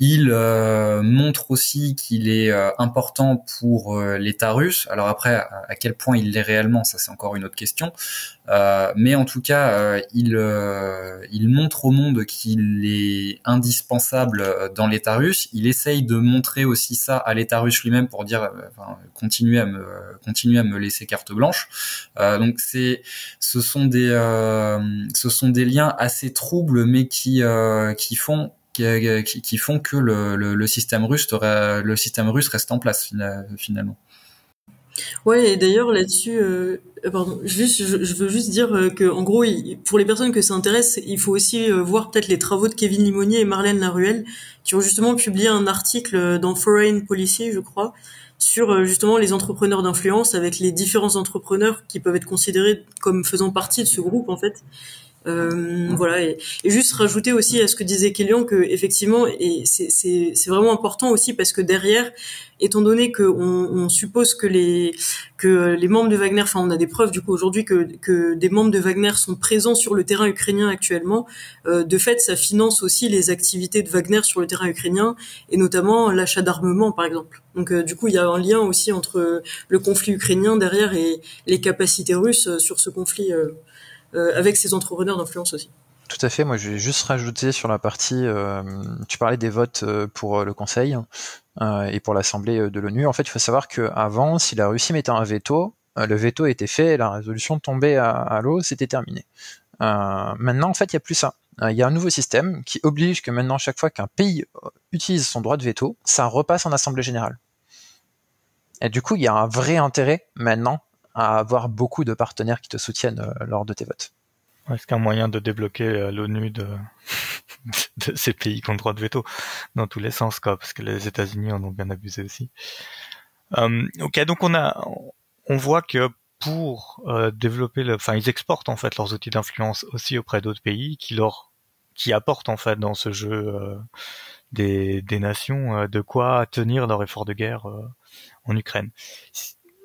[0.00, 4.88] Il euh, montre aussi qu'il est euh, important pour euh, l'État russe.
[4.90, 7.92] Alors après, à, quel point il l'est réellement, ça c'est encore une autre question.
[8.96, 10.36] mais en tout cas, il,
[11.32, 15.48] il montre au monde qu'il est indispensable dans l'État russe.
[15.52, 19.66] Il essaye de montrer aussi ça à l'État russe lui-même pour dire, enfin, continuer à
[19.66, 19.86] me,
[20.24, 21.68] continuer à me laisser carte blanche.
[22.18, 23.02] donc c'est,
[23.40, 24.08] ce sont des,
[25.14, 27.42] ce sont des liens assez troubles, mais qui,
[27.96, 33.10] qui font qui, qui, font que le, système russe le système russe reste en place
[33.56, 33.96] finalement.
[35.24, 36.76] Ouais, et d'ailleurs là-dessus, euh,
[37.10, 39.44] pardon, je, veux juste dire euh, que en gros,
[39.84, 42.74] pour les personnes que ça intéresse, il faut aussi euh, voir peut-être les travaux de
[42.74, 44.24] Kevin Limonier et Marlène Laruelle,
[44.62, 47.92] qui ont justement publié un article dans Foreign Policy, je crois,
[48.38, 53.50] sur justement les entrepreneurs d'influence avec les différents entrepreneurs qui peuvent être considérés comme faisant
[53.50, 54.62] partie de ce groupe en fait
[55.26, 60.48] euh, voilà et, juste rajouter aussi à ce que disait Kélian que effectivement et c'est
[60.48, 62.10] vraiment important aussi parce que derrière
[62.60, 64.94] étant donné que on, suppose que les
[65.36, 68.34] que les membres de Wagner enfin on a des preuves du coup aujourd'hui que que
[68.34, 71.26] des membres de Wagner sont présents sur le terrain ukrainien actuellement
[71.66, 75.16] euh, de fait ça finance aussi les activités de Wagner sur le terrain ukrainien
[75.50, 77.42] et notamment l'achat d'armement par exemple.
[77.54, 80.94] Donc euh, du coup il y a un lien aussi entre le conflit ukrainien derrière
[80.94, 83.52] et les capacités russes sur ce conflit euh,
[84.14, 85.70] avec ces entrepreneurs d'influence aussi.
[86.08, 86.44] Tout à fait.
[86.44, 88.26] Moi, je vais juste rajouter sur la partie.
[88.26, 88.62] Euh,
[89.08, 90.96] tu parlais des votes euh, pour le Conseil
[91.60, 93.06] et pour l'Assemblée de l'ONU.
[93.06, 96.66] En fait, il faut savoir qu'avant, si la Russie mettait un veto, le veto était
[96.66, 99.24] fait, la résolution tombait à, l'eau, c'était terminé.
[99.78, 101.34] maintenant, en fait, il n'y a plus ça.
[101.62, 104.44] Il y a un nouveau système qui oblige que maintenant, chaque fois qu'un pays
[104.90, 107.38] utilise son droit de veto, ça repasse en Assemblée générale.
[108.80, 110.80] Et du coup, il y a un vrai intérêt maintenant
[111.14, 114.12] à avoir beaucoup de partenaires qui te soutiennent euh, lors de tes votes.
[114.72, 116.66] Est-ce qu'un moyen de débloquer l'ONU de,
[118.14, 119.24] ces pays qui ont droit de veto
[119.74, 122.50] dans tous les sens, quoi, parce que les États-Unis en ont bien abusé aussi.
[123.58, 124.86] Euh, ok, donc on a,
[125.46, 126.08] on voit que
[126.40, 130.62] pour euh, développer le, enfin ils exportent en fait leurs outils d'influence aussi auprès d'autres
[130.62, 131.52] pays qui leur,
[131.94, 133.78] qui apportent en fait dans ce jeu euh,
[134.52, 137.66] des, des nations euh, de quoi tenir leur effort de guerre
[138.44, 138.90] en Ukraine.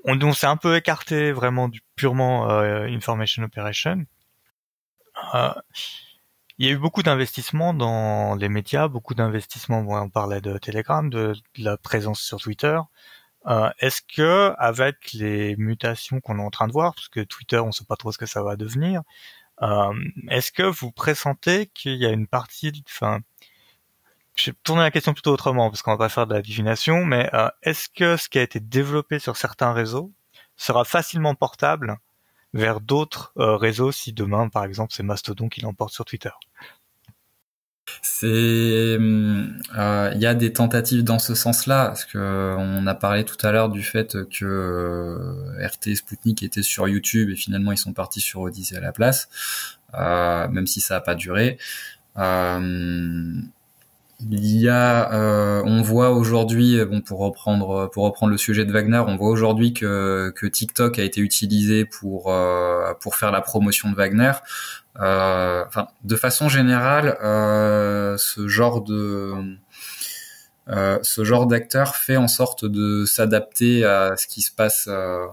[0.06, 4.06] On, s'est un peu écarté vraiment du purement information operation.
[6.58, 9.82] Il y a eu beaucoup d'investissements dans les médias, beaucoup d'investissements.
[9.82, 12.78] Bon, on parlait de Telegram, de, de la présence sur Twitter.
[13.48, 17.60] Euh, Est-ce que avec les mutations qu'on est en train de voir, parce que Twitter,
[17.60, 19.04] on ne sait pas trop ce que ça va devenir,
[19.62, 19.94] euh,
[20.30, 23.20] est-ce que vous pressentez qu'il y a une partie, enfin,
[24.40, 27.04] je vais tourner la question plutôt autrement, parce qu'on va pas faire de la divination,
[27.06, 30.12] mais euh, est-ce que ce qui a été développé sur certains réseaux
[30.56, 31.98] sera facilement portable
[32.54, 36.32] vers d'autres euh, réseaux si demain, par exemple, c'est Mastodon qui l'emporte sur Twitter?
[38.02, 43.26] C'est, euh, il y a des tentatives dans ce sens-là, parce que on a parlé
[43.26, 47.80] tout à l'heure du fait que RT et Sputnik étaient sur YouTube et finalement ils
[47.80, 49.28] sont partis sur Odyssey à la place,
[49.94, 51.58] même si ça n'a pas duré.
[54.30, 59.02] Il y a, on voit aujourd'hui, bon pour reprendre pour reprendre le sujet de Wagner,
[59.08, 62.34] on voit aujourd'hui que, que TikTok a été utilisé pour
[63.00, 64.34] pour faire la promotion de Wagner.
[65.00, 65.64] Euh,
[66.04, 69.58] de façon générale, euh, ce genre de
[70.70, 75.26] euh, ce genre d'acteur fait en sorte de s'adapter à ce qui se passe euh,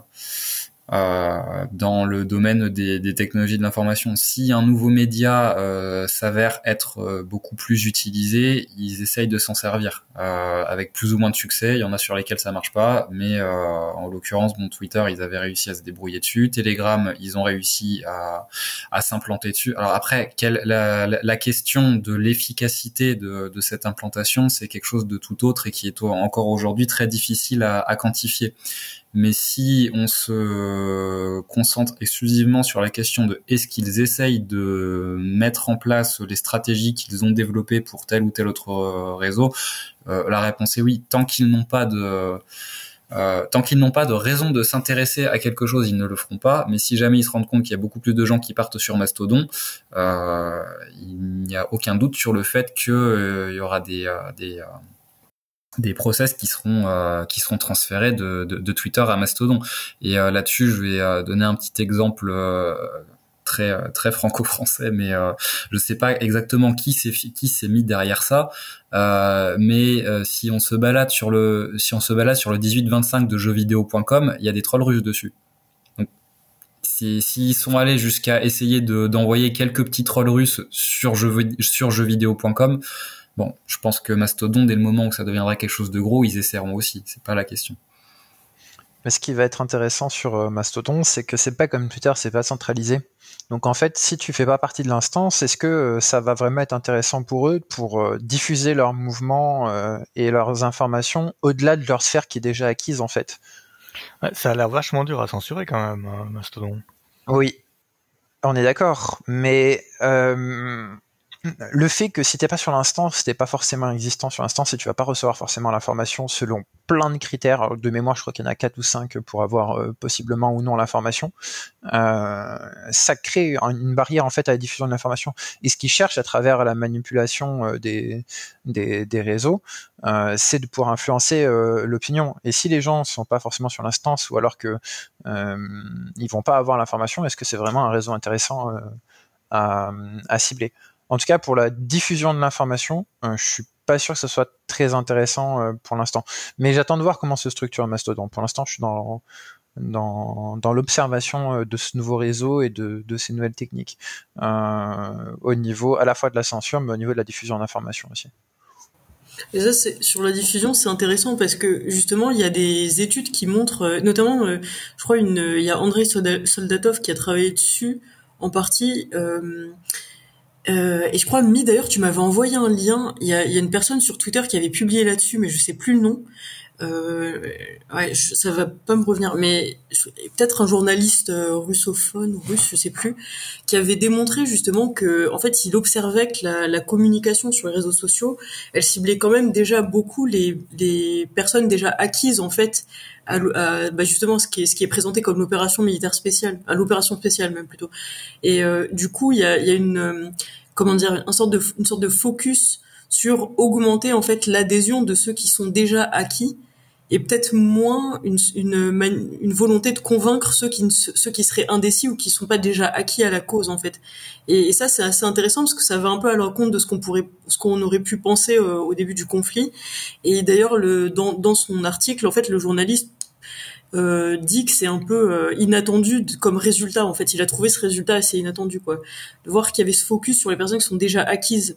[0.91, 4.15] dans le domaine des, des technologies de l'information.
[4.17, 9.55] Si un nouveau média euh, s'avère être euh, beaucoup plus utilisé, ils essayent de s'en
[9.55, 11.75] servir euh, avec plus ou moins de succès.
[11.75, 15.05] Il y en a sur lesquels ça marche pas, mais euh, en l'occurrence, bon, Twitter,
[15.11, 16.51] ils avaient réussi à se débrouiller dessus.
[16.51, 18.49] Telegram, ils ont réussi à,
[18.91, 19.75] à s'implanter dessus.
[19.77, 25.07] Alors après, quelle, la, la, question de l'efficacité de, de, cette implantation, c'est quelque chose
[25.07, 28.55] de tout autre et qui est encore aujourd'hui très difficile à, à quantifier.
[29.17, 35.71] Mais si on se concentre exclusivement sur la question de est-ce qu'ils essayent de mettre
[35.71, 39.55] en place les stratégies qu'ils ont développées pour tel ou tel autre euh, réseau,
[40.07, 41.03] euh, la réponse est oui.
[41.09, 42.39] Tant qu'ils n'ont pas de
[43.13, 46.17] euh, tant qu'ils n'ont pas de raison de s'intéresser à quelque chose, ils ne le
[46.17, 46.67] feront pas.
[46.69, 48.53] Mais si jamais ils se rendent compte qu'il y a beaucoup plus de gens qui
[48.53, 49.47] partent sur Mastodon,
[49.97, 50.63] euh,
[51.01, 51.17] il
[51.47, 54.61] n'y a aucun doute sur le fait qu'il euh, y aura des, des
[55.79, 59.61] des process qui seront euh, qui seront transférés de, de, de, Twitter à Mastodon.
[60.01, 62.33] Et euh, là-dessus, je vais euh, donner un petit exemple
[63.45, 65.13] très très franco-français, mais
[65.71, 68.51] je sais pas exactement qui s'est qui s'est mis derrière ça.
[69.59, 73.39] mais si on se balade sur le si on se balade sur le 1825 de
[73.39, 75.33] jeuxvideo.com, il y a des trolls russes dessus.
[76.83, 82.81] S'ils sont allés jusqu'à essayer de d'envoyer quelques petits trolls russes sur jeux sur jeuxvideo.com,
[83.37, 86.25] Bon, je pense que Mastodon, dès le moment où ça deviendra quelque chose de gros,
[86.25, 87.03] ils essaieront aussi.
[87.07, 87.77] C'est pas la question.
[89.05, 92.13] Mais ce qui va être intéressant sur euh, Mastodon, c'est que c'est pas comme Twitter,
[92.17, 93.09] c'est pas centralisé.
[93.51, 96.35] Donc en fait, si tu fais pas partie de l'instance, est-ce que euh, ça va
[96.35, 99.71] vraiment être intéressant pour eux pour euh, diffuser leurs mouvements
[100.17, 103.39] et leurs informations au-delà de leur sphère qui est déjà acquise en fait?
[104.33, 106.83] Ça a l'air vachement dur à censurer quand même, Mastodon.
[107.29, 107.57] Oui,
[108.43, 109.85] on est d'accord, mais
[111.59, 114.77] le fait que si t'es pas sur l'instance, t'es pas forcément existant sur l'instance et
[114.77, 117.77] tu vas pas recevoir forcément l'information selon plein de critères.
[117.77, 120.53] de mémoire, je crois qu'il y en a quatre ou cinq pour avoir euh, possiblement
[120.55, 121.33] ou non l'information.
[121.93, 122.59] Euh,
[122.91, 125.35] ça crée une barrière en fait à la diffusion de l'information.
[125.63, 128.25] Et ce qu'ils cherchent à travers la manipulation euh, des,
[129.21, 129.63] réseaux,
[130.37, 131.47] c'est de pouvoir influencer
[131.85, 132.35] l'opinion.
[132.45, 134.79] Et si les gens sont pas forcément sur l'instance ou alors que
[135.25, 138.71] ils vont pas avoir l'information, est-ce que c'est vraiment un réseau intéressant
[139.51, 140.73] à cibler?
[141.09, 144.29] En tout cas, pour la diffusion de l'information, euh, je suis pas sûr que ce
[144.29, 146.25] soit très intéressant euh, pour l'instant.
[146.59, 148.29] Mais j'attends de voir comment se structure Mastodon.
[148.29, 153.55] Pour l'instant, je suis dans l'observation euh, de ce nouveau réseau et de, ces nouvelles
[153.55, 153.97] techniques
[154.43, 157.59] euh, au niveau à la fois de la censure mais au niveau de la diffusion
[157.59, 158.29] d'informations aussi.
[159.53, 163.31] Et ça, sur la diffusion, c'est intéressant parce que justement, il y a des études
[163.33, 168.01] qui montrent, notamment, je crois, une, il y a André Soldatov qui a travaillé dessus
[168.41, 169.11] en partie.
[170.69, 173.15] Euh, et je crois, Mi, d'ailleurs, tu m'avais envoyé un lien.
[173.21, 175.59] Il y a, y a une personne sur Twitter qui avait publié là-dessus, mais je
[175.59, 176.25] sais plus le nom,
[176.83, 177.41] euh,
[177.95, 179.79] ouais, ça va pas me revenir, mais
[180.37, 183.17] peut-être un journaliste euh, russophone ou russe, je sais plus,
[183.67, 187.75] qui avait démontré justement que, en fait, il observait que la, la communication sur les
[187.75, 188.39] réseaux sociaux,
[188.73, 192.85] elle ciblait quand même déjà beaucoup les, les personnes déjà acquises en fait
[193.27, 196.75] à, bah justement ce qui est ce qui est présenté comme l'opération militaire spéciale, à
[196.75, 197.91] l'opération spéciale même plutôt.
[198.43, 200.31] Et euh, du coup, il y a, y a une euh,
[200.75, 205.15] comment dire une sorte de une sorte de focus sur augmenter en fait l'adhésion de
[205.15, 206.57] ceux qui sont déjà acquis
[207.11, 208.75] et peut-être moins une, une,
[209.41, 212.87] une, volonté de convaincre ceux qui, ceux qui seraient indécis ou qui sont pas déjà
[212.87, 214.01] acquis à la cause en fait.
[214.49, 216.87] Et, ça c'est assez intéressant parce que ça va un peu à l'encontre de ce
[216.87, 219.71] qu'on pourrait, ce qu'on aurait pu penser euh, au début du conflit.
[220.25, 223.11] Et d'ailleurs le dans, dans son article en fait le journaliste
[223.95, 227.35] euh, dit que c'est un peu euh, inattendu comme résultat en fait.
[227.35, 229.01] Il a trouvé ce résultat assez inattendu quoi.
[229.45, 231.77] De voir qu'il y avait ce focus sur les personnes qui sont déjà acquises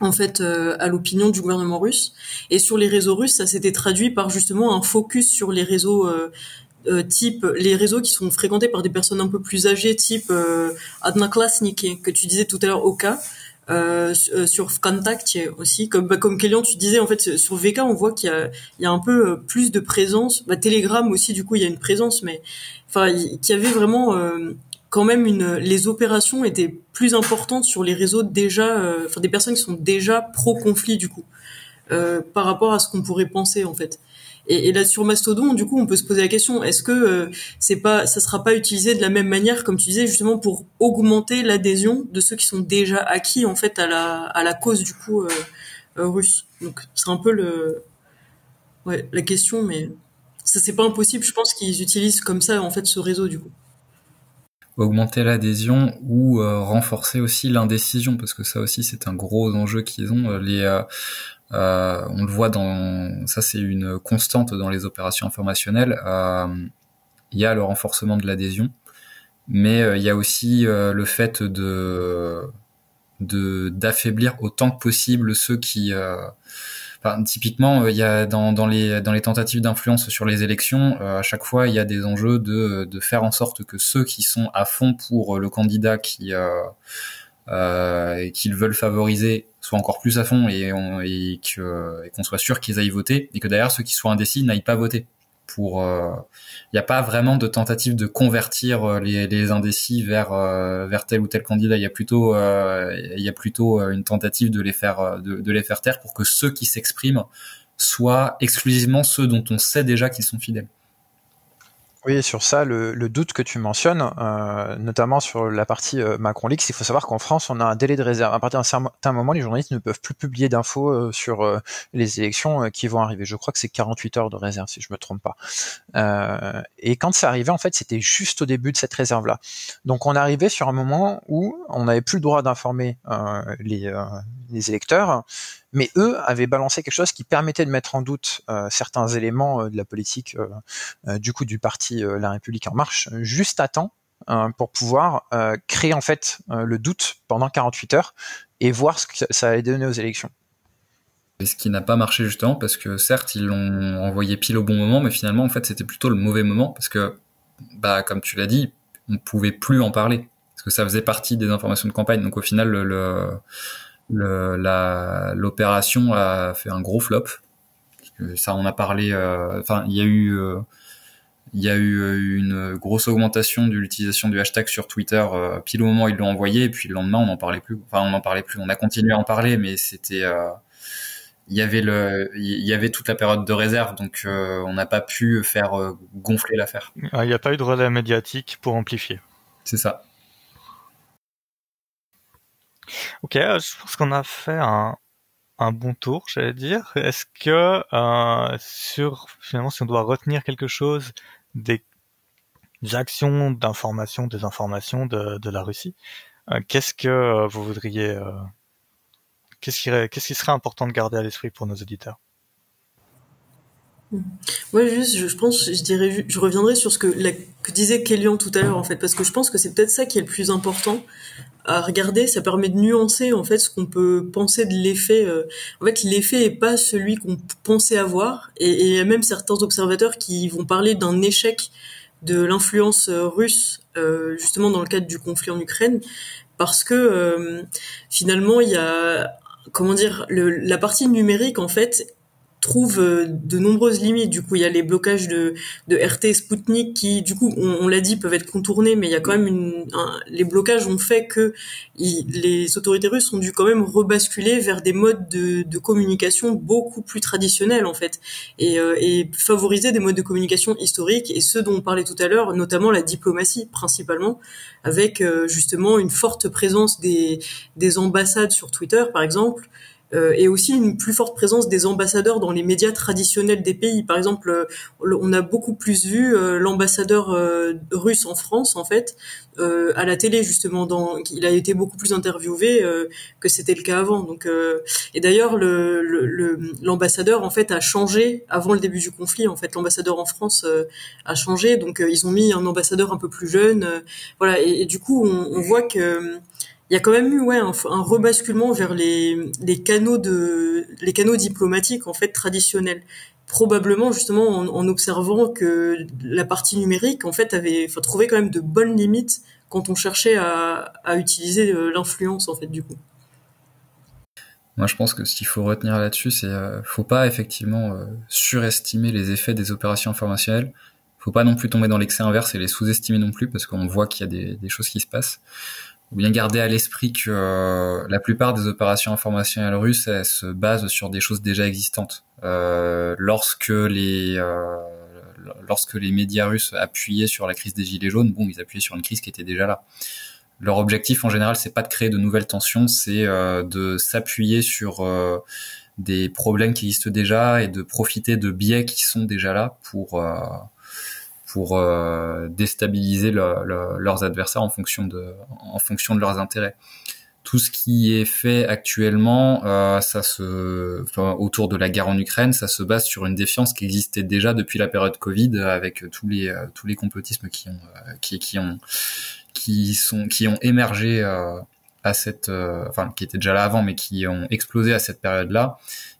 [0.00, 2.12] en fait euh, à l'opinion du gouvernement russe.
[2.50, 6.06] Et sur les réseaux russes, ça s'était traduit par justement un focus sur les réseaux
[6.06, 6.30] euh,
[6.88, 10.30] euh, type les réseaux qui sont fréquentés par des personnes un peu plus âgées, type
[10.30, 13.18] euh, Adnaklasniki que tu disais tout à l'heure au cas.
[13.68, 17.94] Euh, sur Vkontakte aussi, comme bah, comme Kélian, tu disais en fait sur VK, on
[17.94, 18.48] voit qu'il y a
[18.78, 20.46] il y a un peu plus de présence.
[20.46, 22.40] Bah, Telegram aussi, du coup, il y a une présence, mais
[22.88, 24.14] enfin, qu'il y avait vraiment
[24.90, 29.28] quand même une les opérations étaient plus importantes sur les réseaux déjà euh, enfin des
[29.28, 31.24] personnes qui sont déjà pro conflit du coup
[31.90, 34.00] euh, par rapport à ce qu'on pourrait penser en fait.
[34.48, 36.92] Et, et, là sur Mastodon du coup on peut se poser la question est-ce que
[36.92, 40.38] euh, c'est pas ça sera pas utilisé de la même manière comme tu disais justement
[40.38, 44.54] pour augmenter l'adhésion de ceux qui sont déjà acquis en fait à la à la
[44.54, 45.28] cause du coup euh,
[45.98, 46.46] euh, russe?
[46.60, 47.82] Donc c'est un peu le
[48.84, 49.90] ouais la question mais
[50.44, 51.24] ça c'est pas impossible.
[51.24, 53.50] Je pense qu'ils utilisent comme ça en fait ce réseau du coup
[54.76, 59.82] augmenter l'adhésion ou euh, renforcer aussi l'indécision parce que ça aussi c'est un gros enjeu
[59.82, 60.82] qu'ils ont euh, les euh,
[61.52, 65.98] euh, on le voit dans ça c'est une constante dans les opérations informationnelles
[67.32, 68.70] il y a le renforcement de l'adhésion
[69.48, 72.42] mais il y a aussi le fait de
[73.20, 75.92] de d'affaiblir autant que possible ceux qui
[77.24, 81.44] typiquement, euh, il y a dans, les, tentatives d'influence sur les élections, euh, à chaque
[81.44, 84.64] fois, il y a des enjeux de, faire en sorte que ceux qui sont à
[84.64, 86.32] fond pour le candidat qui
[87.48, 90.72] euh, qu'ils veulent favoriser soient encore plus à fond et,
[91.04, 94.62] et qu'on soit sûr qu'ils aillent voter et que d'ailleurs ceux qui soient indécis n'aillent
[94.62, 95.06] pas voter
[95.46, 96.16] pour il euh,
[96.72, 101.20] n'y a pas vraiment de tentative de convertir euh, les, indécis vers euh, vers tel
[101.20, 101.76] ou tel candidat.
[101.76, 105.62] Il y a plutôt il y a plutôt une tentative de les faire de les
[105.62, 107.24] faire taire pour que ceux qui s'expriment
[107.76, 110.68] soient exclusivement ceux dont on sait déjà qu'ils sont fidèles
[112.06, 116.46] oui, sur ça, le, doute que tu mentionnes, euh, notamment sur la partie euh, Macron
[116.46, 118.32] Leaks, il faut savoir qu'en France, on a un délai de réserve.
[118.32, 121.60] À partir d'un certain moment, les journalistes ne peuvent plus publier d'infos euh, sur
[121.92, 123.24] les élections qui vont arriver.
[123.24, 125.36] Je crois que c'est 48 heures de réserve, si je me trompe pas.
[126.78, 129.40] et quand c'est arrivé, en fait, c'était juste au début de cette réserve-là.
[129.84, 132.98] Donc, on arrivait sur un moment où on n'avait plus le droit d'informer
[133.58, 135.24] les électeurs
[135.76, 139.60] mais eux avaient balancé quelque chose qui permettait de mettre en doute euh, certains éléments
[139.60, 140.34] euh, de la politique
[141.06, 143.92] euh, du coup du parti La République en marche juste à temps
[144.56, 145.28] pour pouvoir
[145.68, 148.14] créer en fait le doute pendant 48 heures
[148.60, 150.30] et voir ce que ça allait donner aux élections.
[151.38, 154.64] Et ce qui n'a pas marché justement parce que certes ils l'ont envoyé pile au
[154.64, 157.18] bon moment, mais finalement en fait c'était plutôt le mauvais moment parce que
[157.78, 158.72] bah comme tu l'as dit,
[159.08, 162.22] on pouvait plus en parler parce que ça faisait partie des informations de campagne.
[162.22, 163.38] Donc au final le
[164.10, 167.24] l'opération a fait un gros flop.
[168.36, 169.12] Ça, on a parlé.
[169.12, 170.60] Euh, enfin, il y a eu, euh,
[171.52, 175.24] il y a eu euh, une grosse augmentation de l'utilisation du hashtag sur Twitter.
[175.64, 177.78] pile au moment où ils l'ont envoyé, et puis le lendemain, on n'en parlait plus.
[177.90, 178.60] Enfin, on n'en parlait plus.
[178.60, 180.24] On a continué à en parler, mais c'était
[181.48, 184.86] il y avait le il y avait toute la période de réserve donc on n'a
[184.86, 186.92] pas pu faire gonfler l'affaire.
[187.12, 189.20] Ah, il n'y a pas eu de relais médiatique pour amplifier.
[189.64, 190.04] C'est ça.
[193.22, 194.96] Ok, euh, je pense qu'on a fait un,
[195.72, 196.92] bon tour, j'allais dire.
[196.96, 201.12] Est-ce que euh, sur finalement, si on doit retenir quelque chose
[201.54, 201.82] des,
[202.92, 205.94] actions d'information, des informations de, la Russie,
[206.50, 208.18] euh, qu'est-ce que vous voudriez,
[209.60, 212.20] qu'est-ce qui, serait important de garder à l'esprit pour nos auditeurs?
[214.72, 217.08] Ouais, juste, je, pense, je dirais, je reviendrai sur ce que,
[217.62, 219.90] que disait Kélian tout à l'heure, en fait, parce que je pense que c'est peut-être
[219.90, 221.02] ça qui est le plus important
[221.66, 222.26] à regarder.
[222.26, 225.24] Ça permet de nuancer, en fait, ce qu'on peut penser de l'effet.
[225.24, 225.46] Euh,
[225.80, 229.54] en fait, l'effet est pas celui qu'on pensait avoir, et il y a même certains
[229.62, 231.70] observateurs qui vont parler d'un échec
[232.22, 236.00] de l'influence euh, russe, euh, justement dans le cadre du conflit en Ukraine,
[236.56, 237.64] parce que
[238.08, 239.36] finalement, il y a,
[239.72, 242.16] comment dire, la partie numérique, en fait,
[242.66, 244.30] trouve de nombreuses limites.
[244.30, 245.54] Du coup, il y a les blocages de,
[245.86, 249.14] de RT Sputnik qui, du coup, on, l'a dit, peuvent être contournés, mais il y
[249.14, 249.86] a quand même une,
[250.28, 251.54] les blocages ont fait que
[251.96, 257.02] les autorités russes ont dû quand même rebasculer vers des modes de, de communication beaucoup
[257.02, 258.20] plus traditionnels en fait,
[258.58, 262.26] et, et favoriser des modes de communication historiques et ceux dont on parlait tout à
[262.26, 264.40] l'heure, notamment la diplomatie principalement,
[264.82, 267.38] avec justement une forte présence des,
[267.76, 269.68] des ambassades sur Twitter par exemple,
[270.14, 274.04] euh, et aussi une plus forte présence des ambassadeurs dans les médias traditionnels des pays.
[274.04, 274.64] Par exemple, euh,
[275.00, 277.36] on a beaucoup plus vu euh, l'ambassadeur
[277.90, 279.16] russe en France, en fait,
[279.58, 280.86] à la télé justement.
[280.86, 282.84] Dans, il a été beaucoup plus interviewé
[283.40, 284.20] que c'était le cas avant.
[284.20, 284.48] Donc,
[285.14, 285.56] et d'ailleurs,
[286.82, 289.48] l'ambassadeur en fait a changé avant le début du conflit.
[289.48, 290.66] En fait, l'ambassadeur en France
[291.24, 291.76] a changé.
[291.76, 294.02] Donc, ils ont mis un ambassadeur un peu plus jeune.
[294.38, 294.60] voilà.
[294.60, 296.40] Et, du coup, on voit que
[296.90, 299.52] il y a quand même eu un, rebasculement vers les,
[299.84, 300.18] canaux
[301.36, 303.02] diplomatiques en fait traditionnels
[303.46, 308.60] probablement justement en, observant que la partie numérique en fait avait trouvé quand même de
[308.60, 312.96] bonnes limites quand on cherchait à, utiliser euh, l'influence en fait du coup.
[314.76, 318.06] Moi, je pense que ce qu'il faut retenir là-dessus, c'est euh, faut pas effectivement euh,
[318.28, 320.72] surestimer les effets des opérations informationnelles.
[321.18, 323.86] Faut pas non plus tomber dans l'excès inverse et les sous-estimer non plus, parce qu'on
[323.86, 325.40] voit qu'il y a des, choses qui se passent
[326.12, 330.46] ou bien garder à l'esprit que euh, la plupart des opérations informationnelles russes elles, se
[330.46, 332.24] basent sur des choses déjà existantes.
[332.44, 334.76] Euh, lorsque les euh,
[335.68, 338.94] lorsque les médias russes appuyaient sur la crise des gilets jaunes, bon, ils appuyaient sur
[338.96, 339.82] une crise qui était déjà là.
[340.60, 345.06] Leur objectif en général, c'est pas de créer de nouvelles tensions, c'est de s'appuyer sur
[345.98, 350.22] des problèmes qui existent déjà et de profiter de biais qui sont déjà là pour
[351.56, 356.76] pour euh, déstabiliser leurs adversaires en fonction de en fonction de leurs intérêts.
[357.44, 362.52] Tout ce qui est fait actuellement, euh, ça se autour de la guerre en Ukraine,
[362.52, 366.28] ça se base sur une défiance qui existait déjà depuis la période Covid, avec tous
[366.28, 367.80] les euh, tous les complotismes qui ont
[368.20, 368.78] qui qui ont
[369.54, 374.26] qui sont qui ont émergé à cette enfin qui étaient déjà là avant mais qui
[374.26, 375.78] ont explosé à cette période-là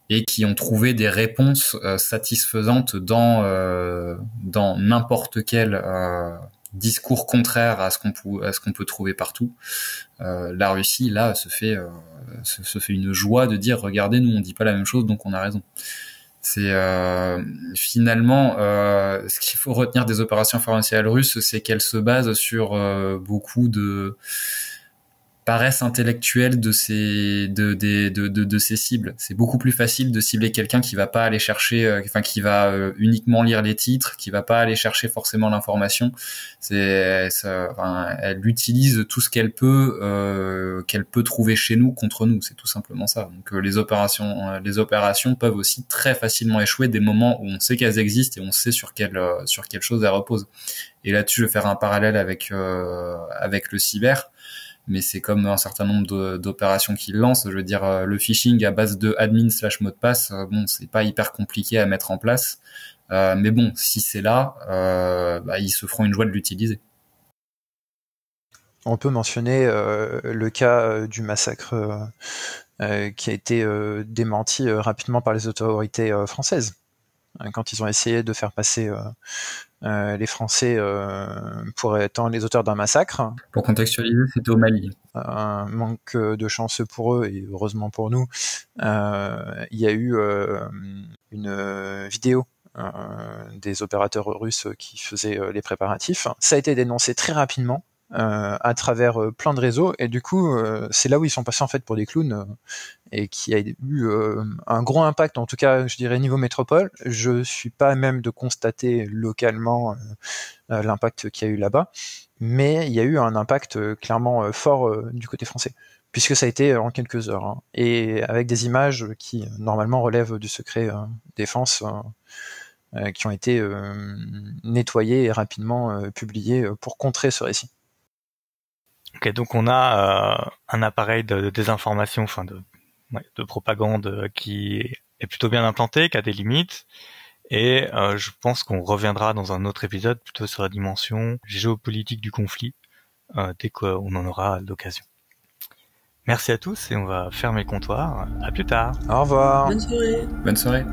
[0.08, 6.36] et qui ont trouvé des réponses euh, satisfaisantes dans euh, dans n'importe quel euh,
[6.72, 9.52] discours contraire à ce qu'on peut à ce qu'on peut trouver partout.
[10.18, 11.76] la Russie là se fait
[12.42, 15.24] se, fait une joie de dire regardez nous on dit pas la même chose donc
[15.24, 15.62] on a raison.
[16.42, 16.70] C'est
[17.74, 22.78] finalement ce qu'il faut retenir des opérations informationnelles russes, c'est qu'elles se basent sur
[23.20, 24.18] beaucoup de
[25.46, 29.14] paresse intellectuelle de ces de de, de, de, ces cibles.
[29.16, 32.40] C'est beaucoup plus facile de cibler quelqu'un qui va pas aller chercher, euh, enfin qui
[32.40, 36.10] va euh, uniquement lire les titres, qui va pas aller chercher forcément l'information.
[36.58, 37.28] C'est,
[37.70, 42.42] enfin, elle utilise tout ce qu'elle peut, euh, qu'elle peut trouver chez nous contre nous.
[42.42, 43.30] C'est tout simplement ça.
[43.32, 47.76] Donc les opérations, les opérations peuvent aussi très facilement échouer des moments où on sait
[47.76, 50.48] qu'elles existent et on sait sur quelle sur quelle chose elles reposent.
[51.04, 54.32] Et là-dessus, je vais faire un parallèle avec avec le cyber
[54.86, 57.46] mais c'est comme un certain nombre d'opérations qu'il lance.
[57.48, 60.46] Je veux dire, euh, le phishing à base de admin slash mot de passe, euh,
[60.46, 62.60] bon, c'est pas hyper compliqué à mettre en place.
[63.10, 64.54] Euh, mais bon, si c'est là,
[65.44, 66.80] bah, ils se feront une joie de l'utiliser.
[68.84, 71.74] On peut mentionner le cas du massacre
[72.78, 73.66] qui a été
[74.06, 76.74] démenti rapidement par les autorités françaises
[77.52, 78.90] quand ils ont essayé de faire passer
[79.82, 81.26] euh, les Français euh,
[81.76, 83.32] pourraient être les auteurs d'un massacre.
[83.52, 84.90] Pour contextualiser, c'était au Mali.
[85.14, 88.26] Un manque de chance pour eux et heureusement pour nous.
[88.82, 90.16] Euh, il y a eu
[91.30, 92.46] une vidéo
[93.54, 96.28] des opérateurs russes qui faisaient les préparatifs.
[96.38, 99.92] Ça a été dénoncé très rapidement euh, à travers euh, plein de réseaux.
[99.98, 102.46] Et du coup euh, c'est là où ils sont passés en fait pour des clowns
[103.10, 104.08] et qui a eu
[104.68, 106.92] un gros impact en tout cas je dirais niveau métropole.
[107.04, 109.96] Je suis pas même de constater localement
[110.68, 111.90] l'impact qu'il y a eu là-bas
[112.40, 115.72] mais il y a eu un impact clairement fort du côté français
[116.12, 120.38] puisque ça a été en quelques heures hein, et avec des images qui normalement relèvent
[120.38, 120.90] du secret
[121.36, 121.82] défense
[123.14, 123.60] qui ont été
[124.64, 127.70] nettoyées et rapidement publiées pour contrer ce récit.
[129.16, 132.60] Ok, donc on a euh, un appareil de, désinformation, enfin de,
[133.36, 134.80] de propagande euh, qui
[135.20, 136.86] est plutôt bien implanté, qui a des limites.
[137.48, 142.20] Et euh, je pense qu'on reviendra dans un autre épisode plutôt sur la dimension géopolitique
[142.20, 142.74] du conflit
[143.58, 145.04] dès qu'on en aura l'occasion.
[146.28, 148.28] Merci à tous et on va fermer le comptoir.
[148.42, 148.92] À plus tard.
[149.08, 149.66] Au revoir.
[149.66, 150.26] Bonne soirée.
[150.44, 150.84] Bonne soirée.